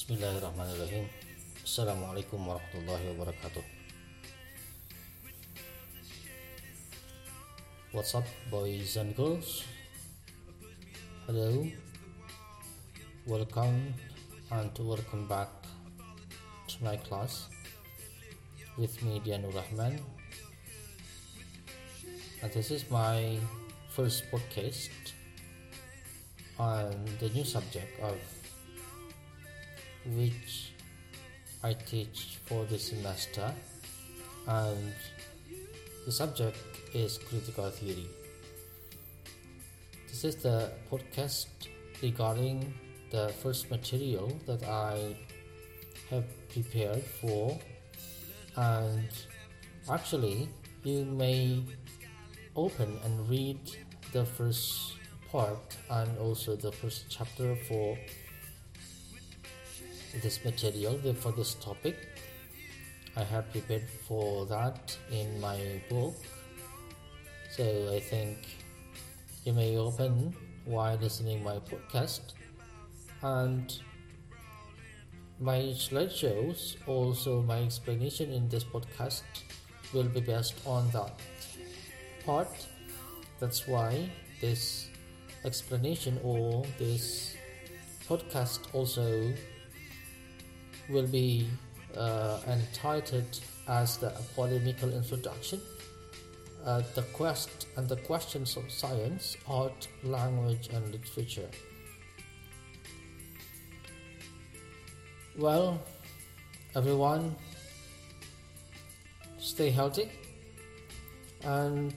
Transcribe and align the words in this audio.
Bismillahirrahmanirrahim. 0.00 1.12
Assalamualaikum 1.60 2.40
warahmatullahi 2.40 3.04
wabarakatuh. 3.12 3.60
What's 7.92 8.16
up 8.16 8.24
boys 8.48 8.96
and 8.96 9.12
girls? 9.12 9.68
Hello. 11.28 11.68
Welcome 13.28 13.92
and 14.48 14.72
welcome 14.80 15.28
back 15.28 15.52
to 16.72 16.76
my 16.80 16.96
class 16.96 17.52
with 18.80 18.96
me 19.04 19.20
Dianur 19.20 19.52
Rahman. 19.52 20.00
And 22.40 22.48
this 22.56 22.72
is 22.72 22.88
my 22.88 23.36
first 23.92 24.24
podcast 24.32 25.12
on 26.56 26.88
the 27.20 27.28
new 27.36 27.44
subject 27.44 28.00
of 28.00 28.16
which 30.06 30.72
I 31.62 31.74
teach 31.74 32.38
for 32.46 32.64
the 32.64 32.78
semester, 32.78 33.52
and 34.46 34.94
the 36.06 36.12
subject 36.12 36.58
is 36.94 37.18
critical 37.18 37.70
theory. 37.70 38.06
This 40.08 40.24
is 40.24 40.36
the 40.36 40.72
podcast 40.90 41.46
regarding 42.02 42.72
the 43.10 43.28
first 43.42 43.70
material 43.70 44.32
that 44.46 44.62
I 44.64 45.14
have 46.10 46.24
prepared 46.48 47.02
for, 47.02 47.58
and 48.56 49.08
actually, 49.90 50.48
you 50.82 51.04
may 51.04 51.62
open 52.56 52.98
and 53.04 53.28
read 53.28 53.60
the 54.12 54.24
first 54.24 54.94
part 55.30 55.76
and 55.90 56.18
also 56.18 56.56
the 56.56 56.72
first 56.72 57.04
chapter 57.08 57.54
for 57.68 57.96
this 60.22 60.44
material 60.44 60.98
for 61.14 61.32
this 61.32 61.54
topic. 61.54 62.08
I 63.16 63.24
have 63.24 63.50
prepared 63.50 63.88
for 64.06 64.46
that 64.46 64.96
in 65.10 65.40
my 65.40 65.80
book. 65.88 66.14
So 67.50 67.92
I 67.92 68.00
think 68.00 68.38
you 69.44 69.52
may 69.52 69.76
open 69.76 70.34
while 70.64 70.96
listening 70.96 71.42
my 71.42 71.58
podcast. 71.58 72.20
And 73.22 73.72
my 75.40 75.72
slideshows 75.72 76.76
also 76.86 77.42
my 77.42 77.62
explanation 77.62 78.32
in 78.32 78.48
this 78.48 78.64
podcast 78.64 79.22
will 79.92 80.04
be 80.08 80.20
based 80.20 80.54
on 80.66 80.90
that 80.90 81.18
part. 82.24 82.66
That's 83.40 83.66
why 83.66 84.10
this 84.40 84.88
explanation 85.44 86.20
or 86.22 86.64
this 86.78 87.36
podcast 88.08 88.60
also 88.74 89.32
will 90.90 91.06
be 91.06 91.48
uh, 91.96 92.40
entitled 92.46 93.40
as 93.68 93.96
the 93.98 94.10
polemical 94.34 94.92
introduction. 94.92 95.60
Uh, 96.64 96.82
the 96.94 97.02
quest 97.14 97.68
and 97.76 97.88
the 97.88 97.96
questions 97.96 98.56
of 98.56 98.70
science 98.70 99.36
art 99.48 99.88
language 100.02 100.68
and 100.72 100.92
literature. 100.92 101.48
Well 105.38 105.80
everyone 106.76 107.34
stay 109.38 109.70
healthy 109.70 110.08
and 111.42 111.94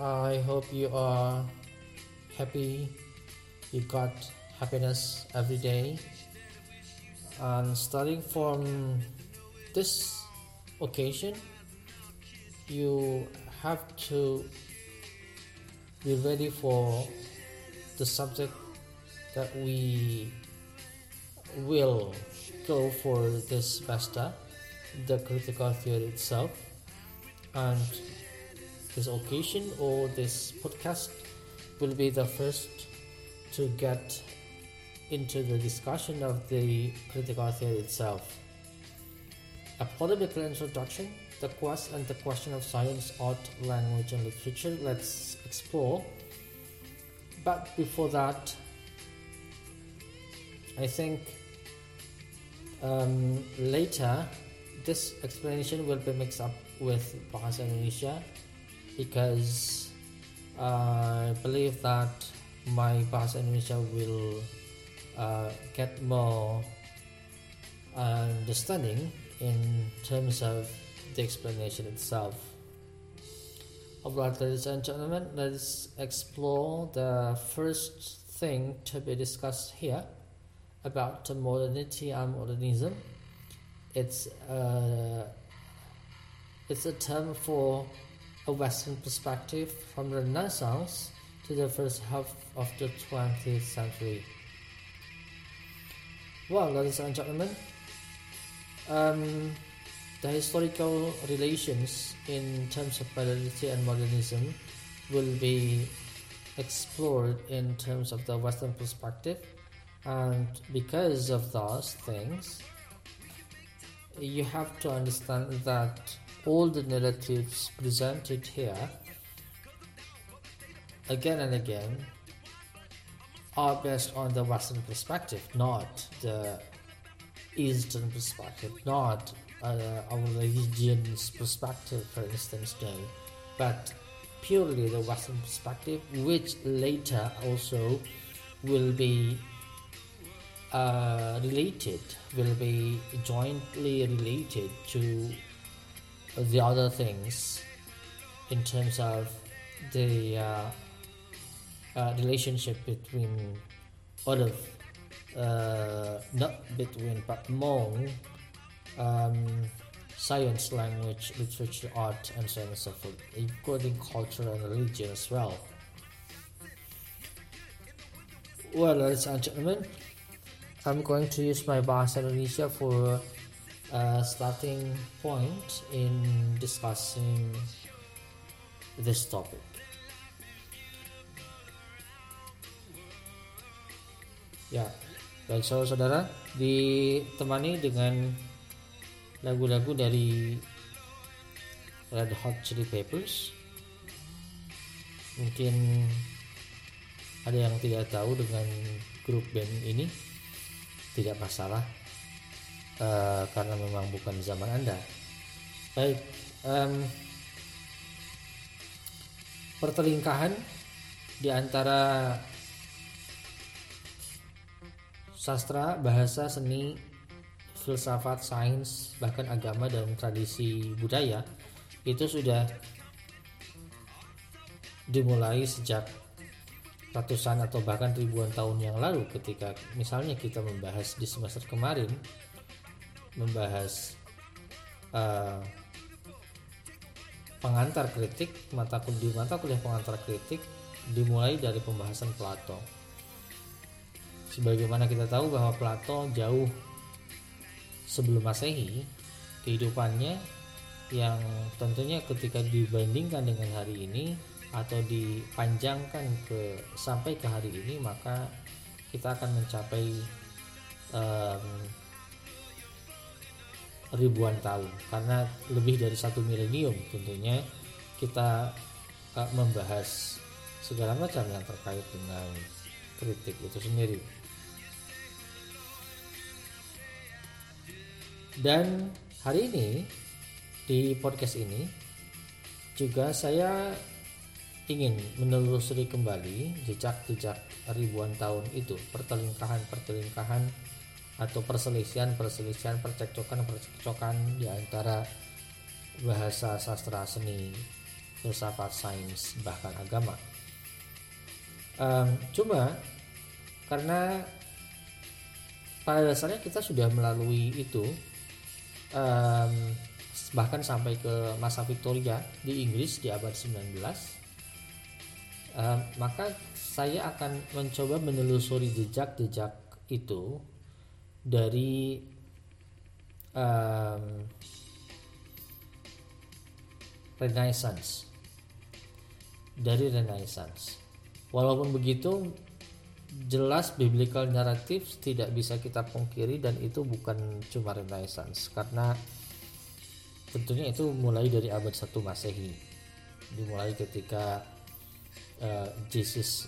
i 0.00 0.38
hope 0.46 0.72
you 0.72 0.88
are 0.94 1.44
happy. 2.38 2.88
You 3.72 3.80
got 3.80 4.12
happiness 4.60 5.26
every 5.34 5.56
day 5.56 5.98
and 7.40 7.76
starting 7.76 8.22
from 8.22 9.00
this 9.74 10.22
occasion 10.80 11.34
you 12.68 13.26
have 13.62 13.96
to 13.96 14.44
be 16.04 16.14
ready 16.16 16.50
for 16.50 17.06
the 17.98 18.06
subject 18.06 18.52
that 19.34 19.54
we 19.56 20.32
will 21.58 22.14
go 22.66 22.90
for 22.90 23.28
this 23.48 23.78
semester 23.78 24.32
the 25.06 25.18
critical 25.18 25.72
theory 25.72 26.04
itself. 26.04 26.50
And 27.54 27.80
this 28.94 29.06
occasion 29.06 29.70
or 29.78 30.08
this 30.08 30.52
podcast 30.52 31.10
will 31.80 31.94
be 31.94 32.10
the 32.10 32.24
first 32.24 32.68
to 33.52 33.68
get 33.76 34.22
into 35.10 35.42
the 35.42 35.58
discussion 35.58 36.22
of 36.22 36.48
the 36.48 36.90
critical 37.12 37.50
theory 37.52 37.78
itself. 37.78 38.38
A 39.78 39.84
polemical 39.84 40.42
introduction, 40.42 41.12
the 41.40 41.48
quest 41.48 41.92
and 41.92 42.06
the 42.08 42.14
question 42.14 42.54
of 42.54 42.64
science, 42.64 43.12
art, 43.20 43.38
language, 43.62 44.12
and 44.12 44.24
literature. 44.24 44.76
Let's 44.80 45.36
explore. 45.44 46.04
But 47.44 47.76
before 47.76 48.08
that, 48.08 48.54
I 50.78 50.86
think 50.86 51.20
um, 52.82 53.44
later 53.58 54.26
this 54.84 55.14
explanation 55.22 55.86
will 55.86 55.96
be 55.96 56.12
mixed 56.12 56.40
up 56.40 56.54
with 56.80 57.14
Bahasa 57.32 57.60
Indonesia 57.60 58.22
because 58.96 59.90
I 60.58 61.34
believe 61.42 61.80
that 61.82 62.12
my 62.66 63.04
Bahasa 63.12 63.40
Indonesia 63.40 63.78
will 63.92 64.40
uh, 65.16 65.50
get 65.74 66.02
more 66.02 66.62
understanding 67.96 69.12
in 69.40 69.90
terms 70.04 70.42
of 70.42 70.70
the 71.14 71.22
explanation 71.22 71.86
itself. 71.86 72.34
Alright, 74.04 74.40
ladies 74.40 74.66
and 74.66 74.84
gentlemen, 74.84 75.28
let's 75.34 75.88
explore 75.98 76.88
the 76.92 77.38
first 77.54 78.20
thing 78.38 78.76
to 78.84 79.00
be 79.00 79.16
discussed 79.16 79.72
here 79.74 80.04
about 80.84 81.28
modernity 81.34 82.10
and 82.10 82.36
modernism. 82.36 82.94
It's 83.94 84.28
uh, 84.48 85.26
it's 86.68 86.86
a 86.86 86.92
term 86.92 87.34
for 87.34 87.86
a 88.46 88.52
Western 88.52 88.96
perspective 88.96 89.72
from 89.94 90.10
the 90.10 90.16
Renaissance 90.16 91.10
to 91.46 91.54
the 91.54 91.68
first 91.68 92.02
half 92.04 92.32
of 92.56 92.70
the 92.78 92.88
20th 93.10 93.62
century. 93.62 94.24
Well, 96.48 96.70
ladies 96.70 97.00
and 97.00 97.12
gentlemen, 97.12 97.50
um, 98.88 99.50
the 100.22 100.28
historical 100.28 101.12
relations 101.28 102.14
in 102.28 102.68
terms 102.70 103.00
of 103.00 103.08
modernity 103.16 103.66
and 103.66 103.84
modernism 103.84 104.54
will 105.10 105.34
be 105.40 105.88
explored 106.56 107.38
in 107.48 107.74
terms 107.74 108.12
of 108.12 108.24
the 108.26 108.38
Western 108.38 108.72
perspective, 108.74 109.38
and 110.04 110.46
because 110.72 111.30
of 111.30 111.50
those 111.50 111.94
things, 112.06 112.62
you 114.20 114.44
have 114.44 114.78
to 114.78 114.92
understand 114.92 115.50
that 115.64 116.16
all 116.44 116.68
the 116.68 116.84
narratives 116.84 117.72
presented 117.76 118.46
here 118.46 118.88
again 121.08 121.40
and 121.40 121.54
again 121.54 122.06
are 123.56 123.76
based 123.82 124.14
on 124.14 124.32
the 124.34 124.44
Western 124.44 124.82
perspective, 124.82 125.42
not 125.54 126.06
the 126.20 126.60
Eastern 127.56 128.10
perspective, 128.10 128.72
not 128.84 129.32
uh, 129.62 130.02
our 130.10 130.18
religion's 130.18 131.30
perspective, 131.30 132.06
for 132.12 132.22
instance, 132.24 132.74
no, 132.82 132.92
but 133.56 133.92
purely 134.42 134.88
the 134.88 135.00
Western 135.00 135.38
perspective, 135.38 136.00
which 136.24 136.56
later 136.64 137.30
also 137.44 137.98
will 138.62 138.92
be 138.92 139.38
uh, 140.72 141.40
related, 141.42 142.00
will 142.36 142.54
be 142.54 143.00
jointly 143.24 144.06
related 144.06 144.70
to 144.88 145.30
the 146.36 146.60
other 146.60 146.90
things 146.90 147.62
in 148.50 148.62
terms 148.62 149.00
of 149.00 149.32
the 149.92 150.36
uh, 150.38 150.64
uh, 151.96 152.14
relationship 152.18 152.76
between 152.84 153.56
all 154.24 154.40
of 154.40 154.54
uh, 155.36 156.20
not 156.32 156.60
between 156.76 157.22
but 157.26 157.48
among 157.48 158.08
um, 158.98 159.46
science, 160.16 160.72
language, 160.72 161.32
literature, 161.38 161.90
art, 161.94 162.32
and 162.36 162.48
so 162.48 162.62
on 162.62 162.68
and 162.68 162.76
so 162.76 162.90
forth, 162.90 163.16
including 163.36 163.96
culture 163.98 164.42
and 164.42 164.62
religion 164.62 165.10
as 165.10 165.30
well. 165.30 165.56
Well, 168.74 168.96
ladies 168.96 169.26
and 169.26 169.42
gentlemen, 169.42 169.86
I'm 170.84 171.02
going 171.02 171.28
to 171.30 171.42
use 171.42 171.66
my 171.66 171.80
Bahasa 171.80 172.20
Indonesia 172.22 172.68
for 172.68 173.20
a 173.92 174.24
starting 174.24 174.94
point 175.22 175.82
in 175.92 176.56
discussing 176.58 177.54
this 178.98 179.24
topic. 179.26 179.75
Ya, 184.66 184.82
Baik 185.46 185.62
saudara-saudara, 185.62 186.26
ditemani 186.58 187.78
dengan 187.78 188.34
lagu-lagu 189.46 189.94
dari 189.94 190.58
Red 192.10 192.34
Hot 192.42 192.66
Chili 192.66 192.82
Peppers. 192.82 193.54
Mungkin 195.38 196.02
ada 197.46 197.54
yang 197.54 197.78
tidak 197.78 198.10
tahu 198.10 198.34
dengan 198.34 198.66
grup 199.22 199.46
band 199.54 199.70
ini, 199.86 200.10
tidak 201.14 201.38
masalah 201.38 201.86
uh, 202.98 203.46
karena 203.54 203.78
memang 203.78 204.10
bukan 204.10 204.34
zaman 204.42 204.82
Anda. 204.82 204.98
Baik, 205.94 206.18
um, 206.66 207.06
pertelingkahan 209.78 210.50
di 211.38 211.54
antara 211.54 212.34
sastra, 215.46 215.94
bahasa, 216.02 216.50
seni, 216.50 216.98
filsafat, 217.78 218.42
sains, 218.42 219.14
bahkan 219.22 219.46
agama 219.46 219.86
dan 219.86 220.10
tradisi 220.18 220.90
budaya 220.98 221.46
itu 222.02 222.26
sudah 222.26 222.66
dimulai 225.06 225.62
sejak 225.62 226.02
ratusan 227.14 227.62
atau 227.62 227.78
bahkan 227.78 228.10
ribuan 228.10 228.50
tahun 228.50 228.82
yang 228.82 228.98
lalu 228.98 229.22
ketika 229.30 229.70
misalnya 229.94 230.34
kita 230.34 230.58
membahas 230.58 231.14
di 231.14 231.24
semester 231.30 231.62
kemarin 231.70 232.10
membahas 233.38 234.18
uh, 235.14 235.62
pengantar 237.62 238.10
kritik 238.10 238.50
mata 238.74 238.98
kuliah 238.98 239.32
mata 239.32 239.56
kuliah 239.56 239.80
pengantar 239.80 240.18
kritik 240.26 240.60
dimulai 241.14 241.56
dari 241.56 241.78
pembahasan 241.80 242.34
Plato 242.34 242.95
Sebagaimana 244.56 245.04
kita 245.04 245.28
tahu 245.28 245.52
bahwa 245.52 245.68
Plato 245.76 246.32
jauh 246.32 246.64
sebelum 248.08 248.40
Masehi, 248.40 249.04
kehidupannya 249.68 250.40
yang 251.12 251.36
tentunya 251.76 252.24
ketika 252.24 252.64
dibandingkan 252.64 253.44
dengan 253.44 253.68
hari 253.76 254.08
ini 254.08 254.32
atau 254.72 254.96
dipanjangkan 255.04 256.24
ke 256.48 256.80
sampai 256.96 257.36
ke 257.36 257.46
hari 257.46 257.70
ini 257.70 258.00
maka 258.00 258.48
kita 259.12 259.36
akan 259.36 259.60
mencapai 259.60 260.04
um, 261.14 261.64
ribuan 264.18 264.56
tahun 264.64 264.90
karena 265.12 265.46
lebih 265.70 266.00
dari 266.02 266.18
satu 266.18 266.42
milenium 266.42 266.96
tentunya 267.14 267.62
kita 268.18 268.74
uh, 269.38 269.48
membahas 269.54 270.40
segala 270.82 271.14
macam 271.14 271.46
yang 271.46 271.62
terkait 271.62 272.06
dengan 272.10 272.46
kritik 273.16 273.56
itu 273.58 273.78
sendiri. 273.80 274.18
Dan 278.56 279.12
hari 279.44 279.68
ini 279.68 280.00
di 280.88 281.12
podcast 281.20 281.60
ini 281.60 281.84
juga 282.96 283.28
saya 283.36 283.92
ingin 284.88 285.20
menelusuri 285.36 286.08
kembali 286.08 286.88
jejak-jejak 286.88 287.58
ribuan 287.92 288.32
tahun 288.40 288.64
itu, 288.72 288.96
pertelingkahan-pertelingkahan 289.12 290.64
atau 291.36 291.60
perselisihan-perselisihan, 291.68 292.96
percekcokan-percekcokan 293.04 294.56
di 294.56 294.64
antara 294.72 295.20
bahasa 296.24 296.80
sastra 296.80 297.28
seni, 297.28 297.76
filsafat, 298.40 298.88
sains, 298.88 299.52
bahkan 299.60 299.92
agama. 300.00 300.32
Um, 302.00 302.40
cuma 302.56 302.96
karena 303.92 304.40
pada 306.08 306.24
dasarnya 306.24 306.64
kita 306.64 306.80
sudah 306.80 307.12
melalui 307.12 307.76
itu 307.76 308.06
um, 309.14 309.74
bahkan 310.54 310.80
sampai 310.80 311.18
ke 311.20 311.54
masa 311.60 311.82
Victoria 311.84 312.40
di 312.62 312.82
Inggris 312.86 313.20
di 313.20 313.28
abad 313.28 313.52
19 313.52 314.00
um, 315.76 316.00
maka 316.16 316.50
saya 316.74 317.28
akan 317.36 317.60
mencoba 317.76 318.16
menelusuri 318.18 318.88
jejak-jejak 318.90 319.72
itu 320.08 320.58
dari 321.44 322.18
um, 323.52 324.24
Renaissance. 327.36 328.24
Dari 329.76 330.08
Renaissance. 330.08 330.96
Walaupun 331.52 331.92
begitu 331.92 332.48
jelas 333.44 333.92
biblical 333.92 334.48
narrative 334.48 335.04
tidak 335.20 335.52
bisa 335.52 335.76
kita 335.76 336.00
pungkiri 336.08 336.56
dan 336.56 336.80
itu 336.80 337.04
bukan 337.04 337.60
cuma 337.68 337.92
renaissance. 337.92 338.72
Karena 338.72 339.12
tentunya 340.48 340.88
itu 340.88 341.12
mulai 341.12 341.52
dari 341.52 341.68
abad 341.68 341.92
1 341.92 342.08
Masehi. 342.24 342.72
Dimulai 343.52 343.92
ketika 343.92 344.64
uh, 345.60 345.88
Jesus 346.08 346.66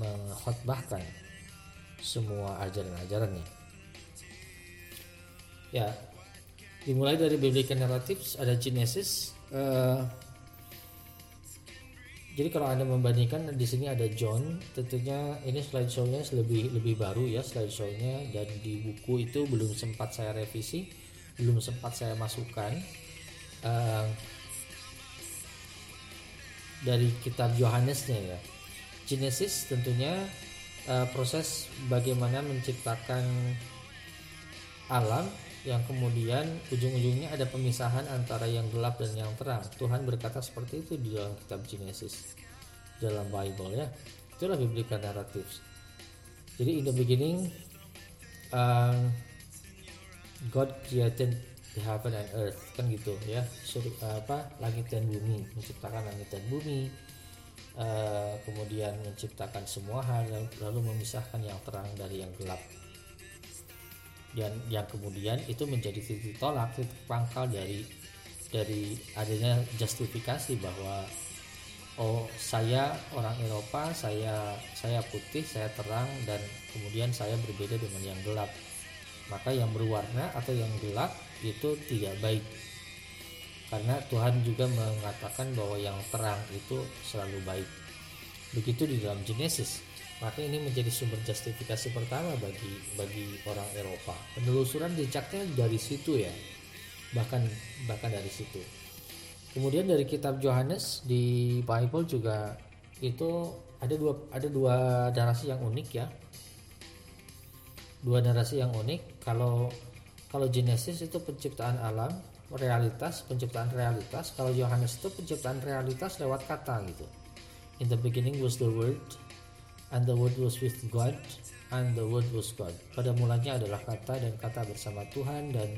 mengkhotbahkan 0.00 1.04
semua 2.00 2.62
ajaran-ajarannya 2.62 3.58
ya 5.74 5.92
dimulai 6.84 7.20
dari 7.20 7.36
biblical 7.36 7.76
narratives 7.76 8.40
ada 8.40 8.56
Genesis 8.56 9.36
uh, 9.52 10.00
jadi 12.38 12.54
kalau 12.54 12.70
anda 12.70 12.86
membandingkan 12.86 13.50
di 13.58 13.66
sini 13.66 13.90
ada 13.90 14.06
John, 14.14 14.62
tentunya 14.70 15.42
ini 15.42 15.58
slideshow-nya 15.58 16.22
lebih 16.38 16.70
lebih 16.70 16.94
baru 16.94 17.26
ya 17.26 17.42
slideshow-nya. 17.42 18.30
Dan 18.30 18.46
di 18.62 18.78
buku 18.78 19.26
itu 19.26 19.42
belum 19.42 19.74
sempat 19.74 20.14
saya 20.14 20.30
revisi, 20.30 20.86
belum 21.34 21.58
sempat 21.58 21.98
saya 21.98 22.14
masukkan. 22.14 22.70
Uh, 23.66 24.06
dari 26.86 27.10
kitab 27.26 27.58
Yohanesnya 27.58 28.22
ya. 28.22 28.38
Genesis 29.10 29.66
tentunya 29.66 30.14
uh, 30.86 31.10
proses 31.10 31.66
bagaimana 31.90 32.38
menciptakan 32.46 33.26
alam 34.86 35.26
yang 35.66 35.82
kemudian 35.90 36.46
ujung-ujungnya 36.70 37.34
ada 37.34 37.42
pemisahan 37.50 38.06
antara 38.14 38.46
yang 38.46 38.66
gelap 38.70 39.00
dan 39.02 39.26
yang 39.26 39.32
terang. 39.34 39.62
Tuhan 39.74 40.06
berkata 40.06 40.38
seperti 40.38 40.86
itu 40.86 40.94
di 40.94 41.18
dalam 41.18 41.34
kitab 41.34 41.66
Genesis 41.66 42.38
dalam 43.02 43.26
Bible 43.26 43.74
ya. 43.74 43.86
Itulah 44.38 44.54
biblical 44.54 45.02
narratives. 45.02 45.58
Jadi 46.58 46.82
in 46.82 46.84
the 46.86 46.94
beginning 46.94 47.50
um, 48.54 49.10
God 50.54 50.70
created 50.86 51.34
the 51.74 51.82
heaven 51.82 52.14
and 52.14 52.30
earth 52.38 52.58
kan 52.78 52.86
gitu 52.86 53.18
ya. 53.26 53.42
Sur, 53.66 53.82
apa 53.98 54.54
langit 54.62 54.86
dan 54.86 55.10
bumi, 55.10 55.42
menciptakan 55.58 56.06
langit 56.06 56.30
dan 56.30 56.42
bumi. 56.46 56.86
Uh, 57.78 58.34
kemudian 58.42 58.90
menciptakan 59.06 59.62
semua 59.62 60.02
hal 60.02 60.26
lalu 60.58 60.82
memisahkan 60.82 61.38
yang 61.38 61.54
terang 61.62 61.86
dari 61.94 62.26
yang 62.26 62.32
gelap 62.34 62.58
dan 64.36 64.52
yang 64.68 64.84
kemudian 64.84 65.40
itu 65.48 65.64
menjadi 65.64 66.00
titik 66.00 66.36
tolak 66.36 66.72
titik 66.76 67.00
pangkal 67.08 67.48
dari 67.48 67.84
dari 68.48 68.96
adanya 69.16 69.60
justifikasi 69.76 70.56
bahwa 70.60 71.04
oh 72.00 72.24
saya 72.36 72.96
orang 73.12 73.36
Eropa 73.44 73.92
saya 73.92 74.56
saya 74.76 75.00
putih 75.08 75.44
saya 75.44 75.68
terang 75.76 76.08
dan 76.24 76.40
kemudian 76.72 77.12
saya 77.12 77.36
berbeda 77.44 77.76
dengan 77.80 78.02
yang 78.14 78.20
gelap. 78.24 78.50
Maka 79.28 79.52
yang 79.52 79.68
berwarna 79.76 80.32
atau 80.32 80.56
yang 80.56 80.72
gelap 80.80 81.12
itu 81.44 81.76
tidak 81.84 82.16
baik. 82.24 82.40
Karena 83.68 84.00
Tuhan 84.08 84.40
juga 84.40 84.64
mengatakan 84.64 85.52
bahwa 85.52 85.76
yang 85.76 86.00
terang 86.08 86.40
itu 86.56 86.80
selalu 87.04 87.36
baik. 87.44 87.68
Begitu 88.56 88.88
di 88.88 88.96
dalam 89.04 89.20
Genesis 89.28 89.84
maka 90.18 90.42
ini 90.42 90.58
menjadi 90.58 90.90
sumber 90.90 91.18
justifikasi 91.22 91.94
pertama 91.94 92.34
bagi 92.42 92.72
bagi 92.98 93.38
orang 93.46 93.70
Eropa. 93.78 94.18
Penelusuran 94.34 94.90
jejaknya 94.98 95.46
dari 95.54 95.78
situ 95.78 96.18
ya. 96.18 96.32
Bahkan 97.14 97.42
bahkan 97.86 98.10
dari 98.10 98.26
situ. 98.26 98.58
Kemudian 99.54 99.86
dari 99.86 100.02
kitab 100.02 100.42
Yohanes 100.42 101.06
di 101.06 101.58
Bible 101.62 102.04
juga 102.04 102.58
itu 102.98 103.54
ada 103.78 103.94
dua 103.94 104.12
ada 104.34 104.48
dua 104.50 104.74
narasi 105.14 105.54
yang 105.54 105.62
unik 105.62 105.88
ya. 105.94 106.10
Dua 108.02 108.18
narasi 108.18 108.58
yang 108.58 108.74
unik. 108.74 109.22
Kalau 109.22 109.70
kalau 110.34 110.50
Genesis 110.50 110.98
itu 111.00 111.22
penciptaan 111.22 111.78
alam, 111.78 112.10
realitas, 112.58 113.22
penciptaan 113.22 113.70
realitas. 113.70 114.34
Kalau 114.34 114.50
Yohanes 114.50 114.98
itu 114.98 115.08
penciptaan 115.14 115.62
realitas 115.62 116.18
lewat 116.18 116.42
kata 116.50 116.82
gitu. 116.90 117.06
In 117.78 117.86
the 117.86 117.96
beginning 117.96 118.42
was 118.42 118.58
the 118.58 118.66
word 118.66 118.98
and 119.92 120.04
the 120.04 120.16
word 120.16 120.34
was 120.36 120.60
with 120.60 120.76
God 120.92 121.14
and 121.72 121.92
the 121.96 122.04
word 122.04 122.28
was 122.32 122.52
God. 122.56 122.72
Pada 122.92 123.12
mulanya 123.16 123.56
adalah 123.60 123.80
kata 123.84 124.20
dan 124.20 124.34
kata 124.36 124.64
bersama 124.68 125.04
Tuhan 125.12 125.52
dan 125.52 125.68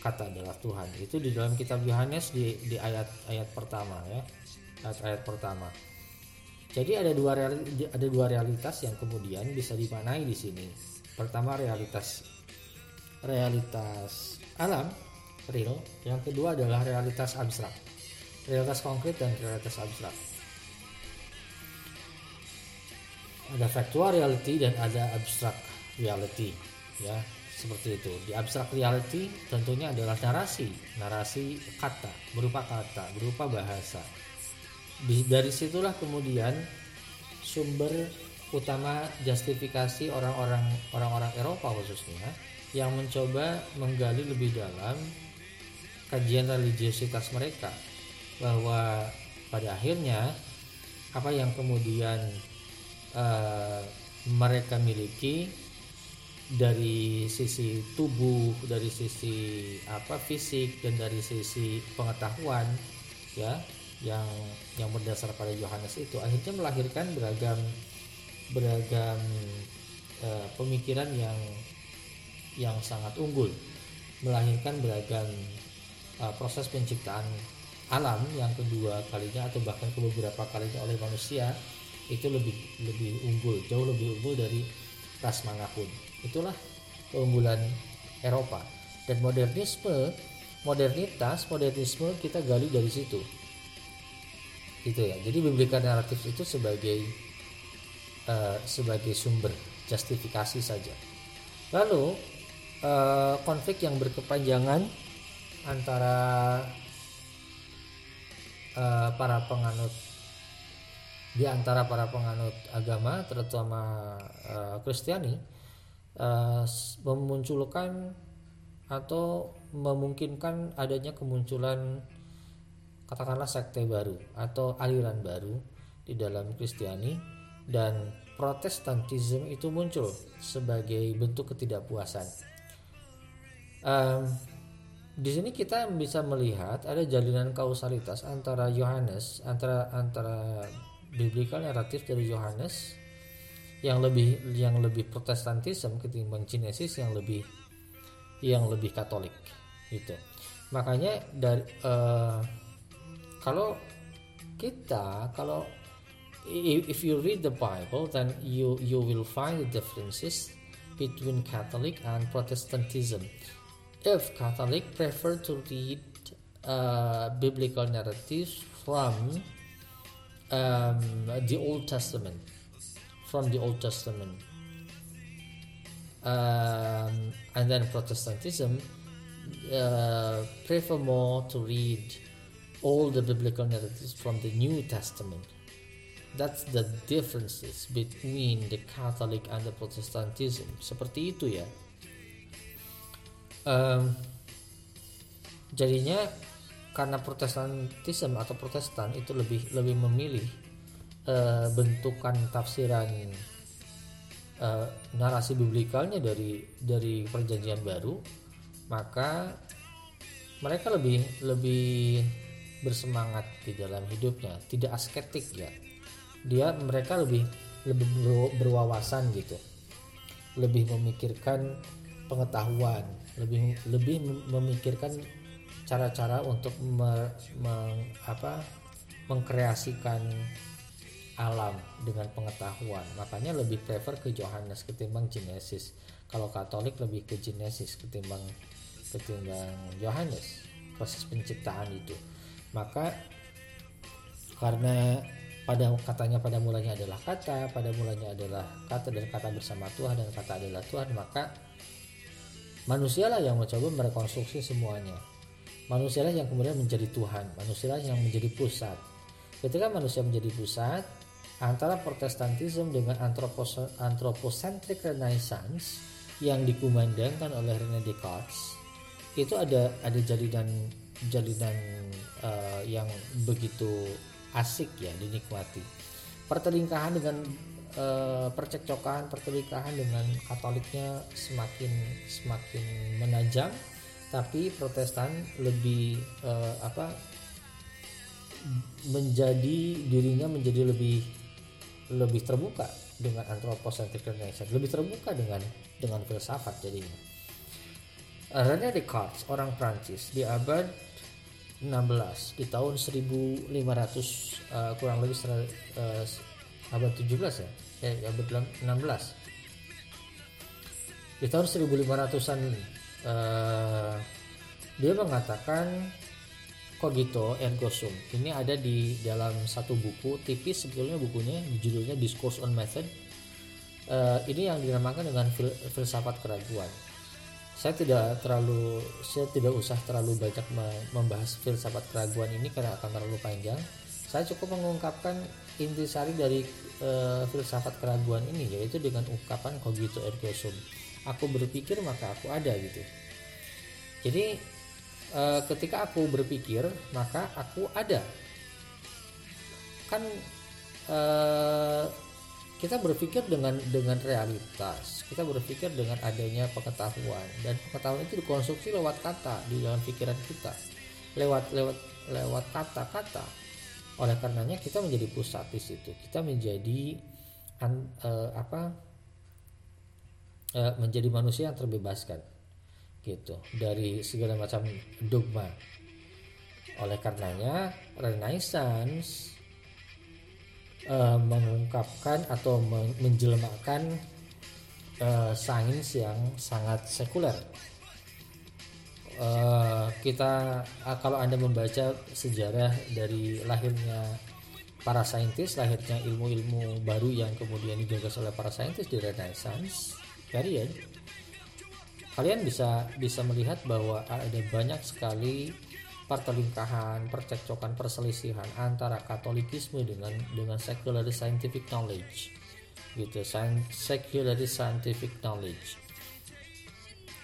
kata 0.00 0.32
adalah 0.32 0.56
Tuhan. 0.60 0.88
Itu 1.00 1.20
di 1.20 1.32
dalam 1.32 1.56
kitab 1.56 1.84
Yohanes 1.84 2.32
di 2.32 2.56
di 2.68 2.76
ayat-ayat 2.80 3.48
pertama 3.52 4.00
ya. 4.08 4.20
Ayat-ayat 4.84 5.22
pertama. 5.24 5.68
Jadi 6.70 6.94
ada 6.94 7.10
dua 7.10 7.34
ada 7.90 8.06
dua 8.06 8.30
realitas 8.30 8.86
yang 8.86 8.94
kemudian 8.96 9.42
bisa 9.52 9.74
dimaknai 9.74 10.22
di 10.22 10.36
sini. 10.36 10.68
pertama 11.20 11.52
realitas 11.52 12.24
realitas 13.20 14.40
alam 14.56 14.88
real 15.52 15.76
yang 16.08 16.16
kedua 16.24 16.56
adalah 16.56 16.80
realitas 16.80 17.36
abstrak 17.36 17.72
realitas 18.48 18.80
konkret 18.80 19.20
dan 19.20 19.36
realitas 19.36 19.76
abstrak 19.76 20.14
ada 23.54 23.66
factual 23.66 24.14
reality 24.14 24.62
dan 24.62 24.74
ada 24.78 25.10
abstrak 25.16 25.54
reality 25.98 26.54
ya 27.02 27.16
seperti 27.60 28.00
itu. 28.00 28.12
Di 28.24 28.32
abstrak 28.32 28.72
reality 28.72 29.28
tentunya 29.52 29.92
adalah 29.92 30.16
narasi 30.16 30.72
narasi 30.96 31.60
kata 31.76 32.08
berupa 32.32 32.64
kata 32.64 33.12
berupa 33.18 33.50
bahasa. 33.50 34.00
Di, 35.00 35.24
dari 35.24 35.48
situlah 35.48 35.96
kemudian 35.96 36.52
sumber 37.40 37.92
utama 38.52 39.06
justifikasi 39.24 40.12
orang-orang 40.12 40.64
orang-orang 40.92 41.32
Eropa 41.40 41.72
khususnya 41.72 42.30
yang 42.76 42.92
mencoba 42.94 43.60
menggali 43.80 44.22
lebih 44.26 44.54
dalam 44.54 44.96
kajian 46.08 46.48
religiositas 46.48 47.32
mereka. 47.34 47.70
Bahwa 48.40 49.04
pada 49.52 49.76
akhirnya 49.76 50.32
apa 51.12 51.28
yang 51.34 51.50
kemudian 51.58 52.18
uh, 53.14 53.82
mereka 54.28 54.76
miliki 54.76 55.48
dari 56.50 57.30
sisi 57.30 57.78
tubuh, 57.94 58.50
dari 58.66 58.90
sisi 58.90 59.78
apa 59.86 60.18
fisik 60.18 60.82
dan 60.82 60.98
dari 60.98 61.22
sisi 61.22 61.78
pengetahuan 61.94 62.66
ya 63.38 63.54
yang 64.02 64.26
yang 64.74 64.90
berdasar 64.90 65.30
pada 65.38 65.54
Yohanes 65.54 65.94
itu. 66.02 66.18
Akhirnya 66.18 66.52
melahirkan 66.58 67.06
beragam 67.14 67.58
beragam 68.50 69.20
uh, 70.26 70.46
pemikiran 70.58 71.06
yang 71.14 71.38
yang 72.58 72.76
sangat 72.82 73.14
unggul. 73.16 73.48
Melahirkan 74.26 74.82
beragam 74.82 75.28
uh, 76.18 76.34
proses 76.34 76.66
penciptaan 76.66 77.24
alam 77.90 78.22
yang 78.38 78.50
kedua 78.54 79.02
kalinya 79.10 79.50
atau 79.50 79.58
bahkan 79.66 79.90
beberapa 79.98 80.46
kalinya 80.50 80.86
oleh 80.86 80.94
manusia 80.98 81.50
itu 82.10 82.26
lebih 82.26 82.52
lebih 82.82 83.10
unggul 83.24 83.56
jauh 83.70 83.86
lebih 83.86 84.18
unggul 84.18 84.34
dari 84.34 84.66
ras 85.22 85.46
mana 85.46 85.64
pun 85.72 85.86
itulah 86.26 86.54
keunggulan 87.10 87.58
Eropa. 88.20 88.62
Dan 89.08 89.18
modernisme 89.24 90.12
modernitas 90.62 91.48
modernisme 91.48 92.14
kita 92.20 92.44
gali 92.44 92.68
dari 92.70 92.90
situ. 92.92 93.18
Gitu 94.84 95.00
ya. 95.00 95.16
Jadi 95.20 95.38
biblika 95.44 95.80
naratif 95.80 96.20
itu 96.24 96.44
sebagai 96.44 97.04
uh, 98.28 98.56
sebagai 98.64 99.12
sumber 99.12 99.52
justifikasi 99.88 100.60
saja. 100.62 100.94
Lalu 101.74 102.16
uh, 102.84 103.36
konflik 103.44 103.82
yang 103.84 103.98
berkepanjangan 104.00 104.84
antara 105.68 106.16
uh, 108.78 109.08
para 109.16 109.44
penganut 109.44 109.92
di 111.34 111.46
antara 111.46 111.86
para 111.86 112.10
penganut 112.10 112.54
agama 112.74 113.22
terutama 113.30 113.80
Kristiani 114.82 115.38
uh, 116.18 116.66
memunculkan 117.06 118.14
atau 118.90 119.54
memungkinkan 119.70 120.74
adanya 120.74 121.14
kemunculan 121.14 122.02
katakanlah 123.06 123.46
sekte 123.46 123.86
baru 123.86 124.18
atau 124.34 124.74
aliran 124.82 125.22
baru 125.22 125.62
di 126.02 126.18
dalam 126.18 126.58
Kristiani 126.58 127.14
dan 127.70 128.10
Protestantisme 128.40 129.52
itu 129.52 129.68
muncul 129.68 130.08
sebagai 130.40 131.12
bentuk 131.12 131.52
ketidakpuasan. 131.52 132.24
Um, 133.84 134.24
di 135.12 135.28
sini 135.28 135.52
kita 135.52 135.84
bisa 135.92 136.24
melihat 136.24 136.88
ada 136.88 137.04
jalinan 137.04 137.52
kausalitas 137.52 138.24
antara 138.24 138.72
Yohanes 138.72 139.44
antara 139.44 139.92
antara 139.92 140.64
biblical 141.10 141.60
naratif 141.62 142.06
dari 142.06 142.30
Yohanes 142.30 142.94
yang 143.80 144.04
lebih 144.04 144.54
yang 144.54 144.78
lebih 144.78 145.08
protestantisme 145.08 145.96
ketimbang 145.96 146.44
Genesis 146.44 147.00
yang 147.00 147.16
lebih 147.16 147.42
yang 148.44 148.68
lebih 148.68 148.92
Katolik 148.92 149.34
gitu. 149.88 150.14
Makanya 150.70 151.24
dari 151.32 151.64
uh, 151.82 152.40
kalau 153.40 153.74
kita 154.60 155.32
kalau 155.32 155.64
if 156.46 157.04
you 157.04 157.20
read 157.20 157.42
the 157.42 157.52
Bible, 157.52 158.06
then 158.06 158.32
you 158.44 158.76
you 158.80 159.00
will 159.00 159.24
find 159.24 159.60
the 159.60 159.68
differences 159.68 160.52
between 161.00 161.40
Catholic 161.42 162.00
and 162.04 162.28
Protestantism. 162.28 163.24
If 164.04 164.36
Catholic 164.36 164.96
prefer 164.96 165.36
to 165.48 165.60
read 165.68 166.00
uh, 166.64 167.32
biblical 167.40 167.88
narratives 167.88 168.64
from 168.84 169.40
um, 170.50 171.00
the 171.46 171.56
Old 171.56 171.88
Testament, 171.88 172.40
from 173.26 173.50
the 173.50 173.58
Old 173.58 173.80
Testament, 173.80 174.38
um, 176.24 177.32
and 177.54 177.70
then 177.70 177.88
Protestantism 177.88 178.78
uh, 179.72 180.42
prefer 180.66 180.98
more 180.98 181.42
to 181.50 181.58
read 181.60 182.14
all 182.82 183.10
the 183.10 183.22
biblical 183.22 183.64
narratives 183.64 184.12
from 184.12 184.40
the 184.40 184.50
New 184.52 184.82
Testament 184.82 185.44
That's 186.36 186.62
the 186.64 186.84
differences 187.06 187.86
between 187.90 188.68
the 188.68 188.78
Catholic 188.86 189.42
and 189.50 189.64
the 189.66 189.74
Protestantism. 189.74 190.66
Seperti 190.78 191.34
itu 191.34 191.58
ya. 191.58 191.66
Um, 193.66 194.14
jadinya 195.74 196.30
karena 197.00 197.16
Protestantisme 197.16 198.36
atau 198.36 198.52
Protestan 198.60 199.16
itu 199.16 199.32
lebih 199.32 199.72
lebih 199.72 199.96
memilih 200.04 200.44
uh, 201.24 201.72
bentukan 201.72 202.36
tafsiran 202.52 203.08
uh, 204.60 204.84
narasi 205.16 205.56
biblikalnya 205.56 206.20
dari 206.20 206.60
dari 206.76 207.24
Perjanjian 207.24 207.80
Baru, 207.80 208.20
maka 208.92 209.48
mereka 210.60 210.92
lebih 210.92 211.24
lebih 211.40 212.20
bersemangat 212.84 213.48
di 213.64 213.72
dalam 213.80 214.04
hidupnya, 214.12 214.60
tidak 214.68 215.00
asketik 215.00 215.56
ya. 215.56 215.72
Dia 216.44 216.76
mereka 216.76 217.16
lebih 217.16 217.48
lebih 217.88 218.08
berwawasan 218.60 219.32
gitu. 219.32 219.56
Lebih 220.60 220.92
memikirkan 220.92 221.80
pengetahuan 222.28 223.08
lebih 223.40 223.78
lebih 223.88 224.16
memikirkan 224.52 225.16
cara-cara 225.90 226.38
untuk 226.46 226.70
me, 226.78 227.26
me, 227.58 227.74
apa, 228.30 228.62
mengkreasikan 229.26 230.22
alam 231.34 231.74
dengan 232.06 232.30
pengetahuan. 232.30 233.02
Makanya 233.18 233.58
lebih 233.58 233.82
prefer 233.82 234.14
ke 234.22 234.30
Johannes 234.30 234.86
ketimbang 234.86 235.26
Genesis. 235.26 235.98
Kalau 236.30 236.46
Katolik 236.54 236.94
lebih 237.02 237.26
ke 237.26 237.42
Genesis 237.42 237.98
ketimbang 237.98 238.38
ketimbang 239.10 239.98
Yohanes 239.98 240.62
proses 240.94 241.26
penciptaan 241.26 241.90
itu. 241.90 242.14
Maka 242.70 243.10
karena 244.62 245.18
pada 245.66 245.90
katanya 246.06 246.38
pada 246.38 246.62
mulanya 246.62 246.94
adalah 246.94 247.18
kata 247.18 247.70
pada 247.70 247.90
mulanya 247.94 248.34
adalah 248.34 248.66
kata 248.90 249.08
dan 249.14 249.26
kata 249.30 249.48
bersama 249.54 249.86
Tuhan 249.94 250.18
dan 250.18 250.28
kata 250.34 250.58
adalah 250.58 250.82
Tuhan 250.82 251.08
maka 251.14 251.52
manusialah 252.90 253.38
yang 253.38 253.54
mencoba 253.54 253.88
merekonstruksi 253.92 254.60
semuanya 254.64 255.14
manusialah 255.90 256.30
yang 256.30 256.46
kemudian 256.46 256.78
menjadi 256.78 257.10
Tuhan. 257.10 257.58
Manusialah 257.58 257.98
yang 257.98 258.16
menjadi 258.16 258.46
pusat. 258.54 258.94
Ketika 259.58 259.90
manusia 259.90 260.22
menjadi 260.22 260.48
pusat 260.54 261.02
antara 261.60 262.00
protestantisme 262.00 262.88
dengan 262.94 263.18
antropos 263.20 263.76
anthropocentric 264.00 265.04
renaissance 265.04 266.00
yang 266.40 266.64
dikumandangkan 266.64 267.52
oleh 267.52 267.76
René 267.76 268.00
Descartes 268.00 268.80
itu 269.36 269.52
ada 269.60 269.92
ada 270.00 270.16
jalinan 270.24 270.66
jalinan 271.28 271.76
uh, 272.40 272.80
yang 272.88 273.04
begitu 273.44 274.08
asik 274.56 274.88
ya 274.98 275.12
dinikmati. 275.20 275.84
Pertelingkahan 276.50 277.14
dengan 277.14 277.36
e, 277.94 278.06
percekcokan 278.50 279.30
pertelingkahan 279.30 279.94
dengan 279.94 280.26
Katoliknya 280.50 281.22
semakin 281.30 281.92
semakin 282.26 282.84
menajam 283.22 283.70
tapi 284.30 284.70
Protestan 284.70 285.30
lebih 285.58 286.18
e, 286.22 286.52
apa 286.86 287.10
menjadi 289.10 289.78
dirinya 290.06 290.46
menjadi 290.46 290.86
lebih 290.94 291.18
lebih 292.14 292.42
terbuka 292.46 292.86
dengan 293.18 293.44
anthropocentric 293.50 294.22
renaissance 294.22 294.70
lebih 294.70 294.86
terbuka 294.86 295.34
dengan 295.34 295.60
dengan 295.98 296.22
filsafat 296.24 296.78
jadinya. 296.78 297.18
René 298.50 298.90
Descartes 298.90 299.46
orang 299.46 299.74
Prancis 299.78 300.34
di 300.34 300.42
abad 300.42 300.86
16 301.80 302.58
di 302.58 302.66
tahun 302.66 302.98
1500 302.98 303.70
uh, 303.70 303.78
eh, 303.78 304.92
kurang 304.98 305.22
lebih 305.22 305.38
uh, 305.46 306.26
abad 306.92 307.12
17 307.14 307.62
ya? 307.62 307.70
Eh 308.04 308.26
abad 308.26 308.46
16 308.82 309.40
di 311.40 311.48
tahun 311.48 311.64
1500-an 311.64 312.99
uh, 313.26 314.14
dia 315.00 315.12
mengatakan 315.16 316.12
cogito 317.00 317.56
ergo 317.56 317.88
sum 317.88 318.12
ini 318.36 318.52
ada 318.52 318.76
di 318.76 319.16
dalam 319.24 319.56
satu 319.64 319.96
buku 319.96 320.36
tipis 320.44 320.84
sebetulnya 320.84 321.16
bukunya 321.16 321.64
judulnya 321.80 322.14
Discourse 322.20 322.60
on 322.60 322.76
Method. 322.76 323.08
Uh, 324.10 324.42
ini 324.50 324.66
yang 324.66 324.82
dinamakan 324.82 325.30
dengan 325.30 325.46
fil 325.54 325.70
filsafat 325.70 326.42
keraguan. 326.42 326.90
Saya 327.78 327.94
tidak 327.96 328.42
terlalu 328.42 329.00
saya 329.22 329.46
tidak 329.54 329.72
usah 329.72 329.96
terlalu 330.04 330.36
banyak 330.36 330.66
membahas 331.14 331.56
filsafat 331.62 332.04
keraguan 332.10 332.50
ini 332.52 332.68
karena 332.68 332.92
akan 332.98 333.08
terlalu 333.16 333.38
panjang. 333.40 333.78
Saya 334.04 334.44
cukup 334.50 334.76
mengungkapkan 334.76 335.38
intisari 335.78 336.34
dari 336.34 336.66
uh, 337.00 337.46
filsafat 337.48 337.96
keraguan 338.02 338.44
ini 338.50 338.68
yaitu 338.76 339.00
dengan 339.00 339.24
ungkapan 339.30 339.78
cogito 339.80 340.20
ergo 340.26 340.52
sum 340.52 340.74
aku 341.28 341.44
berpikir 341.50 342.00
maka 342.00 342.32
aku 342.32 342.48
ada 342.48 342.72
gitu. 342.76 343.02
Jadi 344.24 344.56
e, 345.32 345.42
ketika 345.68 346.08
aku 346.08 346.24
berpikir 346.28 346.84
maka 347.12 347.48
aku 347.56 347.88
ada. 347.92 348.20
Kan 350.08 350.22
e, 351.08 351.18
kita 352.80 352.96
berpikir 352.96 353.44
dengan 353.44 353.76
dengan 353.92 354.16
realitas. 354.24 355.24
Kita 355.28 355.44
berpikir 355.44 355.92
dengan 355.92 356.16
adanya 356.24 356.64
pengetahuan. 356.72 357.48
Dan 357.60 357.76
pengetahuan 357.88 358.24
itu 358.24 358.40
dikonstruksi 358.40 358.96
lewat 358.96 359.20
kata 359.20 359.60
di 359.68 359.84
dalam 359.84 360.00
pikiran 360.00 360.36
kita. 360.48 360.72
Lewat 361.36 361.68
lewat 361.76 361.96
lewat 362.32 362.64
kata-kata. 362.72 363.44
Oleh 364.16 364.36
karenanya 364.40 364.80
kita 364.80 365.04
menjadi 365.04 365.28
pusat 365.32 365.68
di 365.68 365.80
situ. 365.80 366.12
Kita 366.24 366.40
menjadi 366.40 367.16
an, 367.84 368.08
uh, 368.24 368.48
apa 368.56 369.09
uh, 370.74 370.92
menjadi 370.98 371.28
manusia 371.30 371.70
yang 371.70 371.78
terbebaskan 371.78 372.40
gitu 373.20 373.60
dari 373.76 374.24
segala 374.24 374.56
macam 374.56 374.84
dogma. 375.28 375.68
Oleh 377.00 377.16
karenanya 377.20 377.92
Renaissance 378.16 379.56
uh, 381.08 381.36
mengungkapkan 381.36 382.48
atau 382.48 382.80
menjelmakan 383.20 384.16
uh, 385.20 385.52
sains 385.52 386.16
yang 386.16 386.36
sangat 386.56 387.04
sekuler. 387.08 387.56
Uh, 389.40 390.12
kita 390.20 390.84
kalau 391.24 391.40
anda 391.40 391.56
membaca 391.56 392.12
sejarah 392.36 392.92
dari 393.16 393.64
lahirnya 393.64 394.36
para 395.00 395.24
saintis 395.24 395.80
lahirnya 395.80 396.20
ilmu-ilmu 396.28 397.00
baru 397.08 397.32
yang 397.32 397.52
kemudian 397.56 397.96
digagas 398.04 398.36
oleh 398.36 398.52
para 398.52 398.68
saintis 398.68 399.08
di 399.08 399.16
Renaissance 399.16 400.19
period 400.50 400.90
kalian 402.38 402.62
bisa 402.62 403.10
bisa 403.18 403.42
melihat 403.42 403.82
bahwa 403.84 404.22
ada 404.28 404.60
banyak 404.70 405.02
sekali 405.02 405.74
pertelingkahan, 406.30 407.26
percekcokan, 407.26 407.98
perselisihan 407.98 408.66
antara 408.78 409.18
Katolikisme 409.18 410.06
dengan 410.06 410.30
dengan 410.54 410.78
secular 410.78 411.26
scientific 411.34 411.90
knowledge, 411.90 412.54
gitu, 413.18 413.42
secular 413.90 414.54
scientific 414.62 415.42
knowledge. 415.42 415.98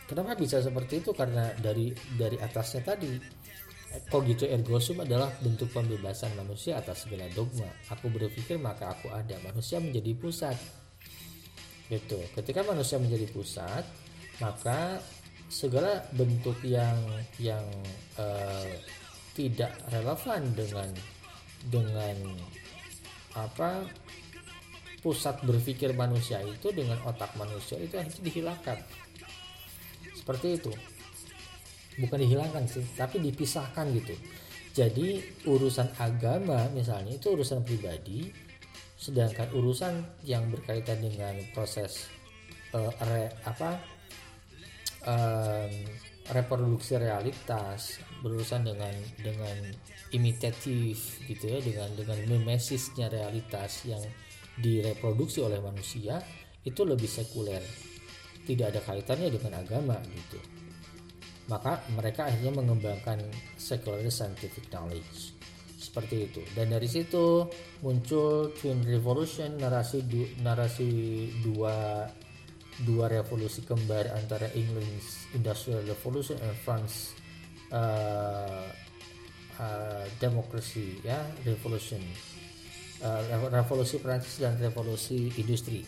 Kenapa 0.07 0.39
bisa 0.39 0.63
seperti 0.63 1.03
itu? 1.03 1.11
Karena 1.11 1.51
dari 1.59 1.91
dari 2.15 2.39
atasnya 2.39 2.87
tadi, 2.87 3.11
cogito 4.07 4.47
ergo 4.47 4.79
sum 4.79 5.03
adalah 5.03 5.35
bentuk 5.43 5.75
pembebasan 5.75 6.39
manusia 6.39 6.79
atas 6.79 7.11
segala 7.11 7.27
dogma. 7.35 7.67
Aku 7.91 8.07
berpikir 8.07 8.55
maka 8.63 8.95
aku 8.95 9.11
ada. 9.11 9.35
Manusia 9.43 9.83
menjadi 9.83 10.15
pusat 10.15 10.55
gitu. 11.87 12.19
Ketika 12.35 12.67
manusia 12.67 12.99
menjadi 12.99 13.27
pusat 13.31 13.85
maka 14.43 15.01
segala 15.47 16.03
bentuk 16.13 16.59
yang 16.67 16.99
yang 17.39 17.65
uh, 18.19 18.67
tidak 19.33 19.73
relevan 19.95 20.43
dengan 20.57 20.91
dengan 21.71 22.17
apa 23.37 23.87
pusat 25.05 25.39
berpikir 25.47 25.95
manusia 25.95 26.43
itu 26.43 26.73
dengan 26.75 26.99
otak 27.07 27.31
manusia 27.39 27.79
itu 27.79 27.95
harus 27.95 28.19
dihilangkan. 28.19 28.81
Seperti 30.17 30.59
itu. 30.59 30.73
Bukan 31.97 32.19
dihilangkan 32.19 32.67
sih 32.67 32.85
tapi 32.99 33.23
dipisahkan 33.23 33.87
gitu. 33.95 34.15
Jadi 34.77 35.25
urusan 35.49 35.97
agama 35.97 36.69
misalnya 36.75 37.17
itu 37.17 37.33
urusan 37.33 37.65
pribadi 37.65 38.29
sedangkan 38.97 39.53
urusan 39.53 40.25
yang 40.25 40.49
berkaitan 40.49 41.05
dengan 41.05 41.37
proses 41.53 42.09
uh, 42.73 42.89
re, 43.05 43.29
apa 43.45 43.77
um, 45.05 45.73
reproduksi 46.33 46.97
realitas 46.97 48.01
berurusan 48.25 48.65
dengan 48.67 48.95
dengan 49.21 49.57
imitatif 50.17 51.21
gitu 51.29 51.45
ya 51.45 51.59
dengan 51.61 51.93
dengan 51.93 52.19
memesisnya 52.25 53.13
realitas 53.13 53.85
yang 53.85 54.01
direproduksi 54.57 55.45
oleh 55.45 55.61
manusia 55.61 56.17
itu 56.65 56.83
lebih 56.83 57.07
sekuler. 57.07 57.63
Tidak 58.47 58.63
ada 58.63 58.79
kaitannya 58.79 59.29
dengan 59.29 59.59
agama 59.59 59.99
gitu. 60.07 60.39
Maka 61.51 61.83
mereka 61.95 62.31
akhirnya 62.31 62.55
mengembangkan 62.55 63.23
secular 63.59 64.03
scientific 64.07 64.71
knowledge 64.71 65.36
seperti 65.97 66.29
itu. 66.29 66.45
Dan 66.53 66.77
dari 66.77 66.85
situ 66.85 67.49
muncul 67.81 68.53
twin 68.53 68.85
revolution 68.85 69.57
narasi 69.57 70.05
du, 70.05 70.29
narasi 70.45 70.93
dua 71.41 72.05
dua 72.85 73.09
revolusi 73.09 73.65
kembar 73.65 74.13
antara 74.13 74.53
England's 74.53 75.25
industrial 75.33 75.81
revolution 75.89 76.37
and 76.45 76.53
France 76.61 77.17
uh, 77.73 78.69
uh, 79.57 80.05
democracy 80.21 81.01
ya 81.01 81.17
revolution 81.49 82.05
uh, 83.01 83.49
revolusi 83.49 83.97
Prancis 83.97 84.45
dan 84.45 84.61
revolusi 84.61 85.33
industri. 85.41 85.81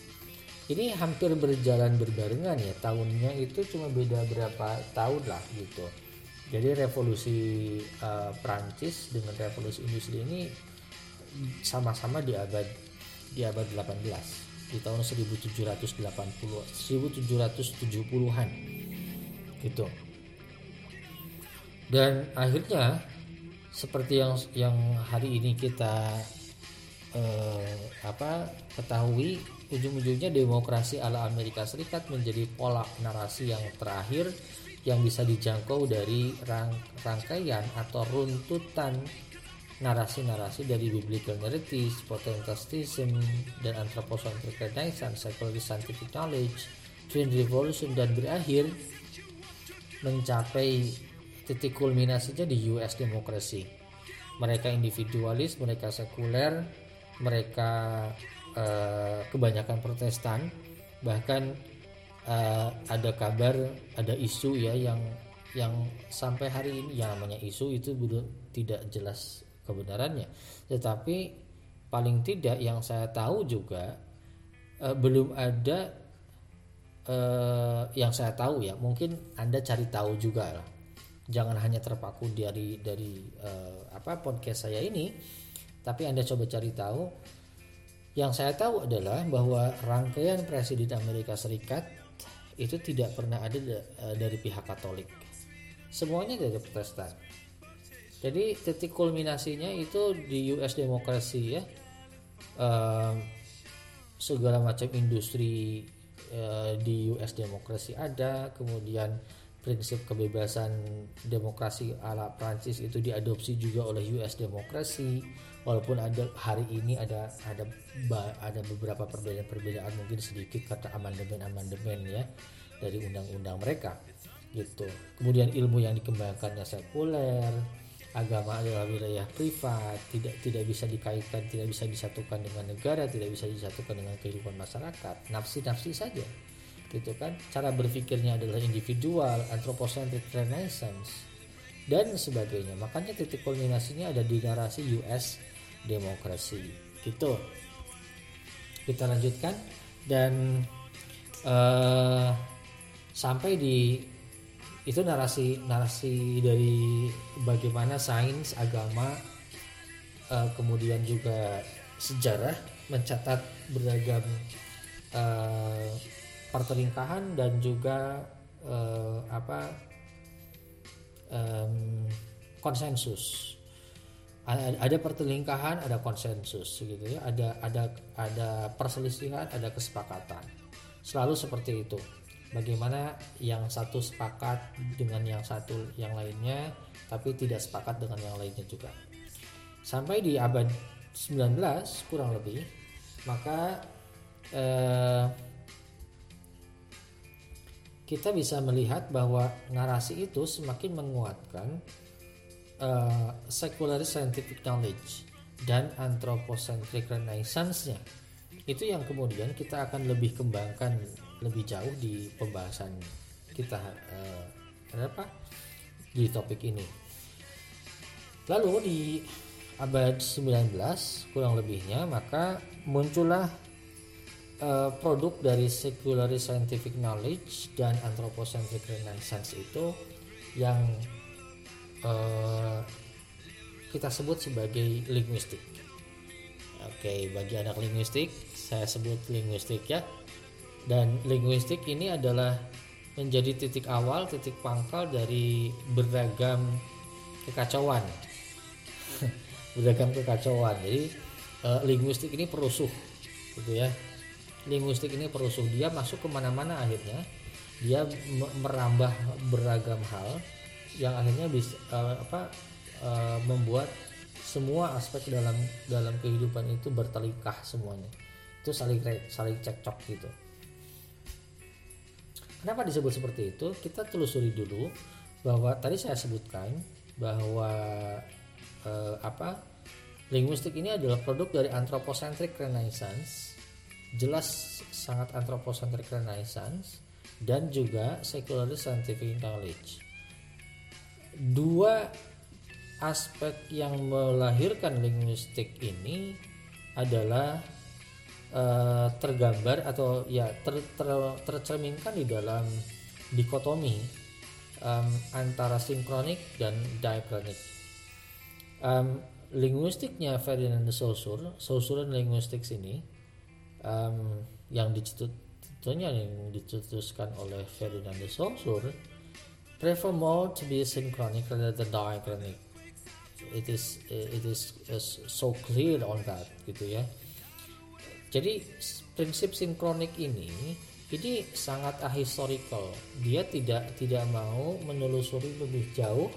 Ini 0.69 0.97
hampir 0.97 1.37
berjalan 1.37 2.01
berbarengan 2.01 2.57
ya 2.57 2.73
tahunnya 2.81 3.37
itu 3.37 3.61
cuma 3.69 3.85
beda 3.93 4.25
berapa 4.25 4.81
tahun 4.97 5.21
lah 5.29 5.41
gitu 5.53 6.08
jadi 6.49 6.73
revolusi 6.85 7.77
uh, 8.01 8.33
Prancis 8.41 9.13
dengan 9.13 9.37
revolusi 9.37 9.85
industri 9.85 10.25
ini 10.25 10.49
sama-sama 11.61 12.25
di 12.25 12.33
abad 12.33 12.65
di 13.29 13.45
abad 13.45 13.69
18 13.77 14.73
di 14.73 14.81
tahun 14.81 15.01
1780 15.01 16.09
1770-an 16.09 18.49
gitu. 19.61 19.85
Dan 21.89 22.29
akhirnya 22.37 23.01
seperti 23.73 24.21
yang 24.21 24.37
yang 24.53 24.77
hari 25.09 25.41
ini 25.41 25.57
kita 25.57 26.21
eh, 27.17 27.77
apa 28.05 28.45
ketahui 28.77 29.41
ujung-ujungnya 29.69 30.33
demokrasi 30.33 31.01
ala 31.01 31.25
Amerika 31.25 31.65
Serikat 31.65 32.09
menjadi 32.09 32.45
pola 32.53 32.85
narasi 33.01 33.49
yang 33.49 33.61
terakhir 33.77 34.29
yang 34.87 35.03
bisa 35.03 35.27
dijangkau 35.27 35.89
dari 35.89 36.31
rang, 36.47 36.71
rangkaian 37.03 37.63
atau 37.75 38.07
runtutan 38.07 38.95
narasi-narasi 39.79 40.67
dari 40.67 40.91
biblical 40.91 41.39
narratives, 41.39 42.03
Protestantism, 42.03 43.15
dan 43.63 43.79
anthropocentric 43.79 44.59
renaissance, 44.59 45.23
psychology 45.23 45.63
scientific 45.63 46.11
knowledge, 46.11 46.67
twin 47.07 47.31
revolution, 47.31 47.95
dan 47.95 48.11
berakhir 48.11 48.67
mencapai 50.03 50.83
titik 51.47 51.75
kulminasinya 51.75 52.43
di 52.43 52.71
US 52.75 52.99
demokrasi. 52.99 53.63
Mereka 54.39 54.71
individualis, 54.71 55.59
mereka 55.59 55.91
sekuler, 55.91 56.63
mereka 57.23 58.03
eh, 58.55 59.23
kebanyakan 59.31 59.79
protestan, 59.79 60.47
bahkan 61.03 61.55
uh, 62.29 62.69
ada 62.87 63.11
kabar 63.17 63.57
ada 63.97 64.13
isu 64.13 64.53
ya 64.55 64.77
yang 64.77 65.01
yang 65.57 65.73
sampai 66.13 66.45
hari 66.45 66.71
ini 66.85 67.01
yang 67.01 67.17
namanya 67.17 67.41
isu 67.41 67.73
itu 67.73 67.97
belum 67.97 68.53
tidak 68.53 68.85
jelas 68.93 69.41
kebenarannya. 69.65 70.29
Tetapi 70.69 71.17
paling 71.89 72.21
tidak 72.21 72.61
yang 72.61 72.85
saya 72.85 73.09
tahu 73.09 73.49
juga 73.49 73.97
uh, 74.85 74.93
belum 74.93 75.33
ada 75.33 75.89
uh, 77.09 77.83
yang 77.97 78.13
saya 78.13 78.37
tahu 78.37 78.61
ya 78.61 78.77
mungkin 78.77 79.17
anda 79.41 79.57
cari 79.65 79.89
tahu 79.89 80.13
juga 80.21 80.53
lah. 80.53 80.67
Jangan 81.29 81.57
hanya 81.61 81.81
terpaku 81.81 82.29
dari 82.33 82.77
dari 82.81 83.21
uh, 83.41 83.89
apa 83.93 84.21
podcast 84.21 84.69
saya 84.69 84.81
ini 84.81 85.13
tapi 85.81 86.05
anda 86.05 86.21
coba 86.21 86.45
cari 86.45 86.69
tahu. 86.73 87.03
Yang 88.17 88.41
saya 88.41 88.53
tahu 88.57 88.89
adalah 88.89 89.21
bahwa 89.25 89.69
rangkaian 89.85 90.41
presiden 90.43 90.97
Amerika 90.97 91.37
Serikat 91.37 91.98
itu 92.59 92.75
tidak 92.83 93.15
pernah 93.15 93.39
ada 93.39 93.57
eh, 93.57 94.15
dari 94.19 94.35
pihak 94.35 94.67
Katolik. 94.67 95.07
Semuanya 95.89 96.35
dari 96.35 96.59
Protestan. 96.59 97.09
Jadi 98.19 98.51
titik 98.59 98.91
kulminasinya 98.91 99.71
itu 99.71 100.11
di 100.11 100.51
US 100.53 100.75
demokrasi 100.75 101.55
ya. 101.55 101.63
Um, 102.59 103.23
segala 104.19 104.59
macam 104.59 104.91
industri 104.91 105.87
eh, 106.27 106.73
di 106.83 107.07
US 107.15 107.31
demokrasi 107.31 107.95
ada 107.95 108.51
kemudian 108.51 109.15
prinsip 109.69 110.01
kebebasan 110.09 110.81
demokrasi 111.29 111.93
ala 112.01 112.33
Prancis 112.33 112.81
itu 112.81 112.97
diadopsi 112.97 113.53
juga 113.61 113.85
oleh 113.85 114.01
US 114.17 114.33
demokrasi. 114.33 115.21
Walaupun 115.61 116.01
ada 116.01 116.25
hari 116.33 116.65
ini 116.73 116.97
ada 116.97 117.29
ada 117.45 117.69
ada 118.41 118.61
beberapa 118.65 119.05
perbedaan-perbedaan 119.05 119.93
mungkin 119.93 120.17
sedikit 120.17 120.65
kata 120.65 120.89
amandemen-amandemen 120.97 122.01
ya 122.09 122.25
dari 122.81 123.05
undang-undang 123.05 123.61
mereka 123.61 124.01
gitu. 124.57 124.89
Kemudian 125.21 125.53
ilmu 125.53 125.77
yang 125.77 125.93
dikembangkannya 125.93 126.65
sekuler 126.65 127.53
agama 128.17 128.57
adalah 128.57 128.89
wilayah 128.89 129.29
privat 129.37 130.01
tidak 130.09 130.33
tidak 130.41 130.65
bisa 130.65 130.89
dikaitkan 130.89 131.45
tidak 131.45 131.69
bisa 131.69 131.85
disatukan 131.85 132.41
dengan 132.41 132.73
negara 132.73 133.05
tidak 133.05 133.29
bisa 133.37 133.45
disatukan 133.45 134.01
dengan 134.01 134.17
kehidupan 134.17 134.57
masyarakat. 134.57 135.29
Nafsi-nafsi 135.29 135.93
saja 135.93 136.25
gitu 136.89 137.13
kan. 137.15 137.37
Cara 137.53 137.69
berpikirnya 137.69 138.35
adalah 138.35 138.59
individual 138.59 139.45
anthropocentric 139.53 140.25
renaissance 140.33 141.25
dan 141.85 142.13
sebagainya. 142.17 142.77
Makanya 142.77 143.17
titik 143.17 143.45
kulminasinya 143.45 144.13
ada 144.13 144.21
di 144.25 144.37
narasi 144.41 144.81
US 145.01 145.41
demokrasi. 145.85 146.61
Gitu. 147.05 147.33
Kita 148.85 149.05
lanjutkan. 149.05 149.53
Dan 150.09 150.65
uh, 151.45 152.33
sampai 153.13 153.53
di 153.59 154.01
itu 154.89 155.05
narasi 155.05 155.61
narasi 155.69 156.41
dari 156.41 157.05
bagaimana 157.45 158.01
sains 158.01 158.57
agama 158.57 159.13
uh, 160.33 160.49
kemudian 160.57 161.03
juga 161.05 161.61
sejarah 162.01 162.57
mencatat 162.89 163.37
beragam 163.69 164.23
uh, 165.13 165.93
pertelingkahan 166.49 167.37
dan 167.37 167.61
juga 167.61 168.25
uh, 168.65 169.21
apa 169.29 169.59
um, 171.33 172.05
konsensus. 172.59 173.55
Ada 174.49 174.97
pertelingkahan 174.97 175.85
ada 175.85 176.01
konsensus 176.01 176.81
gitu 176.81 177.05
ya. 177.05 177.21
Ada 177.21 177.61
ada 177.61 177.83
ada 178.17 178.49
perselisihan 178.73 179.45
ada 179.45 179.69
kesepakatan. 179.69 180.41
Selalu 181.05 181.37
seperti 181.37 181.85
itu. 181.85 181.99
Bagaimana 182.49 183.13
yang 183.37 183.69
satu 183.69 184.01
sepakat 184.01 184.73
dengan 184.97 185.21
yang 185.21 185.45
satu 185.45 185.93
yang 186.01 186.17
lainnya 186.17 186.73
tapi 187.05 187.37
tidak 187.37 187.61
sepakat 187.61 188.01
dengan 188.01 188.17
yang 188.25 188.35
lainnya 188.41 188.65
juga. 188.65 188.89
Sampai 189.85 190.25
di 190.25 190.33
abad 190.33 190.65
19 191.13 192.09
kurang 192.09 192.33
lebih 192.33 192.65
maka 193.29 193.85
eh, 194.49 195.25
kita 198.09 198.33
bisa 198.33 198.57
melihat 198.57 199.05
bahwa 199.13 199.53
narasi 199.69 200.25
itu 200.25 200.49
semakin 200.49 200.97
menguatkan 200.97 201.77
uh, 202.81 203.37
secular 203.45 204.01
scientific 204.01 204.65
knowledge 204.65 205.29
dan 205.69 205.93
anthropocentric 206.01 207.05
renaissance-nya. 207.05 208.01
Itu 208.65 208.89
yang 208.89 209.05
kemudian 209.05 209.53
kita 209.53 209.85
akan 209.85 210.09
lebih 210.09 210.33
kembangkan 210.41 210.97
lebih 211.45 211.61
jauh 211.69 211.93
di 212.01 212.33
pembahasan 212.33 212.97
kita 213.53 213.77
uh, 213.77 214.43
apa 214.97 215.29
di 216.09 216.25
topik 216.33 216.65
ini. 216.65 216.85
Lalu 218.49 218.73
di 218.81 218.99
abad 219.77 220.17
19 220.17 220.73
kurang 221.29 221.53
lebihnya 221.61 222.09
maka 222.09 222.57
muncullah 222.89 223.68
uh, 224.63 224.91
produk 224.99 225.33
dari 225.39 225.67
secular 225.71 226.27
scientific 226.39 226.95
knowledge 226.99 227.71
dan 227.75 227.95
anthropocentric 228.03 228.83
renaissance 228.87 229.55
itu 229.55 229.91
yang 230.55 230.79
uh, 232.03 232.83
kita 233.89 234.11
sebut 234.11 234.37
sebagai 234.37 235.03
linguistik. 235.09 235.61
Oke, 236.79 237.03
okay, 237.03 237.19
bagi 237.33 237.59
anak 237.59 237.75
linguistik 237.75 238.31
saya 238.53 238.87
sebut 238.87 239.19
linguistik 239.27 239.83
ya. 239.89 240.03
Dan 240.87 241.19
linguistik 241.27 241.83
ini 241.85 242.09
adalah 242.09 242.55
menjadi 243.19 243.51
titik 243.67 243.85
awal, 243.91 244.25
titik 244.31 244.55
pangkal 244.63 245.11
dari 245.11 245.69
beragam 245.91 246.63
kekacauan. 247.49 248.01
beragam 249.75 250.09
kekacauan. 250.15 250.75
Jadi 250.79 251.03
uh, 251.67 251.83
linguistik 251.83 252.31
ini 252.31 252.47
perusuh 252.47 252.89
gitu 253.59 253.75
ya 253.75 253.91
linguistik 254.67 255.13
ini 255.15 255.31
perusuh 255.31 255.63
dia 255.71 255.87
masuk 255.93 256.25
ke 256.25 256.27
mana-mana 256.27 256.81
akhirnya. 256.81 257.23
Dia 257.79 258.03
merambah 258.59 259.11
beragam 259.47 260.03
hal 260.11 260.43
yang 260.99 261.15
akhirnya 261.15 261.47
bisa 261.47 261.79
uh, 261.95 262.19
apa 262.19 262.51
uh, 262.99 263.39
membuat 263.47 263.87
semua 264.43 264.97
aspek 264.99 265.31
dalam 265.31 265.55
dalam 265.87 266.17
kehidupan 266.19 266.67
itu 266.75 266.91
bertelikah 266.91 267.55
semuanya. 267.63 268.11
Itu 268.59 268.75
saling 268.75 268.99
saling 269.31 269.63
cekcok 269.63 269.97
gitu. 270.11 270.29
Kenapa 272.59 272.83
disebut 272.83 273.15
seperti 273.15 273.55
itu? 273.55 273.71
Kita 273.79 274.03
telusuri 274.03 274.51
dulu 274.51 274.91
bahwa 275.47 275.71
tadi 275.79 275.95
saya 275.95 276.19
sebutkan 276.19 276.67
bahwa 277.15 277.71
uh, 278.83 279.15
apa 279.23 279.63
linguistik 280.35 280.75
ini 280.75 280.99
adalah 280.99 281.23
produk 281.23 281.63
dari 281.63 281.69
anthropocentric 281.71 282.59
renaissance 282.59 283.48
jelas 284.17 284.79
sangat 284.89 285.35
anthropocentric 285.37 286.09
renaissance 286.09 287.03
dan 287.39 287.69
juga 287.69 288.19
secular 288.25 288.67
scientific 288.73 289.37
knowledge. 289.39 290.01
Dua 291.39 292.09
aspek 292.99 293.71
yang 293.71 293.95
melahirkan 294.11 294.99
linguistik 294.99 295.79
ini 295.79 296.35
adalah 296.99 297.63
uh, 298.51 299.07
tergambar 299.23 299.87
atau 299.87 300.27
ya 300.27 300.51
ter, 300.67 300.83
ter, 300.99 301.07
tercerminkan 301.47 302.11
di 302.11 302.27
dalam 302.27 302.67
dikotomi 303.31 303.95
um, 304.83 305.07
antara 305.31 305.79
sinkronik 305.79 306.59
dan 306.59 306.75
diachronik. 306.99 307.55
Um, 308.83 309.23
linguistiknya 309.55 310.35
Ferdinand 310.43 310.83
de 310.83 310.91
Saussure, 310.91 311.55
Saussure 311.55 312.03
linguistics 312.03 312.75
ini 312.75 312.99
um, 313.83 314.43
yang 314.69 314.93
tentunya 314.93 316.11
yang 316.11 316.51
dicetuskan 316.51 317.31
oleh 317.39 317.63
Ferdinand 317.65 318.17
de 318.19 318.27
Saussure 318.27 318.91
prefer 319.79 320.11
more 320.11 320.51
to 320.51 320.67
be 320.67 320.83
synchronic 320.83 321.47
rather 321.47 321.71
than 321.71 321.87
diachronic. 321.87 322.59
It 323.55 323.71
is 323.71 324.03
it 324.11 324.43
is 324.43 324.75
so 325.25 325.55
clear 325.63 326.03
on 326.03 326.21
that 326.27 326.45
gitu 326.67 326.99
ya. 326.99 327.03
Jadi 328.29 328.61
prinsip 329.15 329.55
sinkronik 329.55 330.13
ini 330.19 330.51
ini 331.09 331.41
sangat 331.55 332.03
ahistorical. 332.05 332.93
Dia 333.23 333.47
tidak 333.47 333.97
tidak 333.97 334.27
mau 334.29 334.77
menelusuri 334.85 335.57
lebih 335.57 335.89
jauh 335.97 336.29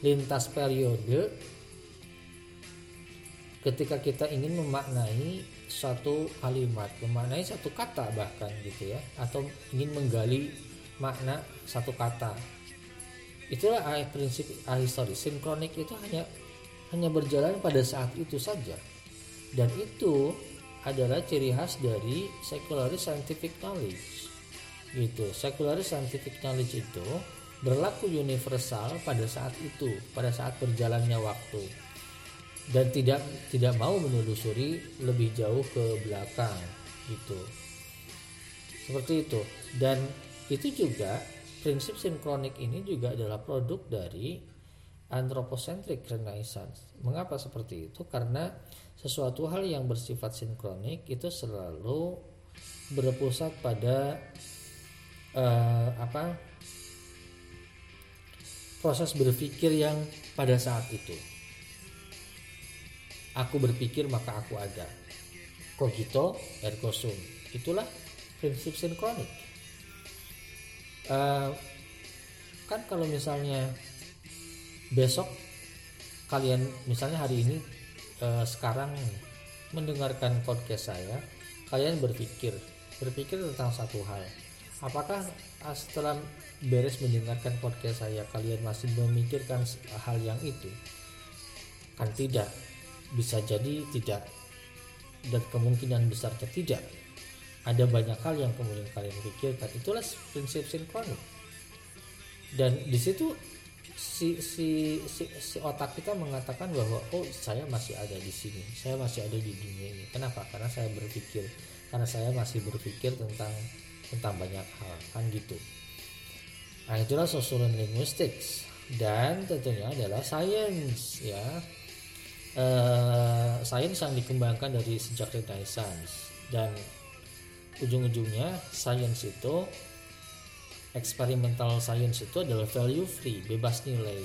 lintas 0.00 0.48
periode 0.52 1.32
ketika 3.64 3.96
kita 4.00 4.28
ingin 4.28 4.60
memaknai 4.60 5.40
satu 5.68 6.28
kalimat, 6.40 6.88
memaknai 7.00 7.42
satu 7.44 7.72
kata 7.72 8.12
bahkan 8.14 8.50
gitu 8.62 8.92
ya, 8.92 9.00
atau 9.18 9.44
ingin 9.72 9.90
menggali 9.96 10.52
makna 11.00 11.40
satu 11.64 11.90
kata. 11.96 12.36
Itulah 13.50 13.84
prinsip 14.08 14.48
ahistoris. 14.64 15.20
Sinkronik 15.20 15.76
itu 15.76 15.92
hanya 16.08 16.24
hanya 16.92 17.08
berjalan 17.10 17.58
pada 17.60 17.82
saat 17.84 18.10
itu 18.16 18.40
saja. 18.40 18.76
Dan 19.54 19.68
itu 19.76 20.32
adalah 20.84 21.22
ciri 21.24 21.54
khas 21.54 21.80
dari 21.80 22.28
secular 22.44 22.90
scientific 22.96 23.56
knowledge. 23.60 24.28
Gitu. 24.94 25.26
Secular 25.34 25.80
scientific 25.84 26.40
knowledge 26.40 26.80
itu 26.80 27.06
berlaku 27.64 28.08
universal 28.08 28.96
pada 29.04 29.24
saat 29.24 29.54
itu, 29.60 29.88
pada 30.12 30.28
saat 30.28 30.56
berjalannya 30.60 31.16
waktu 31.16 31.83
dan 32.72 32.88
tidak 32.88 33.20
tidak 33.52 33.76
mau 33.76 34.00
menelusuri 34.00 34.80
lebih 35.04 35.36
jauh 35.36 35.64
ke 35.74 36.00
belakang 36.08 36.56
gitu. 37.12 37.40
Seperti 38.88 39.28
itu. 39.28 39.40
Dan 39.76 40.00
itu 40.48 40.72
juga 40.72 41.20
prinsip 41.60 41.96
sinkronik 42.00 42.56
ini 42.60 42.84
juga 42.84 43.12
adalah 43.12 43.40
produk 43.40 43.80
dari 43.88 44.40
anthropocentric 45.12 46.08
renaissance. 46.08 46.96
Mengapa 47.04 47.36
seperti 47.36 47.92
itu? 47.92 48.08
Karena 48.08 48.48
sesuatu 48.96 49.44
hal 49.52 49.64
yang 49.68 49.84
bersifat 49.84 50.32
sinkronik 50.32 51.04
itu 51.08 51.28
selalu 51.28 52.16
berpusat 52.96 53.52
pada 53.60 54.20
uh, 55.34 55.88
apa 55.98 56.36
proses 58.80 59.16
berpikir 59.16 59.72
yang 59.72 59.96
pada 60.36 60.60
saat 60.60 60.84
itu 60.92 61.33
Aku 63.34 63.58
berpikir 63.58 64.06
maka 64.06 64.38
aku 64.38 64.54
ada. 64.58 64.86
Cogito 65.74 66.38
ergo 66.62 66.94
sum. 66.94 67.14
Itulah 67.50 67.86
prinsip 68.44 68.76
sinkronik 68.76 69.44
uh, 71.08 71.48
kan 72.68 72.80
kalau 72.88 73.08
misalnya 73.08 73.72
besok 74.92 75.24
kalian 76.28 76.64
misalnya 76.88 77.24
hari 77.24 77.44
ini 77.44 77.56
uh, 78.20 78.44
sekarang 78.44 78.92
mendengarkan 79.72 80.44
podcast 80.46 80.92
saya 80.92 81.18
kalian 81.68 81.98
berpikir 82.04 82.52
berpikir 83.00 83.40
tentang 83.40 83.72
satu 83.74 84.00
hal 84.06 84.22
apakah 84.84 85.24
setelah 85.72 86.20
beres 86.68 87.00
mendengarkan 87.00 87.56
podcast 87.64 88.04
saya 88.04 88.28
kalian 88.28 88.60
masih 88.60 88.92
memikirkan 88.92 89.64
hal 90.04 90.20
yang 90.20 90.36
itu 90.44 90.68
kan 91.96 92.12
tidak 92.12 92.52
bisa 93.14 93.38
jadi 93.46 93.86
tidak 93.94 94.26
dan 95.32 95.42
kemungkinan 95.48 96.10
besarnya 96.10 96.48
tidak. 96.52 96.82
Ada 97.64 97.88
banyak 97.88 98.18
hal 98.20 98.36
yang 98.36 98.52
kemudian 98.60 98.84
kalian 98.92 99.16
pikirkan. 99.24 99.70
Itulah 99.72 100.04
prinsip 100.36 100.68
sinkronik. 100.68 101.16
Dan 102.52 102.76
di 102.84 102.98
situ 103.00 103.32
si, 103.96 104.36
si 104.44 105.00
si 105.08 105.24
si 105.40 105.56
otak 105.64 105.96
kita 105.96 106.12
mengatakan 106.12 106.68
bahwa 106.76 107.00
oh 107.16 107.24
saya 107.32 107.64
masih 107.72 107.96
ada 107.96 108.20
di 108.20 108.28
sini. 108.28 108.60
Saya 108.76 109.00
masih 109.00 109.24
ada 109.24 109.38
di 109.40 109.52
dunia 109.56 109.96
ini. 109.96 110.04
Kenapa? 110.12 110.44
Karena 110.52 110.68
saya 110.68 110.92
berpikir. 110.92 111.48
Karena 111.88 112.04
saya 112.04 112.28
masih 112.36 112.60
berpikir 112.68 113.16
tentang 113.16 113.52
tentang 114.12 114.36
banyak 114.36 114.66
hal. 114.84 114.96
Kan 115.16 115.24
gitu. 115.32 115.56
Nah 116.84 117.00
itulah 117.00 117.24
social 117.24 117.64
linguistics. 117.64 118.68
Dan 118.84 119.48
tentunya 119.48 119.88
adalah 119.88 120.20
science 120.20 121.24
ya 121.24 121.40
uh, 122.58 123.58
sains 123.62 123.98
yang 123.98 124.14
dikembangkan 124.14 124.74
dari 124.74 124.98
sejak 124.98 125.30
Renaissance 125.34 126.30
dan 126.50 126.70
ujung-ujungnya 127.82 128.54
sains 128.70 129.26
itu 129.26 129.66
experimental 130.94 131.82
science 131.82 132.22
itu 132.22 132.46
adalah 132.46 132.66
value 132.70 133.06
free 133.06 133.42
bebas 133.44 133.82
nilai. 133.82 134.22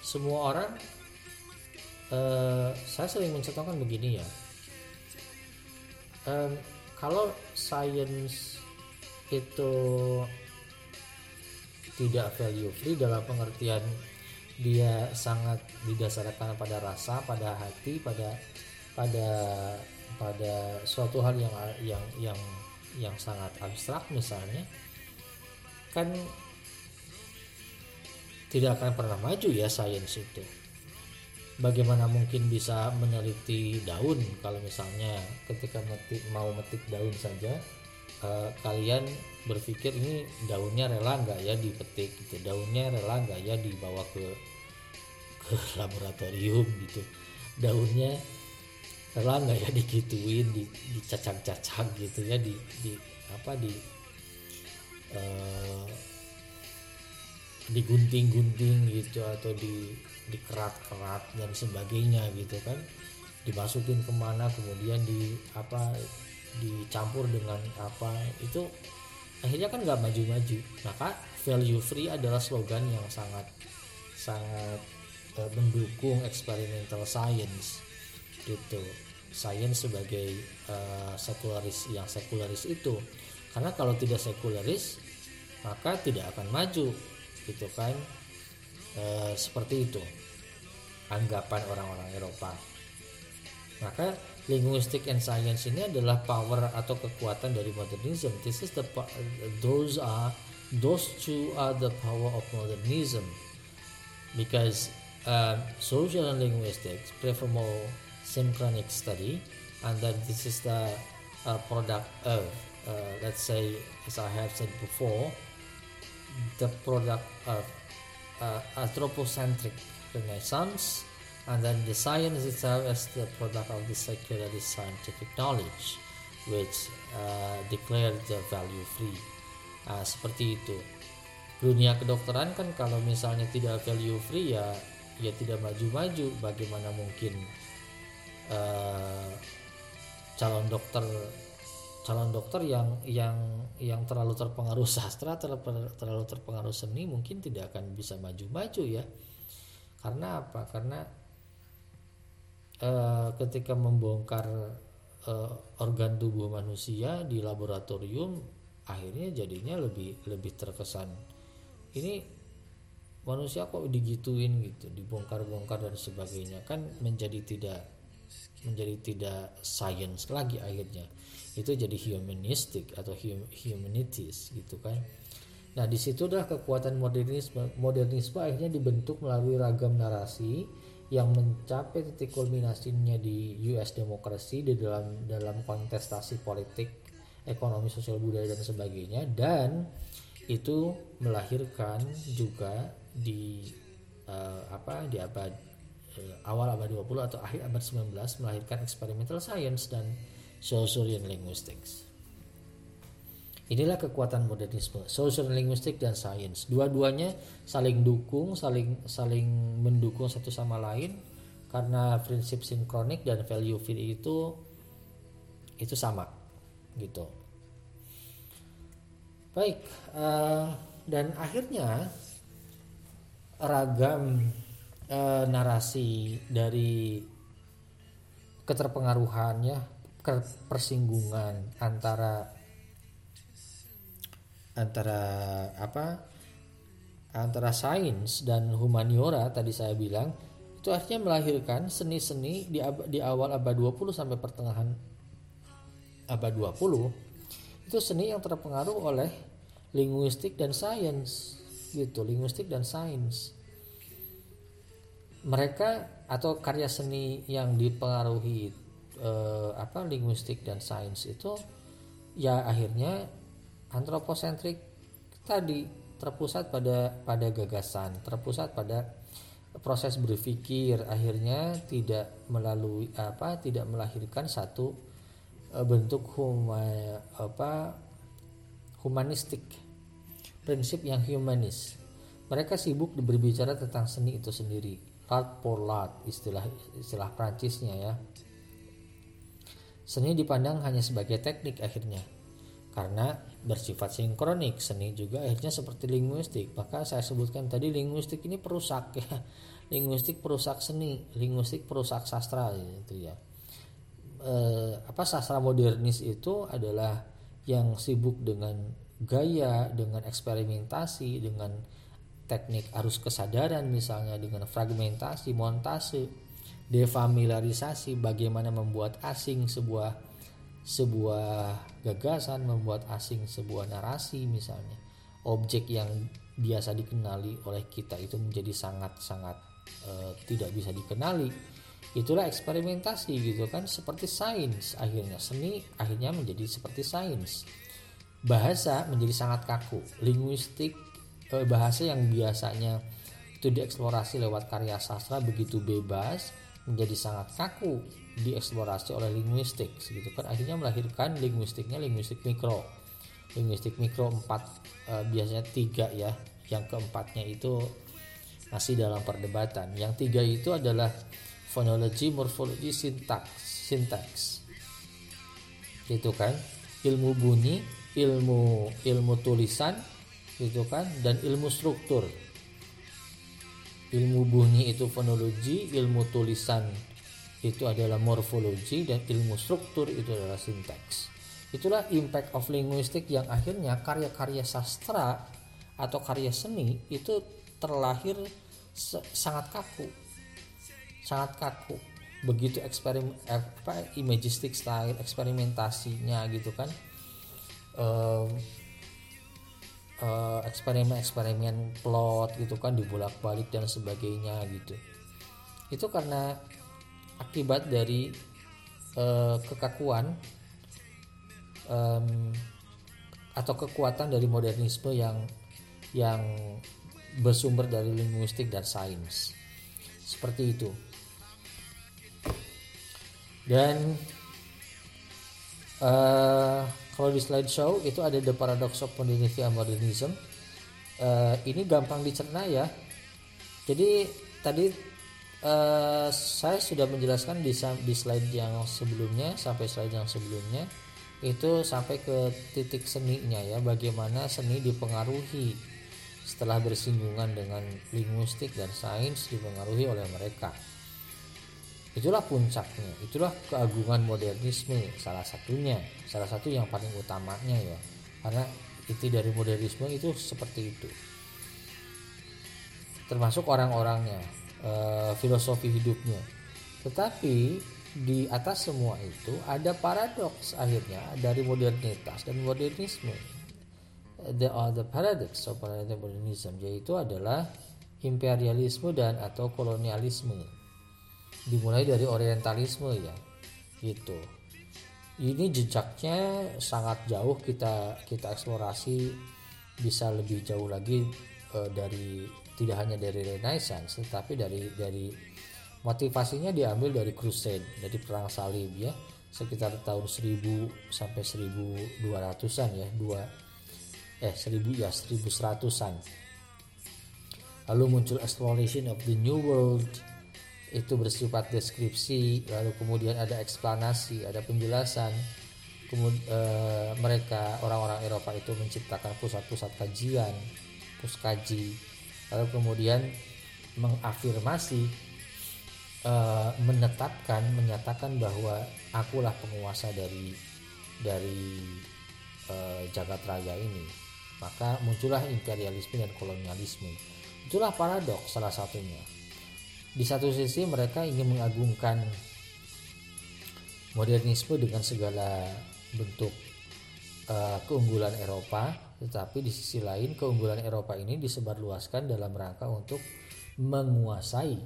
Semua 0.00 0.56
orang 0.56 0.70
uh, 2.08 2.72
saya 2.88 3.08
sering 3.08 3.36
mencontohkan 3.36 3.76
begini 3.76 4.20
ya. 4.20 4.26
Um, 6.28 6.56
kalau 6.96 7.32
sains 7.52 8.60
itu 9.28 9.72
tidak 12.00 12.32
value 12.40 12.72
free 12.72 12.96
dalam 12.96 13.20
pengertian 13.28 13.84
dia 14.58 15.06
sangat 15.14 15.62
didasarkan 15.86 16.58
pada 16.58 16.82
rasa, 16.82 17.22
pada 17.22 17.54
hati, 17.54 18.02
pada 18.02 18.34
pada 18.98 19.28
pada 20.18 20.82
suatu 20.82 21.22
hal 21.22 21.38
yang 21.38 21.54
yang 21.78 22.04
yang 22.18 22.40
yang 22.98 23.14
sangat 23.14 23.54
abstrak 23.62 24.02
misalnya 24.10 24.66
kan 25.94 26.10
tidak 28.48 28.80
akan 28.80 28.92
pernah 28.96 29.18
maju 29.22 29.48
ya 29.52 29.68
sains 29.70 30.18
itu. 30.18 30.42
Bagaimana 31.58 32.06
mungkin 32.06 32.46
bisa 32.46 32.90
meneliti 32.96 33.82
daun? 33.82 34.22
Kalau 34.40 34.62
misalnya 34.62 35.18
ketika 35.50 35.82
metik, 35.90 36.22
mau 36.30 36.54
metik 36.54 36.80
daun 36.86 37.10
saja 37.18 37.50
uh, 38.22 38.48
kalian 38.62 39.04
berpikir 39.48 39.96
ini 39.96 40.28
daunnya 40.44 40.92
rela 40.92 41.16
nggak 41.24 41.40
ya 41.40 41.56
dipetik 41.56 42.12
gitu. 42.20 42.36
Daunnya 42.44 42.92
rela 42.92 43.24
nggak 43.24 43.40
ya 43.40 43.56
dibawa 43.56 44.04
ke 44.12 44.24
ke 45.48 45.56
laboratorium 45.80 46.68
gitu. 46.84 47.00
Daunnya 47.56 48.12
rela 49.16 49.40
nggak 49.40 49.58
ya 49.64 49.70
digituin 49.72 50.46
di 50.52 50.68
dicacang-cacang 50.92 51.88
gitu 51.96 52.20
ya 52.28 52.36
di, 52.36 52.52
di 52.84 52.92
apa 53.32 53.56
di 53.56 53.72
uh, 55.16 55.88
digunting-gunting 57.72 58.88
gitu 58.92 59.24
atau 59.24 59.52
di 59.56 59.96
dikerat-kerat 60.28 61.24
dan 61.40 61.50
sebagainya 61.56 62.28
gitu 62.36 62.60
kan. 62.62 62.76
Dimasukin 63.48 64.04
ke 64.04 64.12
mana 64.12 64.52
kemudian 64.52 65.00
di 65.08 65.32
apa 65.56 65.96
dicampur 66.60 67.24
dengan 67.32 67.60
apa. 67.80 68.12
Itu 68.44 68.68
akhirnya 69.44 69.68
kan 69.70 69.80
nggak 69.82 70.00
maju-maju. 70.02 70.58
Maka 70.86 71.08
value 71.46 71.82
free 71.82 72.08
adalah 72.10 72.42
slogan 72.42 72.84
yang 72.90 73.06
sangat 73.10 73.46
sangat 74.18 74.80
uh, 75.38 75.50
mendukung 75.54 76.20
experimental 76.26 77.06
science 77.06 77.80
gitu. 78.42 78.82
Science 79.28 79.86
sebagai 79.86 80.34
uh, 80.72 81.14
sekularis 81.14 81.92
yang 81.94 82.08
sekularis 82.08 82.66
itu. 82.66 82.98
Karena 83.54 83.72
kalau 83.74 83.96
tidak 83.96 84.20
sekularis 84.20 84.98
maka 85.66 85.98
tidak 85.98 86.30
akan 86.34 86.46
maju 86.54 86.94
gitu 87.48 87.66
kan? 87.74 87.94
E, 88.94 89.34
seperti 89.34 89.88
itu. 89.88 90.02
Anggapan 91.08 91.62
orang-orang 91.72 92.08
Eropa. 92.14 92.52
Maka 93.80 94.12
linguistic 94.48 95.04
and 95.06 95.20
science 95.20 95.68
ini 95.68 95.86
adalah 95.86 96.24
power 96.24 96.72
atau 96.72 96.96
kekuatan 96.96 97.52
dari 97.52 97.70
modernism. 97.76 98.32
This 98.42 98.64
is 98.64 98.72
the 98.72 98.82
those 99.60 100.00
are 100.00 100.32
those 100.80 101.08
two 101.20 101.52
are 101.56 101.76
the 101.76 101.92
power 102.00 102.32
of 102.32 102.44
modernism 102.52 103.24
because 104.36 104.88
uh, 105.24 105.56
social 105.80 106.28
and 106.28 106.40
linguistics 106.40 107.12
prefer 107.20 107.48
more 107.48 107.80
synchronic 108.24 108.88
study 108.92 109.40
and 109.84 109.96
then 110.00 110.16
this 110.28 110.44
is 110.44 110.60
the 110.60 110.92
uh, 111.48 111.56
product 111.68 112.08
of 112.24 112.44
uh, 112.88 112.92
let's 113.24 113.40
say 113.40 113.76
as 114.04 114.20
I 114.20 114.28
have 114.28 114.52
said 114.52 114.68
before 114.80 115.32
the 116.60 116.68
product 116.84 117.24
of 117.48 117.64
uh, 118.40 118.60
anthropocentric 118.76 119.72
renaissance 120.12 121.07
and 121.48 121.64
then 121.64 121.80
the 121.88 121.96
science 121.96 122.44
itself 122.44 122.84
as 122.84 123.08
the 123.16 123.24
product 123.40 123.72
of 123.72 123.80
the 123.88 123.96
secularist 123.96 124.76
scientific 124.76 125.28
knowledge 125.40 125.96
which 126.48 126.92
uh, 127.16 127.56
declared 127.72 128.16
the 128.28 128.40
value 128.52 128.86
free. 128.96 129.16
Uh, 129.88 130.04
seperti 130.04 130.60
itu. 130.60 130.76
Dunia 131.58 131.96
kedokteran 131.96 132.52
kan 132.52 132.68
kalau 132.76 133.00
misalnya 133.02 133.48
tidak 133.48 133.80
value 133.84 134.20
free 134.28 134.52
ya 134.52 134.76
ya 135.18 135.32
tidak 135.40 135.58
maju-maju. 135.64 136.28
Bagaimana 136.44 136.92
mungkin 136.92 137.32
uh, 138.52 139.32
calon 140.36 140.68
dokter 140.68 141.04
calon 142.04 142.30
dokter 142.32 142.64
yang 142.64 143.00
yang 143.04 143.36
yang 143.80 144.04
terlalu 144.04 144.32
terpengaruh 144.32 144.88
sastra 144.88 145.36
terlalu 145.36 146.24
terpengaruh 146.24 146.72
seni 146.72 147.04
mungkin 147.04 147.40
tidak 147.40 147.72
akan 147.72 147.96
bisa 147.96 148.20
maju-maju 148.20 148.82
ya. 148.84 149.04
Karena 149.98 150.44
apa? 150.44 150.68
Karena 150.70 151.02
uh, 152.82 153.34
ketika 153.38 153.74
membongkar 153.74 154.46
uh, 155.26 155.52
organ 155.82 156.16
tubuh 156.18 156.50
manusia 156.50 157.26
di 157.26 157.42
laboratorium 157.42 158.38
akhirnya 158.88 159.44
jadinya 159.44 159.76
lebih 159.76 160.24
lebih 160.24 160.52
terkesan. 160.56 161.12
Ini 161.92 162.24
manusia 163.28 163.68
kok 163.68 163.84
digituin 163.92 164.64
gitu 164.64 164.88
dibongkar-bongkar 164.88 165.84
dan 165.84 165.96
sebagainya. 165.96 166.64
Kan 166.64 166.88
menjadi 167.04 167.44
tidak 167.44 167.80
menjadi 168.64 168.96
tidak 169.04 169.40
science 169.60 170.32
lagi 170.32 170.58
akhirnya. 170.58 171.04
Itu 171.58 171.74
jadi 171.74 171.94
humanistik 172.16 172.96
atau 172.96 173.12
humanities 173.52 174.54
gitu 174.56 174.80
kan. 174.80 174.96
Nah 175.76 175.84
di 175.86 176.00
situlah 176.00 176.48
kekuatan 176.48 176.96
modernisme 176.96 177.76
modernisme 177.76 178.40
akhirnya 178.40 178.72
dibentuk 178.72 179.20
melalui 179.20 179.60
ragam 179.60 179.94
narasi 179.94 180.64
yang 181.08 181.32
mencapai 181.32 182.04
titik 182.04 182.36
kulminasinya 182.36 183.16
di 183.16 183.56
US 183.72 183.96
demokrasi 183.96 184.60
di 184.60 184.76
dalam 184.76 185.24
dalam 185.24 185.64
kontestasi 185.64 186.44
politik, 186.44 186.88
ekonomi, 187.48 187.88
sosial 187.88 188.20
budaya 188.20 188.52
dan 188.52 188.60
sebagainya 188.60 189.20
dan 189.32 189.88
itu 190.48 190.96
melahirkan 191.20 192.00
juga 192.36 192.92
di 193.12 193.68
uh, 194.28 194.68
apa 194.72 195.04
di 195.08 195.20
abad 195.20 195.52
uh, 196.16 196.36
awal 196.48 196.72
abad 196.72 196.88
20 196.88 197.28
atau 197.28 197.38
akhir 197.44 197.68
abad 197.68 197.82
19 197.84 198.16
melahirkan 198.44 198.78
experimental 198.80 199.40
science 199.40 199.92
dan 199.92 200.08
social 200.60 201.04
linguistics. 201.04 202.07
Inilah 203.68 204.00
kekuatan 204.00 204.48
modernisme, 204.48 205.04
social 205.04 205.52
linguistik 205.52 206.00
dan 206.00 206.16
sains. 206.16 206.64
Dua-duanya 206.72 207.36
saling 207.68 208.00
dukung, 208.00 208.56
saling 208.56 209.04
saling 209.04 209.44
mendukung 209.84 210.24
satu 210.24 210.48
sama 210.48 210.80
lain 210.80 211.20
karena 211.68 212.16
prinsip 212.24 212.64
sinkronik 212.64 213.28
dan 213.28 213.44
value 213.44 213.76
free 213.76 214.16
itu 214.16 214.56
itu 215.76 215.92
sama 215.92 216.24
gitu. 216.96 217.28
Baik, 219.52 219.76
uh, 220.16 220.72
dan 221.04 221.36
akhirnya 221.36 222.08
ragam 223.60 224.48
uh, 225.12 225.44
narasi 225.44 226.40
dari 226.48 227.20
keterpengaruhannya 228.64 229.76
persinggungan 230.68 231.80
antara 231.80 232.57
antara 234.78 235.22
apa 235.74 236.22
antara 237.34 237.74
sains 237.74 238.46
dan 238.46 238.70
humaniora 238.70 239.50
tadi 239.50 239.74
saya 239.74 239.98
bilang 239.98 240.30
itu 240.78 240.94
artinya 240.94 241.34
melahirkan 241.34 241.90
seni-seni 241.90 242.70
di, 242.70 242.78
di 243.10 243.18
awal 243.18 243.50
abad 243.58 243.74
20 243.74 244.14
sampai 244.14 244.38
pertengahan 244.38 244.94
abad 246.30 246.52
20 246.54 247.90
itu 247.90 247.98
seni 247.98 248.30
yang 248.30 248.38
terpengaruh 248.38 248.94
oleh 248.94 249.30
linguistik 249.96 250.54
dan 250.54 250.76
sains 250.76 251.58
gitu 251.96 252.20
linguistik 252.20 252.68
dan 252.68 252.84
sains. 252.84 253.56
Mereka 255.48 256.20
atau 256.28 256.60
karya 256.60 256.90
seni 256.90 257.40
yang 257.48 257.80
dipengaruhi 257.80 258.68
eh, 259.16 259.70
apa 259.78 260.04
linguistik 260.04 260.60
dan 260.66 260.84
sains 260.84 261.24
itu 261.24 261.56
ya 262.36 262.68
akhirnya 262.68 263.32
antroposentrik 263.94 264.78
tadi 265.44 265.88
terpusat 266.18 266.68
pada 266.68 267.14
pada 267.24 267.46
gagasan 267.54 268.20
terpusat 268.20 268.74
pada 268.74 269.18
proses 269.80 270.18
berpikir. 270.18 271.06
Akhirnya 271.06 271.78
tidak 271.86 272.48
melalui 272.50 273.08
apa 273.14 273.60
tidak 273.62 273.86
melahirkan 273.86 274.50
satu 274.50 274.92
uh, 275.72 275.84
bentuk 275.86 276.26
huma, 276.36 276.82
apa 277.38 277.94
humanistik. 279.06 279.64
Prinsip 280.66 281.00
yang 281.00 281.24
humanis. 281.24 281.96
Mereka 282.48 282.76
sibuk 282.76 283.16
berbicara 283.16 283.72
tentang 283.76 284.04
seni 284.04 284.36
itu 284.36 284.52
sendiri. 284.52 285.00
Art 285.28 285.60
pour 285.60 285.80
l'art 285.84 286.24
istilah 286.28 286.64
istilah 286.96 287.32
Prancisnya 287.32 287.94
ya. 287.96 288.12
Seni 290.08 290.32
dipandang 290.32 290.80
hanya 290.84 291.04
sebagai 291.04 291.36
teknik 291.40 291.84
akhirnya 291.84 292.20
karena 292.98 293.30
bersifat 293.62 294.10
sinkronik 294.10 294.82
seni 294.82 295.14
juga 295.14 295.46
akhirnya 295.46 295.70
seperti 295.70 296.10
linguistik. 296.10 296.74
Maka 296.74 297.06
saya 297.06 297.22
sebutkan 297.22 297.70
tadi 297.70 297.94
linguistik 297.94 298.42
ini 298.42 298.58
perusak 298.58 299.14
ya. 299.22 299.30
Linguistik 299.94 300.44
perusak 300.44 300.84
seni 300.84 301.30
linguistik 301.38 301.86
perusak 301.86 302.26
sastra 302.28 302.74
itu 302.76 303.24
ya. 303.24 303.32
E, 304.42 304.54
apa 305.00 305.24
sastra 305.24 305.62
modernis 305.62 306.20
itu 306.20 306.68
adalah 306.68 307.24
yang 307.64 307.96
sibuk 307.96 308.42
dengan 308.44 308.76
gaya 309.22 309.88
dengan 309.88 310.26
eksperimentasi 310.26 311.40
dengan 311.40 311.72
teknik 312.44 312.92
arus 313.00 313.16
kesadaran 313.16 313.88
misalnya 313.88 314.36
dengan 314.36 314.68
fragmentasi 314.68 315.56
montase 315.56 316.28
defamiliarisasi 316.92 318.20
bagaimana 318.20 318.68
membuat 318.68 319.16
asing 319.24 319.72
sebuah 319.72 320.27
sebuah 320.88 321.76
gagasan 322.00 322.64
membuat 322.64 323.04
asing 323.12 323.44
sebuah 323.44 323.92
narasi 323.92 324.48
misalnya. 324.48 324.96
Objek 325.44 325.84
yang 325.92 326.08
biasa 326.56 326.96
dikenali 326.96 327.60
oleh 327.68 327.84
kita 327.92 328.16
itu 328.16 328.40
menjadi 328.40 328.72
sangat-sangat 328.72 329.56
e, 330.08 330.12
tidak 330.48 330.72
bisa 330.72 330.88
dikenali. 330.88 331.52
Itulah 332.16 332.48
eksperimentasi 332.48 333.36
gitu 333.36 333.68
kan 333.68 333.84
seperti 333.84 334.24
sains. 334.24 334.96
Akhirnya 334.96 335.36
seni 335.36 335.84
akhirnya 336.00 336.32
menjadi 336.32 336.64
seperti 336.64 337.04
sains. 337.04 337.68
Bahasa 338.40 339.04
menjadi 339.12 339.34
sangat 339.36 339.68
kaku. 339.68 340.00
Linguistik 340.24 340.96
e, 341.52 341.68
bahasa 341.68 342.08
yang 342.08 342.32
biasanya 342.32 343.04
itu 343.60 343.68
dieksplorasi 343.68 344.40
lewat 344.40 344.72
karya 344.72 344.96
sastra 344.96 345.36
begitu 345.44 345.84
bebas 345.84 346.48
menjadi 346.88 347.12
sangat 347.12 347.52
kaku 347.52 348.00
dieksplorasi 348.42 349.14
oleh 349.14 349.30
linguistik 349.34 349.98
gitu 349.98 350.30
kan. 350.34 350.48
Akhirnya 350.50 350.78
melahirkan 350.78 351.38
linguistiknya 351.38 351.98
linguistik 351.98 352.42
mikro. 352.46 352.86
Linguistik 353.56 353.96
mikro 353.96 354.30
empat 354.30 354.62
e, 355.08 355.12
biasanya 355.32 355.64
tiga 355.66 356.06
ya. 356.14 356.30
Yang 356.68 356.84
keempatnya 356.94 357.44
itu 357.48 357.80
masih 358.68 359.00
dalam 359.00 359.24
perdebatan. 359.24 359.96
Yang 359.96 360.26
tiga 360.26 360.42
itu 360.44 360.70
adalah 360.76 361.08
fonologi 361.68 362.28
morfologi 362.30 362.92
sintaks 362.92 363.88
sintaks. 363.88 364.42
Gitu 366.06 366.30
kan. 366.36 366.52
Ilmu 367.02 367.30
bunyi 367.38 367.78
ilmu 368.18 368.90
ilmu 369.06 369.34
tulisan 369.46 369.94
gitu 370.58 370.82
kan 370.90 371.06
dan 371.22 371.38
ilmu 371.38 371.70
struktur. 371.70 372.26
Ilmu 374.08 374.48
bunyi 374.48 374.90
itu 374.90 375.06
fonologi 375.06 375.92
ilmu 375.92 376.26
tulisan 376.32 376.88
itu 377.58 377.90
adalah 377.90 378.22
morfologi 378.22 379.02
dan 379.02 379.26
ilmu 379.26 379.58
struktur 379.58 380.06
itu 380.06 380.30
adalah 380.30 380.58
sinteks. 380.58 381.34
Itulah 381.74 382.06
impact 382.14 382.54
of 382.54 382.70
linguistik 382.70 383.26
yang 383.28 383.44
akhirnya 383.50 383.98
karya-karya 384.00 384.62
sastra 384.62 385.36
atau 385.98 386.22
karya 386.22 386.54
seni 386.54 387.02
itu 387.10 387.42
terlahir 387.82 388.38
sangat 389.34 389.68
kaku. 389.74 390.06
Sangat 391.26 391.58
kaku. 391.58 391.98
Begitu 392.46 392.78
eksperimen 392.78 393.34
apa 393.50 394.14
imagistik 394.14 394.72
style 394.78 395.18
eksperimentasinya 395.18 396.46
gitu 396.54 396.70
kan. 396.72 396.88
Um, 397.98 398.54
eksperimen-eksperimen 400.66 402.02
plot 402.02 402.58
gitu 402.58 402.74
kan 402.78 402.94
dibolak-balik 402.98 403.70
dan 403.70 403.86
sebagainya 403.86 404.66
gitu. 404.66 404.94
Itu 405.94 406.10
karena 406.10 406.58
akibat 407.38 407.86
dari 407.86 408.30
uh, 409.18 409.56
kekakuan 409.62 410.34
um, 411.88 412.52
atau 413.58 413.74
kekuatan 413.74 414.30
dari 414.30 414.46
modernisme 414.46 415.10
yang 415.10 415.42
yang 416.14 416.40
bersumber 417.42 417.86
dari 417.86 418.10
linguistik 418.14 418.70
dan 418.70 418.86
sains. 418.86 419.54
Seperti 420.22 420.62
itu. 420.74 420.90
Dan 423.68 424.16
uh, 426.00 426.80
kalau 427.18 427.30
di 427.34 427.40
slideshow 427.42 428.00
itu 428.06 428.22
ada 428.24 428.40
the 428.40 428.54
paradox 428.54 429.04
of 429.04 429.12
modernity 429.18 429.60
and 429.60 429.74
modernism. 429.76 430.32
Uh, 431.18 431.58
ini 431.66 431.82
gampang 431.82 432.22
dicerna 432.22 432.62
ya. 432.64 432.86
Jadi 433.84 434.24
tadi 434.62 434.86
uh, 435.62 436.28
saya 436.30 436.78
sudah 436.78 437.06
menjelaskan 437.08 437.62
di, 437.62 437.72
di 438.04 438.14
slide 438.14 438.48
yang 438.52 438.84
sebelumnya 438.86 439.54
sampai 439.58 439.86
slide 439.90 440.14
yang 440.14 440.28
sebelumnya 440.28 440.86
itu 441.38 441.86
sampai 441.86 442.18
ke 442.18 442.50
titik 442.74 443.06
seninya 443.06 443.62
ya 443.62 443.78
bagaimana 443.78 444.50
seni 444.50 444.82
dipengaruhi 444.82 445.78
setelah 446.42 446.82
bersinggungan 446.82 447.54
dengan 447.54 447.84
linguistik 448.10 448.74
dan 448.74 448.90
sains 448.90 449.46
dipengaruhi 449.46 450.10
oleh 450.10 450.26
mereka. 450.34 450.74
Itulah 452.18 452.42
puncaknya 452.42 453.14
itulah 453.22 453.54
keagungan 453.70 454.26
modernisme 454.26 454.98
salah 455.22 455.46
satunya 455.46 456.02
salah 456.26 456.50
satu 456.50 456.66
yang 456.66 456.90
paling 456.90 457.12
utamanya 457.14 457.78
ya 457.78 457.98
karena 458.42 458.64
itu 459.06 459.30
dari 459.30 459.54
modernisme 459.54 460.10
itu 460.10 460.34
seperti 460.34 460.90
itu. 460.90 461.08
Termasuk 463.30 463.62
orang-orangnya 463.70 464.42
uh, 464.84 465.32
filosofi 465.38 465.88
hidupnya. 465.90 466.38
Tetapi 467.06 467.56
di 468.18 468.48
atas 468.50 468.90
semua 468.90 469.14
itu 469.20 469.54
ada 469.68 469.94
paradoks 469.94 470.74
akhirnya 470.74 471.22
dari 471.38 471.62
modernitas 471.62 472.42
dan 472.48 472.58
modernisme. 472.64 473.34
The 474.38 474.70
other 474.70 475.02
paradox 475.02 475.66
of 475.66 475.82
modernism 475.82 476.78
yaitu 476.78 477.18
adalah 477.18 477.66
imperialisme 478.22 479.14
dan 479.14 479.38
atau 479.38 479.70
kolonialisme. 479.70 480.56
Dimulai 481.68 482.06
dari 482.06 482.24
orientalisme 482.26 483.12
ya. 483.18 483.34
Gitu. 483.98 484.38
Ini 485.38 485.70
jejaknya 485.70 486.38
sangat 486.82 487.30
jauh 487.30 487.54
kita 487.62 488.18
kita 488.26 488.50
eksplorasi 488.54 489.30
bisa 489.98 490.30
lebih 490.34 490.62
jauh 490.66 490.86
lagi 490.90 491.22
uh, 491.74 491.90
dari 491.90 492.46
tidak 492.78 493.02
hanya 493.02 493.18
dari 493.18 493.42
Renaissance 493.42 494.22
tetapi 494.22 494.54
dari 494.54 494.86
dari 494.94 495.26
motivasinya 496.06 496.70
diambil 496.70 497.18
dari 497.18 497.34
crusade 497.34 497.98
dari 497.98 498.16
perang 498.22 498.46
salib 498.46 498.94
ya. 498.94 499.10
Sekitar 499.48 500.04
tahun 500.04 500.28
1000 500.28 501.10
sampai 501.10 501.42
1200-an 501.42 502.90
ya. 502.94 503.08
Dua 503.18 503.42
eh 504.38 504.54
1000 504.54 505.02
ya 505.02 505.10
1100-an 505.10 506.14
lalu 507.88 508.04
muncul 508.06 508.38
exploration 508.38 509.08
of 509.10 509.18
the 509.24 509.34
new 509.34 509.58
world. 509.58 510.06
Itu 510.88 511.20
bersifat 511.20 511.68
deskripsi 511.68 512.70
lalu 512.70 512.94
kemudian 512.96 513.36
ada 513.36 513.58
eksplanasi 513.58 514.46
ada 514.46 514.62
penjelasan. 514.62 515.32
Kemudian 516.08 516.40
eh, 516.48 517.12
mereka 517.20 517.76
orang-orang 517.84 518.24
Eropa 518.24 518.56
itu 518.56 518.72
menciptakan 518.72 519.36
pusat-pusat 519.42 519.92
kajian 520.00 520.54
puskaji 521.18 521.92
lalu 522.52 522.66
kemudian 522.72 523.20
mengafirmasi 523.98 525.08
uh, 526.24 526.70
menetapkan 526.82 527.62
menyatakan 527.74 528.38
bahwa 528.40 528.82
akulah 529.12 529.52
penguasa 529.58 530.08
dari 530.14 530.54
dari 531.18 531.82
uh, 532.70 533.02
jagat 533.10 533.42
raya 533.44 533.74
ini 533.74 534.28
Maka 534.58 534.98
muncullah 535.06 535.46
imperialisme 535.46 536.18
dan 536.18 536.34
kolonialisme. 536.34 537.06
Itulah 537.70 537.94
paradoks 537.94 538.58
salah 538.58 538.74
satunya. 538.74 539.22
Di 540.10 540.26
satu 540.26 540.50
sisi 540.50 540.82
mereka 540.82 541.22
ingin 541.22 541.46
mengagungkan 541.46 542.18
modernisme 544.18 544.74
dengan 544.82 544.98
segala 545.06 545.62
bentuk 546.10 546.50
uh, 547.46 547.78
keunggulan 547.86 548.34
Eropa, 548.42 548.90
tetapi 549.18 549.58
di 549.62 549.70
sisi 549.74 549.98
lain 549.98 550.38
keunggulan 550.38 550.78
Eropa 550.78 551.18
ini 551.18 551.42
disebarluaskan 551.42 552.30
dalam 552.30 552.54
rangka 552.54 552.86
untuk 552.86 553.18
menguasai 553.78 554.78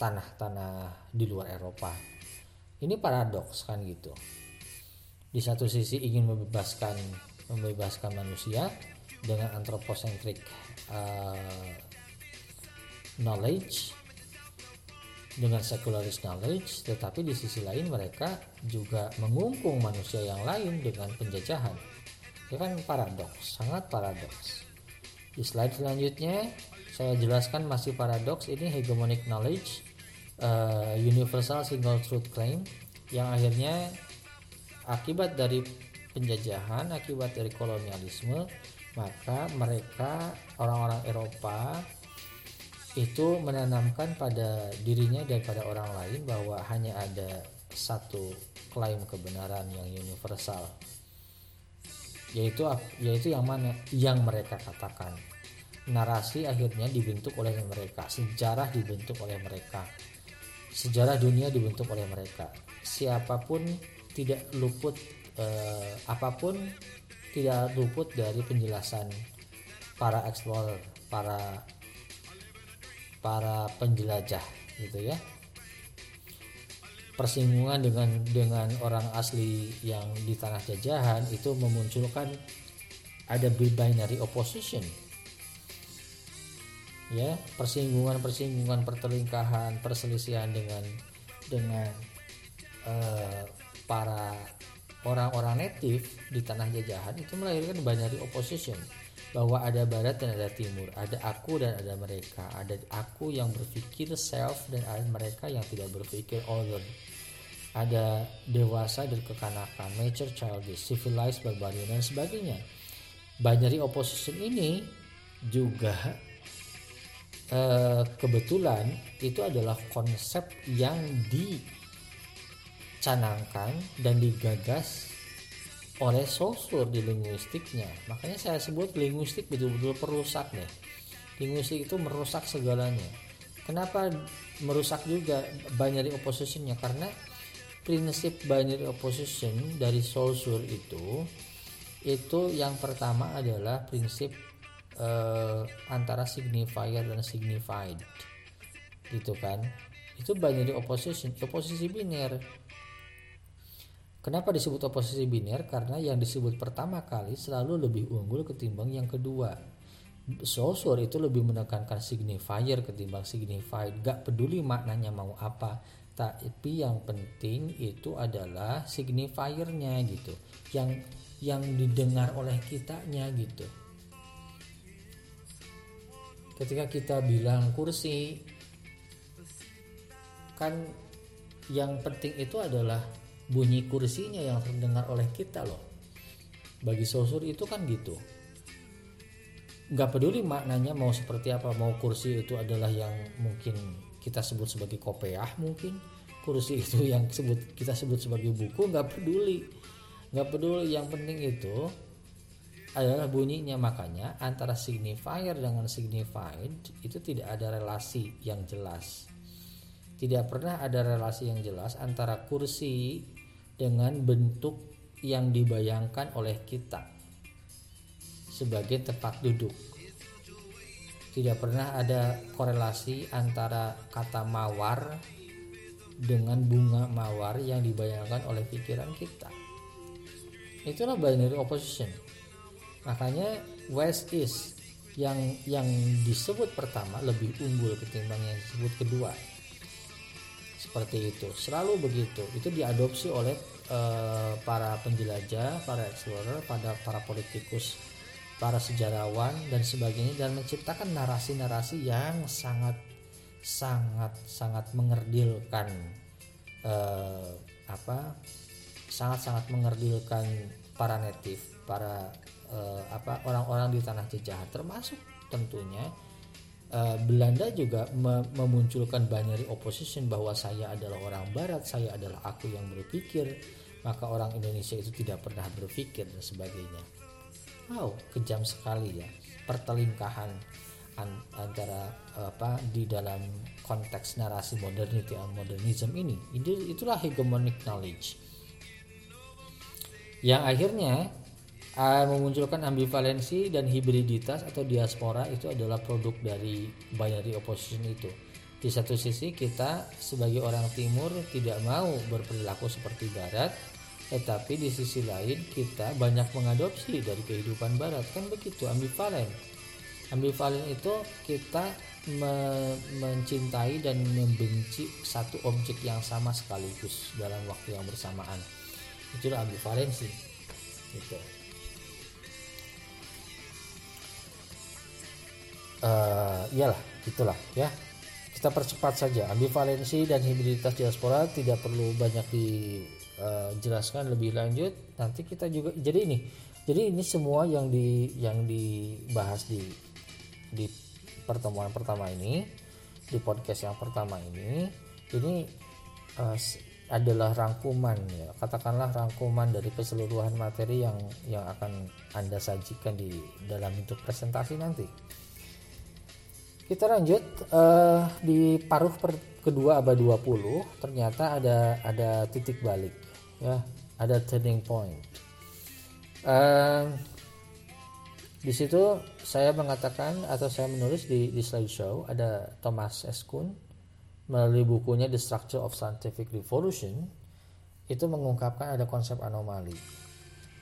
tanah-tanah 0.00 1.12
di 1.12 1.24
luar 1.28 1.52
Eropa. 1.52 1.92
Ini 2.82 2.98
paradoks 2.98 3.68
kan 3.68 3.84
gitu. 3.84 4.10
Di 5.32 5.40
satu 5.40 5.68
sisi 5.68 6.02
ingin 6.02 6.28
membebaskan 6.28 6.96
membebaskan 7.52 8.16
manusia 8.16 8.66
dengan 9.22 9.54
anthropocentric 9.54 10.40
uh, 10.90 11.36
knowledge 13.20 13.94
dengan 15.36 15.64
secularis 15.64 16.20
knowledge, 16.20 16.84
tetapi 16.84 17.24
di 17.24 17.32
sisi 17.32 17.64
lain 17.64 17.88
mereka 17.88 18.36
juga 18.68 19.08
mengungkung 19.16 19.80
manusia 19.80 20.20
yang 20.20 20.44
lain 20.44 20.84
dengan 20.84 21.08
penjajahan. 21.16 21.91
Itu 22.52 22.60
kan 22.60 22.76
paradoks, 22.84 23.56
sangat 23.56 23.88
paradoks. 23.88 24.68
Di 25.32 25.40
slide 25.40 25.72
selanjutnya 25.72 26.52
saya 26.92 27.16
jelaskan 27.16 27.64
masih 27.64 27.96
paradoks 27.96 28.52
ini 28.52 28.68
hegemonic 28.68 29.24
knowledge 29.24 29.80
uh, 30.36 30.92
universal 31.00 31.64
single 31.64 31.96
truth 32.04 32.28
claim 32.28 32.60
yang 33.08 33.32
akhirnya 33.32 33.88
akibat 34.84 35.32
dari 35.32 35.64
penjajahan, 36.12 36.92
akibat 36.92 37.32
dari 37.32 37.48
kolonialisme, 37.48 38.44
maka 39.00 39.48
mereka 39.56 40.36
orang-orang 40.60 41.00
Eropa 41.08 41.80
itu 43.00 43.40
menanamkan 43.40 44.12
pada 44.20 44.68
dirinya 44.84 45.24
dan 45.24 45.40
pada 45.40 45.64
orang 45.64 45.88
lain 45.96 46.28
bahwa 46.28 46.60
hanya 46.68 47.00
ada 47.00 47.48
satu 47.72 48.36
klaim 48.68 49.00
kebenaran 49.08 49.64
yang 49.72 49.88
universal 49.88 50.60
yaitu 52.32 52.64
yaitu 53.00 53.32
yang 53.32 53.44
mana? 53.44 53.72
Yang 53.92 54.18
mereka 54.24 54.56
katakan. 54.60 55.16
Narasi 55.88 56.46
akhirnya 56.46 56.86
dibentuk 56.86 57.34
oleh 57.38 57.58
mereka. 57.66 58.06
Sejarah 58.06 58.70
dibentuk 58.70 59.18
oleh 59.20 59.36
mereka. 59.42 59.82
Sejarah 60.72 61.18
dunia 61.20 61.50
dibentuk 61.52 61.90
oleh 61.90 62.06
mereka. 62.08 62.48
Siapa 62.80 63.42
pun 63.44 63.60
tidak 64.12 64.52
luput 64.56 64.94
eh, 65.36 65.92
apa 66.08 66.32
pun 66.36 66.56
tidak 67.32 67.72
luput 67.76 68.12
dari 68.12 68.40
penjelasan 68.44 69.08
para 69.96 70.24
explorer 70.28 70.76
para 71.08 71.40
para 73.24 73.70
penjelajah 73.80 74.44
gitu 74.76 74.98
ya 75.12 75.16
persinggungan 77.12 77.84
dengan 77.84 78.08
dengan 78.24 78.68
orang 78.80 79.04
asli 79.12 79.68
yang 79.84 80.04
di 80.24 80.32
tanah 80.32 80.60
jajahan 80.64 81.22
itu 81.28 81.52
memunculkan 81.52 82.28
ada 83.28 83.48
binary 83.52 84.16
opposition. 84.20 84.82
Ya 87.12 87.36
persinggungan 87.60 88.24
persinggungan 88.24 88.88
pertelingkahan 88.88 89.84
perselisihan 89.84 90.48
dengan 90.48 90.80
dengan 91.52 91.92
uh, 92.88 93.44
para 93.84 94.32
orang-orang 95.04 95.68
native 95.68 96.08
di 96.32 96.40
tanah 96.40 96.72
jajahan 96.72 97.12
itu 97.20 97.36
melahirkan 97.36 97.84
binary 97.84 98.16
opposition 98.22 98.78
bahwa 99.32 99.64
ada 99.64 99.88
barat 99.88 100.20
dan 100.20 100.36
ada 100.36 100.52
timur, 100.52 100.92
ada 100.92 101.16
aku 101.24 101.56
dan 101.56 101.72
ada 101.80 101.96
mereka, 101.96 102.52
ada 102.52 102.76
aku 102.92 103.32
yang 103.32 103.48
berpikir 103.48 104.12
self 104.12 104.68
dan 104.68 104.84
ada 104.84 105.00
mereka 105.08 105.48
yang 105.48 105.64
tidak 105.72 105.88
berpikir 105.88 106.44
other. 106.44 106.84
Ada 107.72 108.28
dewasa 108.44 109.08
dan 109.08 109.24
kekanakan, 109.24 109.88
nature 109.96 110.28
childish, 110.36 110.92
civilized, 110.92 111.40
barbarian 111.40 111.88
dan 111.88 112.04
sebagainya. 112.04 112.60
Binary 113.40 113.80
opposition 113.80 114.36
ini 114.36 114.84
juga 115.48 115.96
eh, 117.48 118.04
kebetulan 118.20 118.92
itu 119.24 119.40
adalah 119.40 119.80
konsep 119.88 120.52
yang 120.68 121.00
dicanangkan 123.00 123.72
dan 124.04 124.20
digagas 124.20 125.11
oleh 126.00 126.24
sosur 126.24 126.88
di 126.88 127.04
linguistiknya. 127.04 127.90
Makanya 128.08 128.38
saya 128.40 128.58
sebut 128.62 128.96
linguistik 128.96 129.50
betul-betul 129.52 129.92
perusak 129.98 130.48
nih 130.56 130.70
linguistik 131.42 131.90
itu 131.90 131.98
merusak 131.98 132.46
segalanya. 132.46 133.10
Kenapa 133.66 134.10
merusak 134.62 135.06
juga 135.06 135.42
binary 135.74 136.14
oppositionnya? 136.14 136.78
Karena 136.78 137.10
prinsip 137.82 138.46
binary 138.46 138.86
opposition 138.86 139.54
dari 139.78 140.02
sosur 140.02 140.62
itu 140.62 141.26
itu 142.02 142.40
yang 142.50 142.74
pertama 142.82 143.30
adalah 143.38 143.86
prinsip 143.86 144.34
uh, 144.98 145.62
antara 145.90 146.26
signifier 146.26 147.06
dan 147.06 147.22
signified. 147.22 147.98
Gitu 149.10 149.34
kan? 149.38 149.62
Itu 150.18 150.34
binary 150.34 150.74
opposition 150.74 151.34
oposisi 151.38 151.86
biner 151.86 152.38
Kenapa 154.22 154.54
disebut 154.54 154.86
oposisi 154.86 155.26
biner? 155.26 155.66
Karena 155.66 155.98
yang 155.98 156.14
disebut 156.14 156.54
pertama 156.54 157.02
kali 157.02 157.34
selalu 157.34 157.90
lebih 157.90 158.06
unggul 158.06 158.46
ketimbang 158.46 158.94
yang 158.94 159.10
kedua. 159.10 159.50
Saussure 160.46 161.02
itu 161.02 161.18
lebih 161.18 161.42
menekankan 161.42 161.98
signifier 161.98 162.86
ketimbang 162.86 163.26
signified. 163.26 163.98
Gak 163.98 164.22
peduli 164.22 164.62
maknanya 164.62 165.10
mau 165.10 165.34
apa, 165.42 165.82
tapi 166.14 166.86
yang 166.86 167.02
penting 167.02 167.74
itu 167.74 168.14
adalah 168.14 168.86
signifiernya 168.86 169.98
gitu. 170.06 170.34
Yang 170.70 171.02
yang 171.42 171.62
didengar 171.74 172.30
oleh 172.38 172.54
kitanya 172.62 173.26
gitu. 173.34 173.66
Ketika 176.54 176.86
kita 176.86 177.18
bilang 177.26 177.74
kursi, 177.74 178.38
kan 180.54 180.78
yang 181.66 181.98
penting 182.06 182.38
itu 182.38 182.62
adalah 182.62 183.02
bunyi 183.52 183.84
kursinya 183.84 184.40
yang 184.40 184.64
terdengar 184.64 185.04
oleh 185.12 185.28
kita 185.28 185.60
loh. 185.68 185.92
Bagi 186.80 187.04
sosur 187.04 187.44
itu 187.44 187.68
kan 187.68 187.84
gitu. 187.84 188.16
Nggak 189.92 190.08
peduli 190.08 190.40
maknanya 190.40 190.96
mau 190.96 191.12
seperti 191.12 191.52
apa 191.52 191.76
mau 191.76 191.92
kursi 192.00 192.40
itu 192.40 192.56
adalah 192.56 192.88
yang 192.88 193.12
mungkin 193.44 193.76
kita 194.24 194.40
sebut 194.40 194.64
sebagai 194.64 194.96
kopiah 194.96 195.52
mungkin. 195.60 196.00
Kursi 196.40 196.80
itu 196.80 197.04
yang 197.12 197.28
sebut 197.28 197.76
kita 197.76 197.92
sebut 197.92 198.16
sebagai 198.16 198.56
buku 198.56 198.88
nggak 198.88 199.20
peduli. 199.20 199.68
Nggak 200.32 200.48
peduli 200.48 200.96
yang 200.96 201.12
penting 201.12 201.44
itu 201.44 201.92
adalah 202.96 203.28
bunyinya. 203.28 203.76
Makanya 203.76 204.40
antara 204.40 204.72
signifier 204.72 205.54
dengan 205.60 205.84
signified 205.92 206.88
itu 207.04 207.20
tidak 207.20 207.52
ada 207.52 207.76
relasi 207.76 208.32
yang 208.40 208.64
jelas. 208.64 209.28
Tidak 210.16 210.46
pernah 210.46 210.78
ada 210.78 211.02
relasi 211.02 211.50
yang 211.50 211.60
jelas 211.60 211.98
antara 211.98 212.46
kursi 212.46 213.26
dengan 213.82 214.14
bentuk 214.22 214.78
yang 215.26 215.50
dibayangkan 215.50 216.38
oleh 216.38 216.62
kita 216.62 217.02
sebagai 218.46 219.10
tempat 219.10 219.42
duduk. 219.42 219.74
Tidak 221.34 221.58
pernah 221.58 221.98
ada 221.98 222.38
korelasi 222.54 223.26
antara 223.34 223.98
kata 224.14 224.46
mawar 224.46 225.18
dengan 226.14 226.62
bunga 226.62 227.10
mawar 227.10 227.58
yang 227.58 227.82
dibayangkan 227.82 228.46
oleh 228.46 228.62
pikiran 228.70 229.10
kita. 229.18 229.50
Itulah 230.86 231.18
binary 231.18 231.58
opposition. 231.58 232.06
Makanya 233.02 233.66
West 233.90 234.30
East 234.30 234.78
yang 235.18 235.58
yang 235.66 235.88
disebut 236.22 236.70
pertama 236.78 237.18
lebih 237.26 237.50
unggul 237.58 237.98
ketimbang 237.98 238.38
yang 238.38 238.56
disebut 238.62 238.92
kedua 239.02 239.32
seperti 240.92 241.32
itu. 241.32 241.48
Selalu 241.56 242.04
begitu. 242.04 242.44
Itu 242.52 242.68
diadopsi 242.68 243.32
oleh 243.32 243.56
Eh, 243.92 244.54
para 244.64 244.96
penjelajah, 245.04 245.84
para 245.84 246.08
explorer, 246.08 246.64
pada 246.64 246.96
para 247.04 247.20
politikus, 247.28 248.00
para 248.56 248.80
sejarawan 248.80 249.52
dan 249.68 249.84
sebagainya 249.84 250.38
dan 250.38 250.56
menciptakan 250.56 251.12
narasi-narasi 251.12 252.00
yang 252.00 252.48
sangat 252.48 252.96
sangat 253.60 254.32
sangat 254.48 254.88
mengerdilkan 254.96 255.92
uh, 256.88 257.52
apa 257.84 258.32
sangat-sangat 259.12 259.68
mengerdilkan 259.68 260.72
para 260.96 261.20
native, 261.20 261.60
para 261.84 262.32
uh, 262.72 263.02
apa 263.12 263.44
orang-orang 263.44 263.92
di 263.92 264.00
tanah 264.00 264.24
jajahan 264.24 264.72
termasuk 264.72 265.20
tentunya 265.52 266.08
uh, 266.92 267.16
Belanda 267.24 267.72
juga 267.72 268.06
memunculkan 268.54 269.26
binary 269.26 269.66
opposition 269.66 270.28
bahwa 270.28 270.52
saya 270.52 270.92
adalah 270.92 271.18
orang 271.18 271.48
barat, 271.50 271.82
saya 271.88 272.14
adalah 272.14 272.44
aku 272.44 272.70
yang 272.70 272.84
berpikir, 272.92 273.58
maka 274.04 274.28
orang 274.28 274.52
Indonesia 274.54 275.00
itu 275.00 275.10
tidak 275.24 275.42
pernah 275.42 275.66
berpikir 275.74 276.28
dan 276.28 276.42
sebagainya. 276.42 277.02
wow 277.92 278.14
kejam 278.30 278.62
sekali 278.62 279.20
ya 279.20 279.28
pertelingkahan 279.66 280.50
antara 281.54 282.08
apa 282.34 282.80
di 282.88 283.04
dalam 283.04 283.44
konteks 283.84 284.40
narasi 284.40 284.80
modernity 284.80 285.36
dan 285.36 285.52
modernism 285.52 286.10
ini. 286.16 286.40
Itulah 286.88 287.20
hegemonic 287.20 287.84
knowledge. 287.84 288.40
Yang 290.42 290.62
akhirnya 290.66 291.14
uh, 291.96 292.24
memunculkan 292.28 292.80
ambivalensi 292.84 293.68
dan 293.68 293.84
hibriditas 293.84 294.64
atau 294.64 294.84
diaspora 294.86 295.48
itu 295.48 295.68
adalah 295.68 296.00
produk 296.00 296.32
dari 296.40 296.88
binary 297.12 297.52
opposition 297.56 298.04
itu. 298.08 298.30
Di 298.82 298.90
satu 298.90 299.14
sisi 299.14 299.54
kita 299.54 300.10
sebagai 300.18 300.58
orang 300.58 300.90
timur 300.98 301.30
tidak 301.54 301.78
mau 301.86 302.10
berperilaku 302.26 302.90
seperti 302.90 303.30
barat 303.30 303.70
tetapi 304.32 304.80
di 304.80 304.88
sisi 304.88 305.20
lain 305.28 305.60
kita 305.76 306.16
banyak 306.16 306.48
mengadopsi 306.56 307.20
dari 307.20 307.44
kehidupan 307.44 308.00
barat. 308.00 308.24
Kan 308.32 308.48
begitu 308.48 308.88
ambivalen 308.88 309.46
ambivalen 310.32 310.82
itu 310.88 311.12
kita 311.44 311.92
me 312.40 312.54
mencintai 313.20 314.00
dan 314.00 314.16
membenci 314.24 315.04
satu 315.20 315.60
objek 315.68 316.00
yang 316.00 316.18
sama 316.24 316.50
sekaligus 316.50 317.36
dalam 317.36 317.60
waktu 317.68 317.94
yang 317.94 318.02
bersamaan. 318.08 318.58
Itulah 319.36 319.62
ambivalensi. 319.62 320.26
Gitu 321.12 321.61
uh, 326.02 326.62
iyalah 326.74 326.98
gitulah 327.24 327.56
ya. 327.78 327.88
Kita 328.52 328.68
percepat 328.68 329.14
saja. 329.16 329.48
Ambivalensi 329.50 330.28
dan 330.28 330.44
hibriditas 330.44 330.94
diaspora 330.94 331.48
tidak 331.50 331.82
perlu 331.82 332.14
banyak 332.14 332.46
di 332.52 332.66
uh, 333.40 333.74
jelaskan 333.80 334.30
lebih 334.30 334.54
lanjut. 334.54 334.92
Nanti 335.18 335.42
kita 335.42 335.66
juga 335.72 335.90
jadi 335.96 336.28
ini 336.28 336.38
jadi 336.82 337.14
ini 337.14 337.22
semua 337.22 337.62
yang 337.64 337.88
di 337.88 338.34
yang 338.42 338.66
dibahas 338.66 339.70
di 339.70 339.82
di 340.74 340.86
pertemuan 341.46 341.94
pertama 341.94 342.26
ini 342.26 342.66
di 343.30 343.38
podcast 343.38 343.86
yang 343.86 343.96
pertama 343.96 344.38
ini 344.42 344.90
ini 345.32 345.64
uh, 346.38 346.58
adalah 347.12 347.52
rangkuman 347.54 348.18
ya. 348.30 348.50
Katakanlah 348.58 349.10
rangkuman 349.14 349.74
dari 349.74 349.90
keseluruhan 349.90 350.54
materi 350.54 351.02
yang 351.02 351.18
yang 351.46 351.66
akan 351.66 352.08
anda 352.34 352.62
sajikan 352.62 353.14
di 353.18 353.30
dalam 353.66 353.90
bentuk 353.96 354.18
presentasi 354.22 354.78
nanti 354.78 355.06
kita 356.92 357.08
lanjut 357.08 357.40
uh, 357.72 358.28
di 358.44 358.76
paruh 358.84 359.16
per, 359.16 359.32
kedua 359.64 360.04
abad 360.04 360.12
20 360.12 361.00
ternyata 361.00 361.56
ada 361.56 361.96
ada 362.04 362.44
titik 362.52 362.84
balik 362.84 363.16
ya. 363.64 363.80
Ada 364.20 364.44
turning 364.44 364.84
point. 364.84 365.24
Uh, 366.44 367.16
di 368.60 368.70
situ 368.70 369.18
saya 369.40 369.72
mengatakan 369.72 370.44
atau 370.46 370.68
saya 370.68 370.86
menulis 370.92 371.26
di, 371.26 371.48
di 371.48 371.64
slideshow 371.64 372.28
ada 372.28 372.76
Thomas 372.84 373.24
S. 373.24 373.42
Kuhn 373.48 373.72
melalui 374.52 374.84
bukunya 374.84 375.32
The 375.32 375.40
Structure 375.40 375.80
of 375.80 375.96
Scientific 375.96 376.52
Revolution. 376.52 377.24
Itu 378.04 378.28
mengungkapkan 378.28 379.00
ada 379.00 379.08
konsep 379.08 379.40
anomali. 379.40 379.96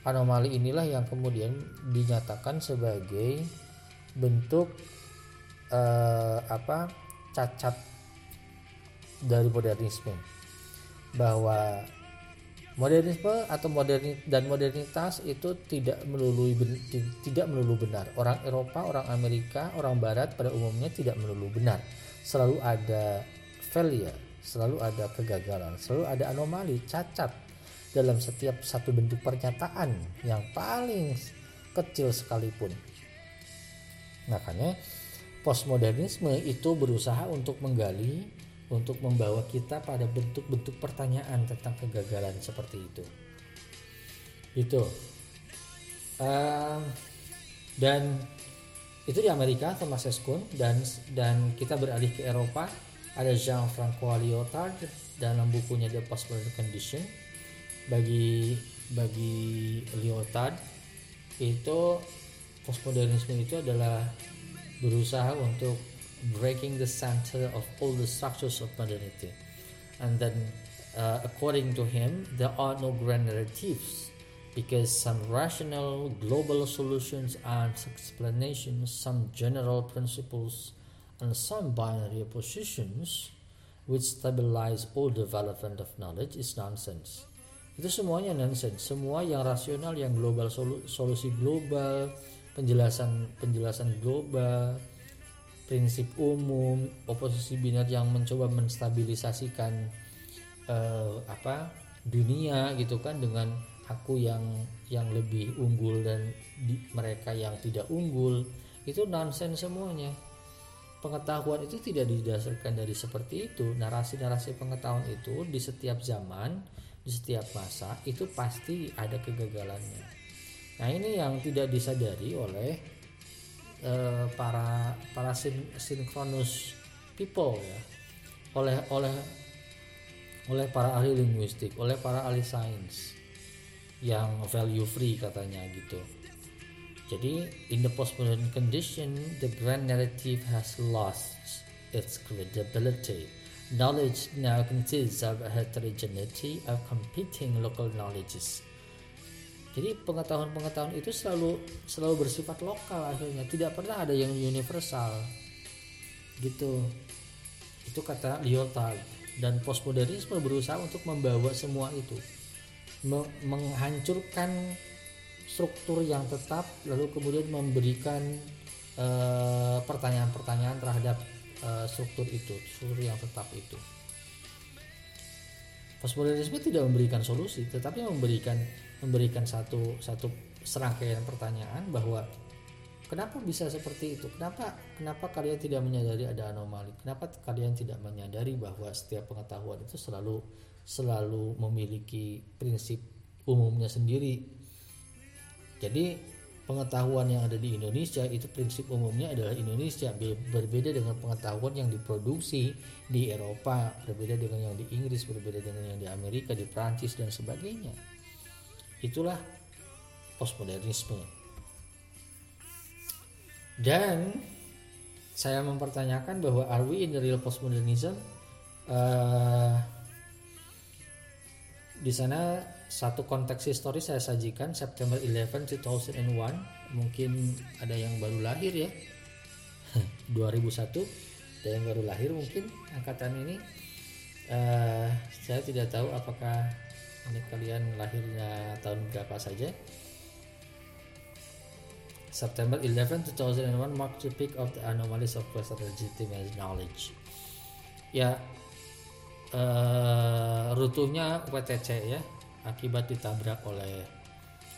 Anomali 0.03 0.59
inilah 0.59 0.83
yang 0.83 1.07
kemudian 1.07 1.55
dinyatakan 1.89 2.59
sebagai 2.59 3.47
bentuk 4.13 4.69
uh, 5.71 6.39
apa 6.45 6.91
cacat 7.33 7.75
dari 9.23 9.49
modernisme. 9.49 10.13
Bahwa 11.15 11.83
modernisme 12.79 13.35
atau 13.51 13.67
moderni 13.67 14.19
dan 14.27 14.47
modernitas 14.47 15.23
itu 15.27 15.55
tidak 15.67 16.03
melulu 16.07 16.51
tidak 17.23 17.45
melulu 17.47 17.87
benar. 17.87 18.11
Orang 18.15 18.39
Eropa 18.43 18.87
orang 18.87 19.07
Amerika 19.11 19.71
orang 19.79 19.99
Barat 19.99 20.35
pada 20.35 20.51
umumnya 20.51 20.91
tidak 20.91 21.15
melulu 21.19 21.51
benar. 21.51 21.79
Selalu 22.21 22.59
ada 22.61 23.25
failure 23.71 24.31
selalu 24.41 24.81
ada 24.81 25.05
kegagalan 25.13 25.77
selalu 25.77 26.03
ada 26.09 26.33
anomali 26.33 26.81
cacat 26.89 27.29
dalam 27.93 28.17
setiap 28.17 28.63
satu 28.65 28.89
bentuk 28.89 29.21
pernyataan 29.21 29.93
yang 30.25 30.41
paling 30.55 31.13
kecil 31.75 32.09
sekalipun. 32.09 32.71
Makanya 34.31 34.75
postmodernisme 35.41 36.31
itu 36.45 36.77
berusaha 36.77 37.25
untuk 37.29 37.57
menggali 37.61 38.25
untuk 38.71 39.03
membawa 39.03 39.43
kita 39.51 39.83
pada 39.83 40.07
bentuk-bentuk 40.07 40.79
pertanyaan 40.79 41.43
tentang 41.43 41.75
kegagalan 41.75 42.33
seperti 42.39 42.77
itu. 42.79 43.03
Itu. 44.55 44.83
Uh, 46.21 46.79
dan 47.75 48.15
itu 49.09 49.19
di 49.19 49.27
Amerika 49.27 49.75
Thomas 49.75 50.07
S. 50.07 50.23
Kuhn 50.23 50.39
dan 50.55 50.79
dan 51.11 51.51
kita 51.59 51.75
beralih 51.75 52.13
ke 52.15 52.23
Eropa 52.23 52.69
ada 53.17 53.33
Jean 53.35 53.67
Francois 53.67 54.23
Lyotard 54.23 54.77
dalam 55.19 55.51
bukunya 55.51 55.91
The 55.91 56.05
Postmodern 56.07 56.53
Condition 56.55 57.03
bagi 57.91 58.55
bagi 58.95 59.81
Lyotard 59.99 60.55
itu 61.41 61.97
postmodernisme 62.63 63.33
itu 63.41 63.57
adalah 63.59 64.05
berusaha 64.81 65.37
untuk 65.37 65.77
breaking 66.37 66.77
the 66.77 66.89
center 66.89 67.49
of 67.53 67.65
all 67.79 67.93
the 67.93 68.05
structures 68.05 68.61
of 68.61 68.69
modernity. 68.77 69.29
And 70.01 70.17
then, 70.17 70.33
uh, 70.97 71.21
according 71.23 71.73
to 71.77 71.85
him, 71.85 72.25
there 72.37 72.53
are 72.57 72.77
no 72.77 72.91
grand 72.91 73.25
narratives 73.29 74.09
because 74.53 74.91
some 74.91 75.17
rational 75.29 76.09
global 76.19 76.67
solutions 76.67 77.37
and 77.45 77.73
explanations, 77.87 78.91
some 78.91 79.29
general 79.33 79.81
principles, 79.81 80.73
and 81.21 81.37
some 81.37 81.71
binary 81.71 82.21
oppositions 82.21 83.31
which 83.85 84.01
stabilize 84.01 84.87
all 84.95 85.09
development 85.09 85.79
of 85.79 85.87
knowledge 85.97 86.35
is 86.35 86.57
nonsense. 86.57 87.25
Itu 87.79 87.87
semuanya 87.87 88.35
nonsense. 88.35 88.83
Semua 88.83 89.23
yang 89.23 89.41
rasional, 89.41 89.95
yang 89.95 90.13
global, 90.13 90.51
solusi 90.85 91.31
global, 91.39 92.11
penjelasan 92.51 93.31
penjelasan 93.39 93.99
global, 94.03 94.75
prinsip 95.67 96.11
umum 96.19 96.83
oposisi 97.07 97.55
biner 97.55 97.87
yang 97.87 98.11
mencoba 98.11 98.51
menstabilisasikan 98.51 99.87
uh, 100.67 101.23
apa 101.31 101.71
dunia 102.03 102.75
gitu 102.75 102.99
kan 102.99 103.21
dengan 103.23 103.55
aku 103.87 104.19
yang 104.19 104.43
yang 104.91 105.07
lebih 105.15 105.55
unggul 105.55 106.03
dan 106.03 106.27
di, 106.59 106.75
mereka 106.91 107.31
yang 107.31 107.55
tidak 107.63 107.87
unggul 107.87 108.43
itu 108.83 109.07
nonsens 109.07 109.63
semuanya. 109.63 110.11
Pengetahuan 111.01 111.65
itu 111.65 111.81
tidak 111.81 112.13
didasarkan 112.13 112.77
dari 112.77 112.93
seperti 112.93 113.49
itu. 113.49 113.73
Narasi-narasi 113.73 114.53
pengetahuan 114.53 115.01
itu 115.09 115.49
di 115.49 115.57
setiap 115.57 115.97
zaman 115.97 116.61
di 117.01 117.09
setiap 117.09 117.41
masa 117.57 117.97
itu 118.05 118.29
pasti 118.29 118.93
ada 118.93 119.17
kegagalannya 119.17 120.20
nah 120.81 120.89
ini 120.89 121.21
yang 121.21 121.37
tidak 121.45 121.69
disadari 121.69 122.33
oleh 122.33 122.73
uh, 123.85 124.25
para 124.33 124.97
para 125.13 125.29
sin 125.37 125.69
sinkronus 125.77 126.73
people 127.13 127.61
ya. 127.61 127.79
Oleh 128.57 128.81
oleh 128.89 129.13
oleh 130.49 130.67
para 130.73 130.97
ahli 130.97 131.13
linguistik 131.21 131.77
oleh 131.77 131.95
para 132.01 132.25
ahli 132.25 132.41
sains 132.41 133.13
yang 134.01 134.41
value 134.49 134.89
free 134.89 135.21
katanya 135.21 135.61
gitu. 135.69 136.01
Jadi 137.13 137.45
in 137.69 137.85
the 137.85 137.91
postmodern 137.93 138.49
condition 138.49 139.13
the 139.37 139.53
grand 139.61 139.85
narrative 139.85 140.41
has 140.49 140.81
lost 140.81 141.37
its 141.93 142.17
credibility. 142.17 143.29
Knowledge 143.71 144.33
now 144.35 144.65
consists 144.67 145.23
of 145.23 145.39
a 145.45 145.47
heterogeneity 145.47 146.59
of 146.67 146.81
competing 146.91 147.55
local 147.63 147.87
knowledges 147.95 148.59
jadi 149.71 149.95
pengetahuan-pengetahuan 150.03 150.91
itu 150.99 151.15
selalu 151.15 151.55
selalu 151.87 152.27
bersifat 152.27 152.59
lokal 152.59 153.07
akhirnya. 153.07 153.47
Tidak 153.47 153.71
pernah 153.71 154.03
ada 154.03 154.11
yang 154.11 154.31
universal. 154.35 155.15
Gitu. 156.43 156.83
Itu 157.87 158.03
kata 158.03 158.43
Lyotard 158.43 158.99
dan 159.39 159.63
postmodernisme 159.63 160.43
berusaha 160.43 160.75
untuk 160.75 160.99
membawa 161.07 161.55
semua 161.55 161.87
itu. 161.95 162.19
Menghancurkan 163.47 164.75
struktur 165.47 166.03
yang 166.03 166.27
tetap 166.27 166.67
lalu 166.87 167.07
kemudian 167.11 167.47
memberikan 167.47 168.21
eh, 168.95 169.79
pertanyaan-pertanyaan 169.83 170.77
uh, 170.79 170.83
terhadap 170.83 171.17
uh, 171.65 171.85
struktur 171.89 172.23
itu 172.29 172.55
struktur 172.71 172.99
yang 173.01 173.17
tetap 173.19 173.47
itu. 173.51 173.75
Postmodernisme 175.99 176.61
tidak 176.61 176.87
memberikan 176.87 177.25
solusi 177.25 177.67
tetapi 177.67 178.05
memberikan 178.05 178.55
memberikan 179.01 179.43
satu 179.49 179.97
satu 179.97 180.29
serangkaian 180.61 181.25
pertanyaan 181.25 181.89
bahwa 181.89 182.21
kenapa 183.09 183.41
bisa 183.41 183.67
seperti 183.67 184.15
itu? 184.17 184.29
Kenapa 184.37 184.77
kenapa 184.95 185.33
kalian 185.33 185.57
tidak 185.57 185.81
menyadari 185.81 186.29
ada 186.29 186.53
anomali? 186.53 186.93
Kenapa 187.01 187.27
kalian 187.41 187.73
tidak 187.73 187.97
menyadari 187.99 188.53
bahwa 188.55 188.93
setiap 188.93 189.27
pengetahuan 189.27 189.81
itu 189.81 189.97
selalu 189.97 190.39
selalu 190.85 191.57
memiliki 191.57 192.45
prinsip 192.61 193.01
umumnya 193.49 193.89
sendiri? 193.89 194.45
Jadi 195.81 196.13
pengetahuan 196.69 197.25
yang 197.25 197.41
ada 197.41 197.57
di 197.57 197.73
Indonesia 197.73 198.21
itu 198.29 198.45
prinsip 198.53 198.85
umumnya 198.93 199.33
adalah 199.33 199.57
Indonesia. 199.57 200.13
Berbeda 200.53 200.93
dengan 200.93 201.17
pengetahuan 201.17 201.73
yang 201.73 201.89
diproduksi 201.89 202.69
di 203.09 203.33
Eropa 203.33 203.97
berbeda 204.05 204.37
dengan 204.37 204.71
yang 204.71 204.75
di 204.77 204.85
Inggris 204.93 205.25
berbeda 205.25 205.57
dengan 205.57 205.89
yang 205.89 205.99
di 205.99 206.05
Amerika 206.07 206.53
di 206.53 206.69
Prancis 206.69 207.17
dan 207.17 207.33
sebagainya 207.33 208.10
itulah 209.01 209.37
postmodernisme. 210.37 211.17
Dan 213.81 214.37
saya 215.33 215.65
mempertanyakan 215.65 216.37
bahwa 216.37 216.69
are 216.69 216.85
we 216.85 217.01
in 217.01 217.13
the 217.13 217.21
real 217.21 217.41
postmodernism? 217.41 218.13
Uh, 218.85 219.77
di 222.01 222.09
sana 222.09 222.61
satu 222.89 223.25
konteks 223.29 223.69
historis 223.69 224.09
saya 224.09 224.21
sajikan 224.21 224.73
September 224.73 225.21
11 225.21 225.81
2001 225.85 226.97
mungkin 226.97 227.55
ada 227.81 227.93
yang 227.93 228.17
baru 228.21 228.41
lahir 228.41 228.73
ya. 228.73 228.89
2001 230.37 231.61
ada 231.61 231.69
yang 231.69 231.85
baru 231.85 232.01
lahir 232.05 232.29
mungkin 232.33 232.69
angkatan 232.97 233.33
ini. 233.45 233.55
Uh, 234.51 235.07
saya 235.31 235.63
tidak 235.63 235.87
tahu 235.93 236.11
apakah 236.11 236.67
ini 237.29 237.39
kalian 237.53 237.83
lahirnya 238.01 238.73
tahun 238.81 238.99
berapa 239.13 239.35
saja 239.37 239.69
September 242.31 242.79
11 242.79 243.35
2001 243.35 243.75
marked 243.93 244.23
the 244.23 244.31
peak 244.33 244.55
of 244.57 244.71
the 244.73 244.81
anomalies 244.87 245.37
of 245.37 245.45
Western 245.53 245.83
legitimate 245.83 246.49
knowledge 246.57 247.13
ya 248.15 248.39
uh, 249.53 250.73
runtuhnya 250.73 251.43
WTC 251.47 251.89
ya 252.07 252.21
akibat 252.65 253.09
ditabrak 253.09 253.61
oleh 253.67 254.05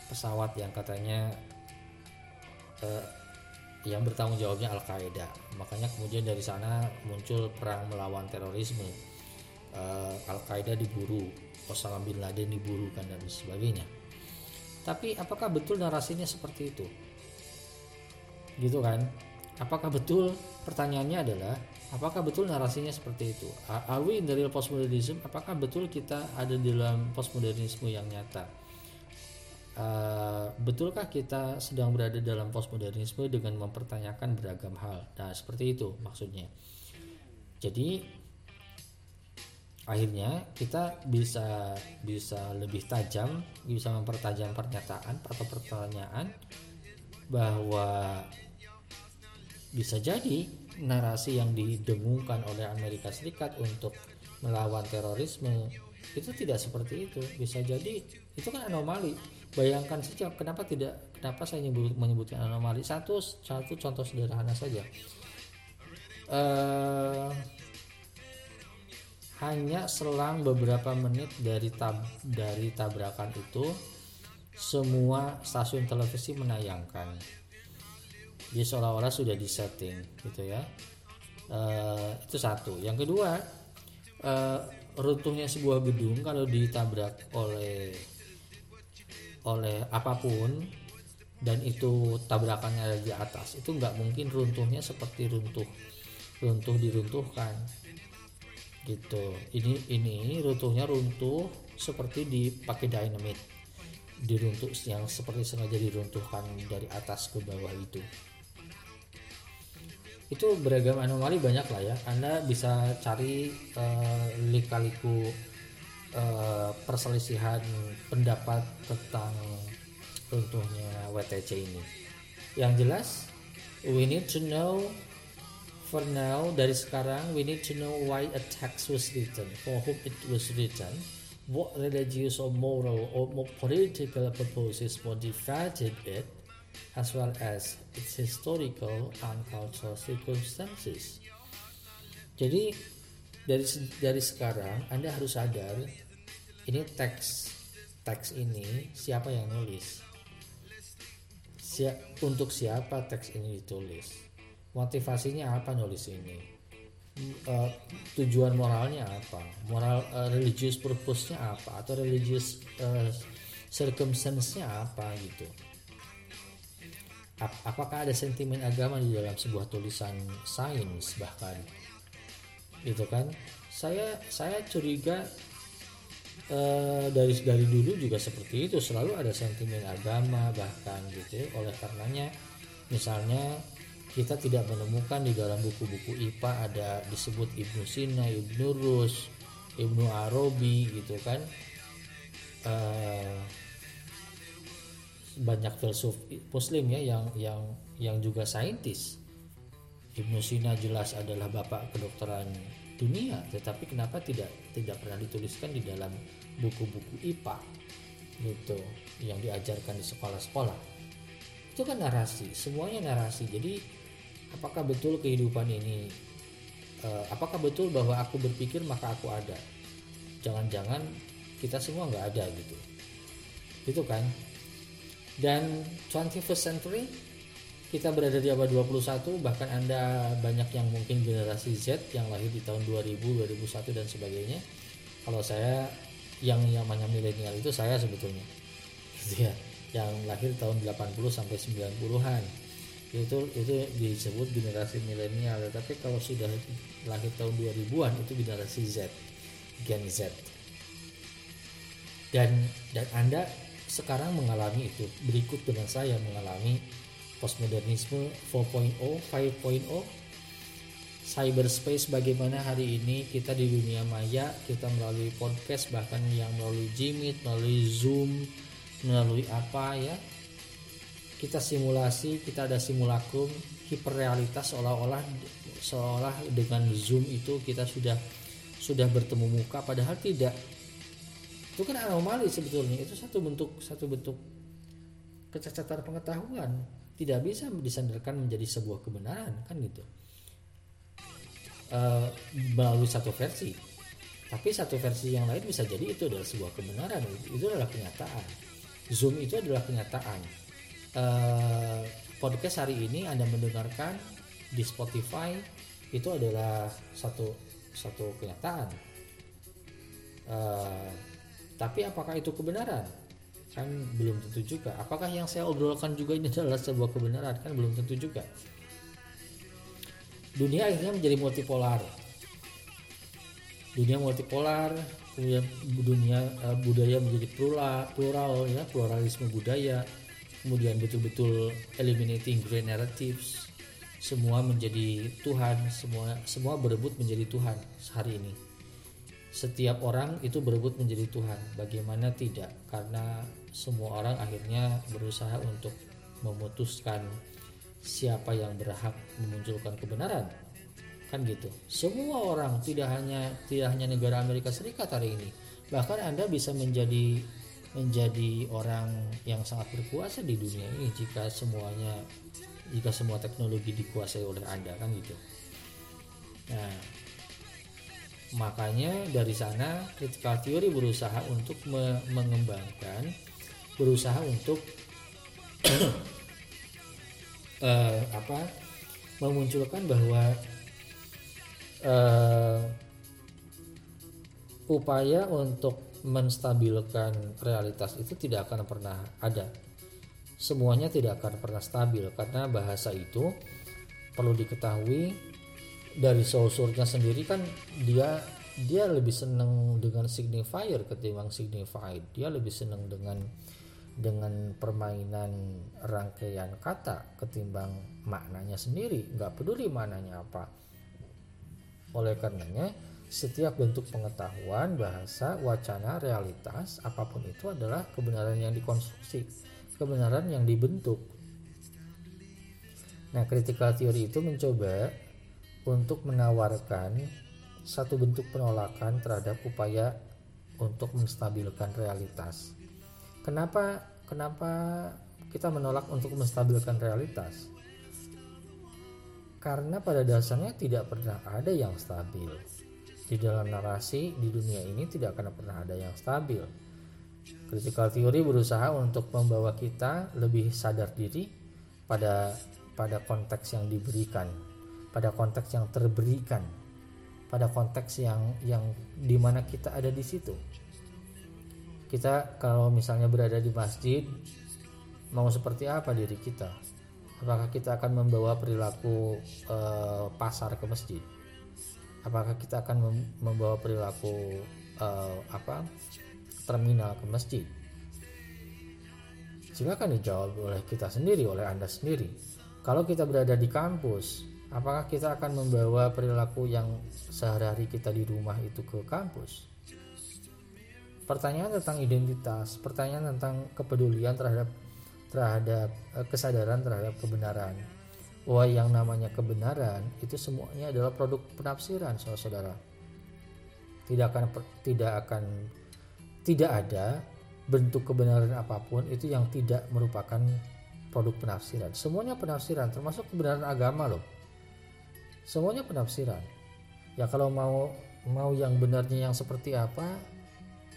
pesawat 0.08 0.52
yang 0.56 0.70
katanya 0.72 1.32
uh, 2.84 3.04
yang 3.84 4.00
bertanggung 4.00 4.40
jawabnya 4.40 4.72
Al 4.72 4.80
Qaeda. 4.80 5.28
Makanya 5.60 5.88
kemudian 5.92 6.24
dari 6.24 6.40
sana 6.40 6.88
muncul 7.04 7.52
perang 7.52 7.84
melawan 7.92 8.24
terorisme. 8.32 8.88
Uh, 9.74 10.30
Al 10.30 10.38
Qaeda 10.46 10.78
diburu, 10.78 11.26
Osama 11.66 11.98
bin 11.98 12.22
Laden 12.22 12.46
diburu 12.46 12.86
kan 12.94 13.02
dan 13.10 13.18
sebagainya. 13.26 13.82
Tapi 14.86 15.18
apakah 15.18 15.50
betul 15.50 15.82
narasinya 15.82 16.22
seperti 16.22 16.62
itu? 16.70 16.86
Gitu 18.62 18.78
kan? 18.78 19.02
Apakah 19.58 19.90
betul? 19.90 20.30
Pertanyaannya 20.62 21.18
adalah 21.26 21.58
apakah 21.94 22.26
betul 22.26 22.50
narasinya 22.50 22.90
seperti 22.90 23.38
itu 23.38 23.48
are 23.70 24.02
we 24.02 24.18
in 24.18 24.26
the 24.26 24.34
real 24.34 24.50
postmodernism 24.50 25.22
apakah 25.22 25.54
betul 25.54 25.86
kita 25.86 26.26
ada 26.34 26.58
di 26.58 26.74
dalam 26.74 27.14
postmodernisme 27.14 27.86
yang 27.86 28.10
nyata 28.10 28.50
uh, 29.78 30.50
betulkah 30.58 31.06
kita 31.06 31.62
sedang 31.62 31.94
berada 31.94 32.18
dalam 32.18 32.50
postmodernisme 32.50 33.30
dengan 33.30 33.54
mempertanyakan 33.62 34.34
beragam 34.34 34.74
hal 34.82 35.06
nah 35.14 35.30
seperti 35.30 35.78
itu 35.78 35.94
maksudnya 36.02 36.50
jadi 37.62 38.02
akhirnya 39.84 40.48
kita 40.56 40.96
bisa 41.12 41.76
bisa 42.00 42.56
lebih 42.56 42.88
tajam 42.88 43.44
bisa 43.68 43.92
mempertajam 43.92 44.56
pernyataan 44.56 45.20
atau 45.20 45.44
pertanyaan 45.44 46.32
bahwa 47.28 48.20
bisa 49.74 49.98
jadi 49.98 50.46
narasi 50.80 51.42
yang 51.42 51.50
didengungkan 51.52 52.46
oleh 52.46 52.66
Amerika 52.70 53.10
Serikat 53.10 53.58
untuk 53.58 53.94
melawan 54.40 54.86
terorisme 54.86 55.66
itu 56.14 56.30
tidak 56.36 56.62
seperti 56.62 57.10
itu. 57.10 57.20
Bisa 57.40 57.58
jadi 57.64 58.04
itu 58.38 58.48
kan 58.52 58.70
anomali. 58.70 59.18
Bayangkan 59.54 60.02
saja 60.02 60.30
kenapa 60.34 60.66
tidak 60.66 61.14
kenapa 61.18 61.46
saya 61.46 61.62
menyebut, 61.66 61.94
menyebutkan 61.98 62.42
anomali? 62.42 62.86
Satu 62.86 63.18
satu 63.18 63.74
contoh 63.74 64.06
sederhana 64.06 64.54
saja. 64.54 64.82
Uh, 66.30 67.30
hanya 69.50 69.90
selang 69.90 70.40
beberapa 70.40 70.94
menit 70.96 71.28
dari 71.40 71.68
tab 71.68 72.00
dari 72.22 72.72
tabrakan 72.72 73.30
itu 73.34 73.66
semua 74.54 75.42
stasiun 75.42 75.84
televisi 75.84 76.32
menayangkan. 76.38 77.10
Dia 78.54 78.64
seolah-olah 78.64 79.10
sudah 79.10 79.34
disetting 79.34 79.98
gitu 80.22 80.46
ya. 80.46 80.62
Uh, 81.50 82.14
itu 82.24 82.38
satu. 82.38 82.78
Yang 82.80 83.04
kedua 83.04 83.36
uh, 84.24 84.60
runtuhnya 84.96 85.50
sebuah 85.50 85.82
gedung 85.82 86.22
kalau 86.22 86.46
ditabrak 86.46 87.34
oleh 87.34 87.92
oleh 89.44 89.84
apa 89.92 90.16
pun 90.16 90.64
dan 91.44 91.60
itu 91.60 92.16
tabrakannya 92.24 92.82
ada 92.88 92.98
di 93.02 93.12
atas 93.12 93.60
itu 93.60 93.76
nggak 93.76 94.00
mungkin 94.00 94.32
runtuhnya 94.32 94.80
seperti 94.80 95.28
runtuh 95.28 95.68
runtuh 96.40 96.76
diruntuhkan 96.80 97.52
gitu. 98.84 99.32
Ini 99.56 99.88
ini 99.88 100.44
runtuhnya 100.44 100.84
runtuh 100.84 101.48
seperti 101.74 102.28
dipakai 102.28 102.86
dynamite. 102.88 103.40
Diruntuh 104.24 104.70
yang 104.88 105.04
seperti 105.10 105.42
sengaja 105.44 105.76
diruntuhkan 105.76 106.44
dari 106.70 106.88
atas 106.92 107.32
ke 107.32 107.42
bawah 107.42 107.72
itu. 107.74 108.00
Itu 110.32 110.56
beragam 110.60 111.00
anomali 111.00 111.36
banyak 111.36 111.66
lah 111.68 111.82
ya. 111.82 111.96
Anda 112.08 112.40
bisa 112.44 112.96
cari 113.04 113.52
uh, 113.76 114.26
lika-liku 114.48 115.28
uh, 116.16 116.70
perselisihan 116.88 117.60
pendapat 118.08 118.64
tentang 118.88 119.34
runtuhnya 120.32 121.12
WTC 121.12 121.50
ini. 121.60 121.82
Yang 122.56 122.72
jelas 122.80 123.08
we 123.84 124.08
need 124.08 124.24
to 124.24 124.40
know 124.40 124.80
for 125.94 126.02
now 126.10 126.50
dari 126.58 126.74
sekarang 126.74 127.22
we 127.38 127.46
need 127.46 127.62
to 127.62 127.70
know 127.78 127.94
why 128.10 128.26
a 128.34 128.42
text 128.50 128.90
was 128.90 129.14
written 129.14 129.46
for 129.62 129.78
whom 129.86 129.94
it 130.02 130.18
was 130.26 130.50
written 130.58 130.90
what 131.46 131.70
religious 131.78 132.42
or 132.42 132.50
moral 132.50 133.06
or 133.14 133.30
political 133.62 134.26
purposes 134.34 134.98
motivated 135.06 135.94
it 136.02 136.26
as 136.98 137.14
well 137.14 137.30
as 137.38 137.78
its 137.94 138.18
historical 138.18 139.14
and 139.22 139.38
cultural 139.46 139.94
circumstances. 139.94 141.22
Jadi 142.34 142.74
dari 143.46 143.62
dari 144.02 144.18
sekarang 144.18 144.90
Anda 144.90 145.14
harus 145.14 145.38
sadar 145.38 145.78
ini 146.66 146.80
teks 146.98 147.54
teks 148.02 148.34
ini 148.34 148.90
siapa 148.90 149.30
yang 149.30 149.46
nulis. 149.46 150.02
Siap, 151.54 152.18
untuk 152.26 152.50
siapa 152.50 153.06
teks 153.06 153.38
ini 153.38 153.62
ditulis? 153.62 154.33
Motivasinya 154.74 155.54
apa 155.54 155.72
nulis 155.72 156.10
ini? 156.10 156.38
Uh, 157.46 157.70
tujuan 158.18 158.58
moralnya 158.58 159.06
apa? 159.06 159.38
Moral 159.70 160.02
uh, 160.10 160.28
religious 160.34 160.74
purpose-nya 160.82 161.38
apa 161.38 161.78
atau 161.78 161.94
religious 161.94 162.58
uh, 162.82 163.06
circumstance-nya 163.70 164.66
apa 164.66 165.14
gitu 165.22 165.46
apakah 167.42 168.06
ada 168.06 168.14
sentimen 168.14 168.62
agama 168.62 169.02
di 169.02 169.10
dalam 169.10 169.34
sebuah 169.34 169.66
tulisan 169.66 170.14
sains 170.46 171.18
bahkan 171.18 171.58
gitu 172.86 173.02
kan 173.10 173.26
saya 173.74 174.14
saya 174.30 174.62
curiga 174.70 175.26
uh, 176.54 177.10
dari 177.10 177.34
dari 177.42 177.66
dulu 177.66 177.98
juga 177.98 178.22
seperti 178.22 178.70
itu 178.70 178.78
selalu 178.78 179.18
ada 179.18 179.34
sentimen 179.34 179.82
agama 179.82 180.54
bahkan 180.54 181.02
gitu 181.10 181.42
ya. 181.42 181.46
oleh 181.58 181.74
karenanya 181.74 182.30
misalnya 182.94 183.58
kita 184.14 184.38
tidak 184.38 184.70
menemukan 184.70 185.26
di 185.26 185.34
dalam 185.34 185.58
buku-buku 185.58 186.14
IPA 186.14 186.70
ada 186.70 187.02
disebut 187.10 187.50
Ibnu 187.58 187.82
Sina, 187.82 188.30
Ibnu 188.30 188.70
Rus, 188.78 189.26
Ibnu 189.74 190.06
Arabi 190.06 190.86
gitu 191.02 191.18
kan. 191.26 191.42
Uh, 192.64 193.42
banyak 195.34 195.74
filsuf 195.82 196.14
muslim 196.54 196.94
ya 196.94 197.02
yang 197.02 197.26
yang 197.34 197.60
yang 197.98 198.16
juga 198.22 198.46
saintis. 198.46 199.18
Ibnu 200.14 200.38
Sina 200.38 200.78
jelas 200.78 201.18
adalah 201.18 201.50
bapak 201.50 201.90
kedokteran 201.90 202.46
dunia 202.94 203.42
tetapi 203.50 203.90
kenapa 203.90 204.22
tidak 204.22 204.46
tidak 204.70 204.94
pernah 205.02 205.18
dituliskan 205.18 205.74
di 205.74 205.82
dalam 205.82 206.14
buku-buku 206.62 207.18
IPA 207.34 207.58
gitu 208.46 208.78
yang 209.26 209.42
diajarkan 209.42 209.98
di 209.98 210.06
sekolah-sekolah? 210.06 210.78
Itu 211.74 211.82
kan 211.82 211.98
narasi 211.98 212.54
semuanya 212.54 213.10
narasi. 213.10 213.50
Jadi 213.50 214.03
apakah 214.54 214.86
betul 214.86 215.18
kehidupan 215.18 215.66
ini 215.66 216.08
uh, 217.02 217.24
apakah 217.34 217.58
betul 217.58 217.90
bahwa 217.90 218.16
aku 218.18 218.38
berpikir 218.38 218.80
maka 218.86 219.12
aku 219.12 219.28
ada 219.30 219.58
jangan-jangan 220.40 221.02
kita 221.60 221.76
semua 221.80 222.06
nggak 222.08 222.34
ada 222.34 222.44
gitu 222.54 222.76
itu 223.84 224.02
kan 224.06 224.22
dan 225.42 225.82
21st 226.14 226.62
century 226.62 227.04
kita 227.94 228.10
berada 228.10 228.42
di 228.42 228.50
abad 228.50 228.66
21 228.66 229.38
bahkan 229.38 229.70
Anda 229.70 230.34
banyak 230.42 230.66
yang 230.74 230.90
mungkin 230.90 231.22
generasi 231.22 231.78
Z 231.78 232.10
yang 232.10 232.26
lahir 232.26 232.50
di 232.50 232.58
tahun 232.58 232.82
2000, 232.90 233.22
2001 233.22 233.94
dan 233.94 234.02
sebagainya. 234.10 234.58
Kalau 235.22 235.38
saya 235.38 235.86
yang 236.42 236.58
namanya 236.74 237.06
milenial 237.06 237.54
itu 237.54 237.70
saya 237.70 237.94
sebetulnya. 237.94 238.42
Gitu 239.22 239.46
ya. 239.46 239.54
yang 239.94 240.10
lahir 240.26 240.50
tahun 240.58 240.82
80 240.82 241.22
sampai 241.30 241.54
90-an 241.54 242.42
itu 243.14 243.38
itu 243.54 243.74
disebut 243.94 244.50
generasi 244.50 244.98
milenial. 245.06 245.62
Tapi 245.70 245.94
kalau 246.02 246.18
sudah 246.18 246.50
lahir 247.06 247.30
tahun 247.38 247.54
2000-an 247.54 248.12
itu 248.26 248.32
generasi 248.42 248.82
Z. 248.82 249.06
Gen 249.86 250.02
Z. 250.10 250.34
Dan 252.34 252.50
dan 252.90 253.06
Anda 253.14 253.46
sekarang 253.86 254.34
mengalami 254.34 254.90
itu. 254.90 255.06
Berikut 255.30 255.62
dengan 255.62 255.86
saya 255.86 256.18
mengalami 256.18 256.82
postmodernisme 257.38 258.34
4.0 258.50 258.98
5.0 258.98 260.24
cyberspace 261.24 262.12
bagaimana 262.12 262.60
hari 262.60 263.00
ini? 263.00 263.24
Kita 263.30 263.56
di 263.56 263.70
dunia 263.70 264.04
maya 264.10 264.52
kita 264.68 264.90
melalui 264.98 265.32
podcast 265.38 265.88
bahkan 265.94 266.20
yang 266.34 266.50
melalui 266.60 266.90
Jimit 266.92 267.40
melalui 267.46 267.86
Zoom 267.88 268.44
melalui 269.04 269.44
apa 269.48 269.96
ya 269.96 270.16
kita 271.38 271.58
simulasi 271.58 272.40
kita 272.42 272.70
ada 272.70 272.78
simulacrum 272.78 273.50
hiperrealitas 273.90 274.72
seolah-olah 274.74 275.22
seolah 275.84 276.34
dengan 276.48 276.88
Zoom 276.96 277.26
itu 277.28 277.60
kita 277.60 277.84
sudah 277.84 278.16
sudah 278.80 279.08
bertemu 279.08 279.60
muka 279.60 279.84
padahal 279.84 280.16
tidak. 280.20 280.52
Itu 281.74 281.82
kan 281.82 282.06
anomali 282.06 282.46
sebetulnya 282.46 283.00
itu 283.02 283.12
satu 283.18 283.42
bentuk 283.42 283.82
satu 283.82 284.08
bentuk 284.08 284.36
kecacatan 285.52 286.00
pengetahuan. 286.04 286.70
Tidak 287.14 287.38
bisa 287.46 287.70
disandarkan 287.70 288.46
menjadi 288.46 288.66
sebuah 288.66 288.98
kebenaran 289.06 289.52
kan 289.68 289.76
gitu. 289.78 290.02
Uh, 291.94 292.26
melalui 292.74 293.06
satu 293.06 293.30
versi. 293.30 293.70
Tapi 294.50 294.68
satu 294.70 294.98
versi 294.98 295.34
yang 295.34 295.46
lain 295.46 295.62
bisa 295.66 295.86
jadi 295.86 296.14
itu 296.14 296.26
adalah 296.26 296.46
sebuah 296.46 296.70
kebenaran 296.74 297.22
itu 297.50 297.64
adalah 297.70 297.86
kenyataan. 297.90 298.44
Zoom 299.12 299.36
itu 299.38 299.60
adalah 299.60 299.84
kenyataan 299.84 300.63
uh, 301.14 302.02
podcast 302.42 302.84
hari 302.84 303.06
ini 303.06 303.26
anda 303.26 303.46
mendengarkan 303.48 304.18
di 304.74 304.82
Spotify 304.82 305.54
itu 306.10 306.28
adalah 306.30 306.90
satu 307.14 307.54
satu 307.94 308.34
kenyataan. 308.42 308.90
Uh, 310.44 311.10
tapi 311.78 312.06
apakah 312.06 312.38
itu 312.38 312.50
kebenaran? 312.54 313.06
Kan 313.74 313.90
belum 314.14 314.38
tentu 314.46 314.78
juga. 314.78 314.94
Apakah 314.98 315.26
yang 315.26 315.50
saya 315.50 315.66
obrolkan 315.66 316.14
juga 316.14 316.38
ini 316.38 316.46
adalah 316.50 316.78
sebuah 316.78 317.10
kebenaran? 317.10 317.58
Kan 317.62 317.74
belum 317.74 317.98
tentu 317.98 318.14
juga. 318.14 318.42
Dunia 320.54 320.86
akhirnya 320.86 321.18
menjadi 321.18 321.36
multipolar. 321.38 322.02
Dunia 323.94 324.18
multipolar 324.18 324.94
kemudian 325.34 325.66
dunia 325.82 326.46
uh, 326.62 326.78
budaya 326.78 327.18
menjadi 327.18 327.50
plural 327.58 328.06
plural 328.14 328.70
ya 328.70 328.86
pluralisme 328.86 329.50
budaya 329.50 330.06
kemudian 330.64 330.96
betul-betul 330.96 331.70
eliminating 332.00 332.64
grand 332.64 332.88
narratives. 332.88 333.68
Semua 334.16 334.64
menjadi 334.64 335.28
Tuhan 335.44 335.92
semua 335.92 336.32
semua 336.48 336.80
berebut 336.80 337.12
menjadi 337.20 337.44
Tuhan 337.44 337.76
hari 338.16 338.40
ini. 338.40 338.52
Setiap 339.52 340.00
orang 340.00 340.40
itu 340.40 340.64
berebut 340.64 340.96
menjadi 340.96 341.28
Tuhan 341.28 341.76
bagaimana 341.76 342.32
tidak? 342.32 342.72
Karena 342.88 343.44
semua 343.70 344.24
orang 344.24 344.40
akhirnya 344.40 345.04
berusaha 345.12 345.60
untuk 345.60 345.92
memutuskan 346.40 347.20
siapa 348.00 348.56
yang 348.56 348.74
berhak 348.80 349.12
memunculkan 349.44 349.94
kebenaran. 350.00 350.48
Kan 351.28 351.44
gitu. 351.44 351.68
Semua 351.84 352.56
orang 352.56 352.80
tidak 352.80 353.12
hanya 353.12 353.52
tidak 353.68 353.92
hanya 353.92 354.08
negara 354.08 354.40
Amerika 354.40 354.72
Serikat 354.72 355.12
hari 355.12 355.36
ini. 355.36 355.48
Bahkan 355.92 356.18
anda 356.32 356.48
bisa 356.48 356.72
menjadi 356.72 357.44
menjadi 357.94 358.66
orang 358.74 359.10
yang 359.46 359.62
sangat 359.62 359.86
berkuasa 359.94 360.42
di 360.42 360.58
dunia 360.58 360.86
ini 360.98 361.14
jika 361.14 361.46
semuanya 361.46 362.18
jika 362.90 363.14
semua 363.14 363.38
teknologi 363.38 363.94
dikuasai 363.94 364.42
oleh 364.42 364.66
anda 364.66 364.92
kan 364.98 365.08
gitu. 365.14 365.34
Nah 366.74 366.94
makanya 368.54 369.10
dari 369.34 369.50
sana 369.50 370.06
critical 370.14 370.58
theory 370.62 370.90
berusaha 370.90 371.42
untuk 371.50 371.74
me 371.90 372.22
mengembangkan 372.30 373.26
berusaha 373.98 374.38
untuk 374.46 374.78
uh, 377.82 378.18
apa 378.38 378.60
memunculkan 379.42 380.06
bahwa 380.06 380.42
uh, 382.06 382.78
upaya 384.86 385.50
untuk 385.50 386.13
menstabilkan 386.24 387.60
realitas 387.60 388.16
itu 388.16 388.32
tidak 388.34 388.68
akan 388.68 388.88
pernah 388.88 389.20
ada. 389.44 389.68
Semuanya 390.56 391.12
tidak 391.12 391.44
akan 391.44 391.60
pernah 391.60 391.82
stabil 391.84 392.24
karena 392.32 392.64
bahasa 392.64 393.12
itu 393.12 393.52
perlu 394.32 394.56
diketahui 394.56 395.36
dari 396.16 396.42
sausurnya 396.46 397.04
sendiri 397.04 397.44
kan 397.44 397.60
dia 398.06 398.40
dia 398.74 399.06
lebih 399.06 399.30
senang 399.30 400.00
dengan 400.00 400.26
signifier 400.26 401.04
ketimbang 401.04 401.52
signified. 401.52 402.24
Dia 402.32 402.48
lebih 402.48 402.72
senang 402.72 403.04
dengan 403.06 403.44
dengan 404.14 404.72
permainan 404.78 405.50
rangkaian 406.06 406.78
kata 406.78 407.34
ketimbang 407.34 408.22
maknanya 408.22 408.78
sendiri 408.78 409.34
nggak 409.34 409.58
peduli 409.58 409.90
maknanya 409.90 410.38
apa 410.38 410.70
oleh 412.14 412.38
karenanya 412.38 412.94
setiap 413.34 413.74
bentuk 413.74 414.06
pengetahuan 414.06 414.94
bahasa 414.94 415.58
wacana 415.58 416.22
realitas 416.22 417.02
apa 417.02 417.26
pun 417.26 417.42
itu 417.42 417.74
adalah 417.74 418.06
kebenaran 418.14 418.54
yang 418.54 418.70
dikonstruksi 418.70 419.42
kebenaran 419.98 420.46
yang 420.46 420.62
dibentuk 420.62 421.18
nah 423.34 423.42
critical 423.50 423.90
theory 423.98 424.30
itu 424.30 424.38
mencoba 424.38 425.10
untuk 425.82 426.22
menawarkan 426.22 427.18
satu 427.82 428.14
bentuk 428.14 428.46
penolakan 428.54 429.18
terhadap 429.18 429.58
upaya 429.66 430.14
untuk 430.78 431.10
menstabilkan 431.18 431.90
realitas 431.98 432.78
Kenapa 433.44 434.00
kenapa 434.24 434.72
kita 435.52 435.68
menolak 435.68 436.08
untuk 436.08 436.32
menstabilkan 436.32 436.96
realitas? 436.96 437.68
Karena 439.60 440.00
pada 440.00 440.24
dasarnya 440.24 440.72
tidak 440.72 441.12
pernah 441.12 441.44
ada 441.44 441.68
yang 441.68 441.92
stabil. 442.00 442.48
Di 443.24 443.40
dalam 443.40 443.72
narasi 443.72 444.36
di 444.36 444.52
dunia 444.52 444.84
ini 444.84 445.08
tidak 445.08 445.32
akan 445.32 445.56
pernah 445.56 445.80
ada 445.80 445.96
yang 445.96 446.12
stabil. 446.12 446.60
Critical 447.44 448.12
theory 448.12 448.44
berusaha 448.44 448.92
untuk 448.92 449.32
membawa 449.32 449.72
kita 449.72 450.36
lebih 450.36 450.68
sadar 450.72 451.12
diri 451.16 451.48
pada 452.04 452.52
pada 452.92 453.24
konteks 453.24 453.74
yang 453.74 453.88
diberikan, 453.88 454.48
pada 455.08 455.32
konteks 455.32 455.72
yang 455.72 455.88
terberikan, 455.88 456.62
pada 457.48 457.72
konteks 457.72 458.20
yang 458.20 458.40
yang 458.64 458.84
di 459.16 459.40
mana 459.40 459.64
kita 459.64 459.96
ada 459.96 460.12
di 460.12 460.20
situ. 460.20 460.52
Kita 462.08 462.60
kalau 462.60 462.92
misalnya 462.92 463.26
berada 463.26 463.58
di 463.58 463.72
masjid 463.72 464.22
mau 465.32 465.48
seperti 465.48 465.88
apa 465.88 466.12
diri 466.12 466.36
kita? 466.38 466.70
Apakah 467.42 467.68
kita 467.68 467.98
akan 467.98 468.24
membawa 468.24 468.56
perilaku 468.56 469.36
e, 469.66 469.76
pasar 470.38 470.78
ke 470.78 470.86
masjid 470.86 471.20
apakah 472.24 472.56
kita 472.56 472.80
akan 472.80 473.12
membawa 473.38 473.76
perilaku 473.78 474.64
e, 474.98 475.08
apa 475.52 475.84
terminal 476.64 477.14
ke 477.20 477.24
masjid? 477.28 477.64
Silakan 479.74 480.16
dijawab 480.16 480.56
oleh 480.58 480.80
kita 480.86 481.10
sendiri 481.10 481.44
oleh 481.44 481.66
anda 481.66 481.84
sendiri. 481.90 482.30
Kalau 482.84 483.04
kita 483.04 483.28
berada 483.28 483.56
di 483.56 483.68
kampus 483.68 484.54
apakah 484.74 485.06
kita 485.06 485.38
akan 485.38 485.64
membawa 485.64 486.10
perilaku 486.10 486.66
yang 486.66 486.90
sehari-hari 487.10 487.86
kita 487.86 488.10
di 488.10 488.26
rumah 488.26 488.58
itu 488.58 488.82
ke 488.82 489.04
kampus? 489.06 489.70
Pertanyaan 491.24 491.80
tentang 491.80 492.04
identitas, 492.04 492.76
pertanyaan 492.82 493.32
tentang 493.36 493.72
kepedulian 493.72 494.36
terhadap 494.36 494.68
terhadap 495.32 495.88
eh, 496.14 496.26
kesadaran 496.28 496.84
terhadap 496.84 497.16
kebenaran. 497.18 497.74
Wah, 498.44 498.68
yang 498.68 498.92
namanya 498.92 499.32
kebenaran 499.32 500.04
itu 500.20 500.36
semuanya 500.36 500.92
adalah 500.92 501.16
produk 501.16 501.40
penafsiran, 501.56 502.20
saudara-saudara. 502.20 502.76
Tidak 504.04 504.26
akan 504.28 504.44
tidak 504.84 505.12
akan 505.24 505.42
tidak 506.44 506.70
ada 506.84 507.24
bentuk 507.64 508.04
kebenaran 508.04 508.52
apa 508.52 508.84
pun 508.84 509.08
itu 509.08 509.32
yang 509.32 509.48
tidak 509.48 509.88
merupakan 509.88 510.36
produk 511.08 511.32
penafsiran. 511.40 511.96
Semuanya 511.96 512.36
penafsiran, 512.36 512.92
termasuk 512.92 513.24
kebenaran 513.32 513.64
agama 513.64 514.12
loh. 514.12 514.22
Semuanya 515.48 515.80
penafsiran. 515.88 516.44
Ya 517.16 517.24
kalau 517.24 517.48
mau 517.48 517.96
mau 518.28 518.52
yang 518.52 518.76
benarnya 518.76 519.32
yang 519.32 519.34
seperti 519.36 519.72
apa, 519.72 520.20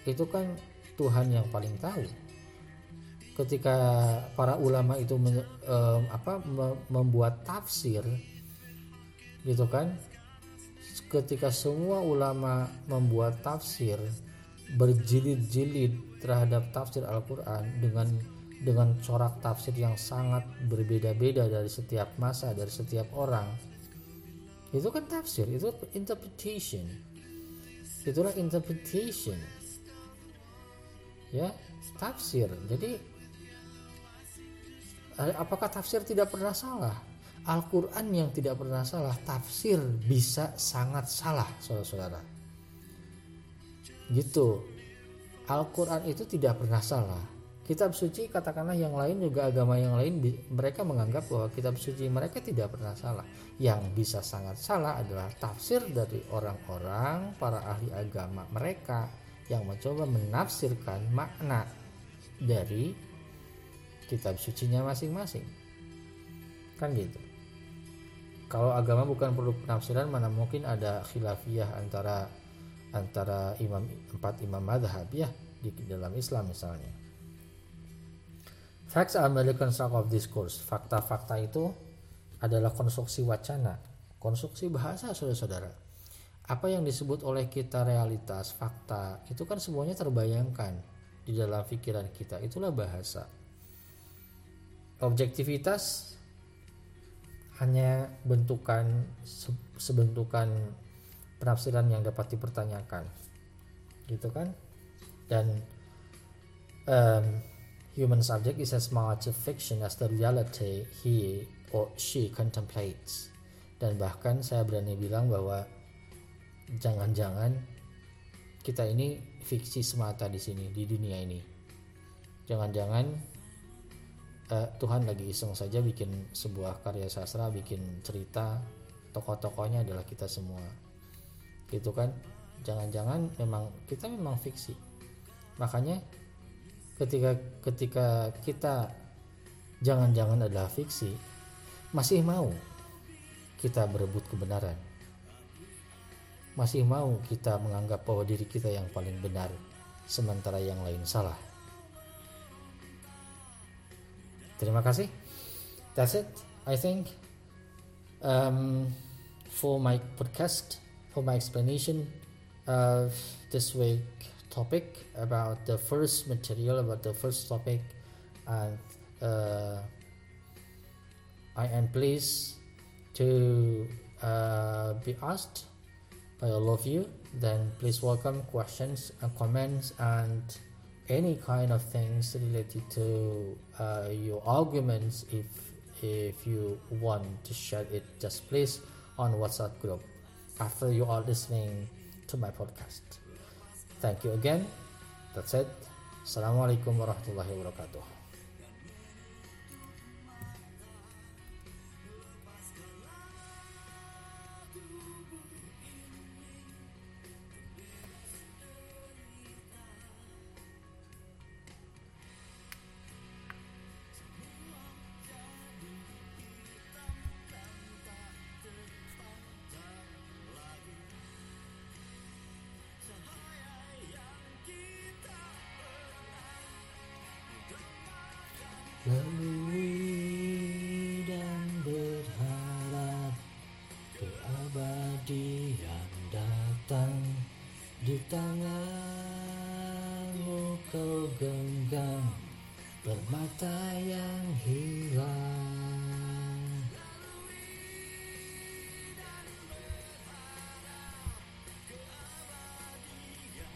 itu 0.03 0.27
kan 0.27 0.51
Tuhan 0.99 1.31
yang 1.31 1.47
paling 1.47 1.79
tahu 1.79 2.26
ketika 3.37 3.77
para 4.33 4.57
ulama 4.57 4.97
itu 4.97 5.13
men, 5.21 5.45
um, 5.69 6.01
apa 6.09 6.41
membuat 6.89 7.45
tafsir 7.45 8.01
gitu 9.45 9.69
kan 9.69 9.93
ketika 11.13 11.53
semua 11.53 12.01
ulama 12.01 12.65
membuat 12.89 13.39
tafsir 13.45 14.01
berjilid-jilid 14.73 16.19
terhadap 16.19 16.73
tafsir 16.73 17.05
Al-Qur'an 17.05 17.63
dengan 17.77 18.09
dengan 18.57 18.97
corak 19.05 19.37
tafsir 19.39 19.77
yang 19.77 19.93
sangat 19.93 20.41
berbeda-beda 20.65 21.45
dari 21.45 21.69
setiap 21.69 22.17
masa 22.17 22.57
dari 22.57 22.73
setiap 22.73 23.13
orang 23.13 23.45
itu 24.75 24.89
kan 24.91 25.03
tafsir 25.07 25.47
itu 25.47 25.71
interpretation. 25.95 26.83
Itulah 28.03 28.35
interpretation. 28.35 29.39
Ya 31.31 31.55
tafsir. 31.95 32.51
Jadi 32.67 32.99
apakah 35.17 35.69
tafsir 35.69 36.05
tidak 36.05 36.29
pernah 36.29 36.53
salah? 36.53 36.93
Al-Quran 37.47 38.05
yang 38.11 38.29
tidak 38.35 38.59
pernah 38.59 38.83
salah 38.83 39.15
tafsir 39.23 39.79
bisa 40.03 40.51
sangat 40.59 41.07
salah 41.07 41.47
saudara-saudara. 41.63 42.19
Gitu. 44.11 44.47
Al-Quran 45.47 46.03
itu 46.11 46.27
tidak 46.27 46.59
pernah 46.59 46.83
salah. 46.83 47.23
Kitab 47.67 47.91
suci 47.91 48.31
katakanlah 48.31 48.79
yang 48.79 48.95
lain 48.95 49.19
juga 49.27 49.51
agama 49.51 49.75
yang 49.75 49.99
lain 49.99 50.23
mereka 50.55 50.87
menganggap 50.87 51.27
bahwa 51.27 51.51
kitab 51.51 51.75
suci 51.75 52.07
mereka 52.07 52.39
tidak 52.39 52.71
pernah 52.71 52.95
salah. 52.95 53.27
Yang 53.59 53.91
bisa 53.91 54.19
sangat 54.23 54.55
salah 54.55 54.99
adalah 54.99 55.27
tafsir 55.35 55.83
dari 55.91 56.23
orang-orang 56.31 57.35
para 57.35 57.63
ahli 57.67 57.91
agama 57.91 58.47
mereka 58.55 59.11
yang 59.51 59.67
mencoba 59.67 60.07
menafsirkan 60.07 61.11
makna 61.11 61.67
dari 62.39 63.06
kitab 64.07 64.39
sucinya 64.41 64.81
masing-masing 64.87 65.45
kan 66.79 66.95
gitu 66.95 67.19
kalau 68.47 68.71
agama 68.71 69.03
bukan 69.03 69.35
produk 69.35 69.55
penafsiran 69.67 70.07
mana 70.07 70.31
mungkin 70.31 70.63
ada 70.63 71.03
khilafiyah 71.11 71.67
antara 71.77 72.31
antara 72.95 73.53
imam 73.59 73.83
empat 74.15 74.39
imam 74.41 74.63
madhab 74.63 75.07
ya 75.11 75.27
di 75.59 75.69
dalam 75.83 76.15
Islam 76.15 76.47
misalnya 76.47 77.07
Facts 78.87 79.19
are 79.19 79.27
merely 79.27 79.51
construct 79.51 79.91
of 79.91 80.07
discourse. 80.07 80.63
Fakta-fakta 80.63 81.35
itu 81.43 81.67
adalah 82.39 82.71
konstruksi 82.71 83.19
wacana, 83.27 83.75
konstruksi 84.15 84.71
bahasa 84.71 85.11
saudara-saudara. 85.11 85.67
Apa 86.47 86.71
yang 86.71 86.87
disebut 86.87 87.27
oleh 87.27 87.51
kita 87.51 87.83
realitas, 87.83 88.55
fakta, 88.55 89.27
itu 89.27 89.43
kan 89.43 89.59
semuanya 89.59 89.91
terbayangkan 89.91 90.79
di 91.27 91.35
dalam 91.35 91.67
pikiran 91.67 92.07
kita. 92.15 92.39
Itulah 92.39 92.71
bahasa. 92.71 93.27
Objektivitas 94.97 96.15
hanya 97.61 98.09
bentukan 98.25 99.05
sebentukan 99.77 100.49
penafsiran 101.37 101.89
yang 101.89 102.01
dapat 102.01 102.33
dipertanyakan. 102.33 103.05
Gitu 104.09 104.29
kan? 104.33 104.53
Dan 105.29 105.61
um, 106.89 107.25
Human 107.97 108.21
subject 108.21 108.61
is 108.61 108.77
as 108.77 108.93
much 108.93 109.25
a 109.25 109.33
fiction 109.33 109.81
as 109.81 109.97
the 109.97 110.05
reality 110.05 110.85
he 111.01 111.41
or 111.73 111.89
she 111.97 112.29
contemplates. 112.29 113.33
Dan 113.81 113.97
bahkan 113.97 114.45
saya 114.45 114.61
berani 114.61 114.93
bilang 114.93 115.33
bahwa 115.33 115.65
jangan-jangan 116.77 117.57
kita 118.61 118.85
ini 118.85 119.17
fiksi 119.41 119.81
semata 119.81 120.29
di 120.29 120.37
sini 120.37 120.69
di 120.69 120.85
dunia 120.85 121.17
ini. 121.25 121.41
Jangan-jangan 122.45 123.05
uh, 124.51 124.67
Tuhan 124.77 125.07
lagi 125.07 125.27
iseng 125.27 125.53
saja 125.53 125.79
bikin 125.79 126.31
sebuah 126.31 126.83
karya 126.83 127.07
sastra, 127.07 127.51
bikin 127.51 128.03
cerita, 128.03 128.59
tokoh-tokohnya 129.11 129.83
adalah 129.83 130.03
kita 130.03 130.29
semua. 130.29 130.63
Gitu 131.67 131.91
kan? 131.91 132.11
Jangan-jangan 132.63 133.37
memang 133.39 133.69
kita 133.87 134.07
memang 134.11 134.35
fiksi. 134.39 134.75
Makanya 135.57 135.99
ketika 136.97 137.31
ketika 137.61 138.07
kita 138.41 138.89
jangan-jangan 139.85 140.49
adalah 140.49 140.65
fiksi 140.65 141.13
masih 141.93 142.25
mau 142.25 142.49
kita 143.61 143.85
berebut 143.85 144.25
kebenaran 144.25 144.73
masih 146.57 146.81
mau 146.81 147.21
kita 147.29 147.61
menganggap 147.61 148.01
bahwa 148.01 148.25
diri 148.25 148.49
kita 148.49 148.73
yang 148.73 148.89
paling 148.89 149.13
benar 149.21 149.53
sementara 150.09 150.57
yang 150.57 150.81
lain 150.81 151.05
salah 151.05 151.37
terima 154.57 154.81
kasih. 154.81 155.09
That's 155.95 156.13
it 156.17 156.29
I 156.65 156.75
think. 156.75 157.09
Um, 158.17 158.89
for 159.57 159.79
my 159.79 159.97
podcast 160.17 160.77
for 161.13 161.23
my 161.23 161.33
explanation 161.33 162.05
of 162.67 163.13
this 163.49 163.73
week 163.73 164.29
topic 164.49 165.05
about 165.17 165.65
the 165.65 165.77
first 165.77 166.27
material 166.27 166.77
about 166.77 167.01
the 167.01 167.13
first 167.13 167.49
topic 167.49 167.81
and 168.45 168.77
uh, 169.21 169.81
I 171.57 171.65
am 171.73 171.89
pleased 171.89 172.61
to 173.15 173.87
uh, 174.21 174.93
be 175.01 175.15
asked 175.23 175.65
by 176.39 176.53
all 176.53 176.69
of 176.69 176.85
you. 176.85 177.09
Then 177.33 177.71
please 177.79 178.03
welcome 178.03 178.43
questions 178.43 179.11
and 179.21 179.33
comments 179.35 179.93
and 179.97 180.43
any 181.09 181.35
kind 181.35 181.71
of 181.71 181.81
things 181.81 182.35
related 182.39 182.83
to 182.91 183.57
uh, 183.79 184.09
your 184.11 184.41
arguments 184.45 185.25
if 185.31 185.45
if 186.03 186.45
you 186.45 186.79
want 187.01 187.25
to 187.43 187.53
share 187.53 187.85
it 187.91 188.03
just 188.19 188.47
please 188.49 188.81
on 189.17 189.33
whatsapp 189.33 189.73
group 189.81 190.01
after 190.59 190.91
you 190.91 191.05
are 191.05 191.21
listening 191.21 191.87
to 192.27 192.37
my 192.37 192.49
podcast 192.51 193.17
Thank 193.99 194.23
you 194.23 194.31
again. 194.37 194.65
That's 195.33 195.57
it. 195.57 195.65
Assalamualaikum 196.21 197.01
warahmatullahi 197.01 197.49
wabarakatuh. 197.49 198.16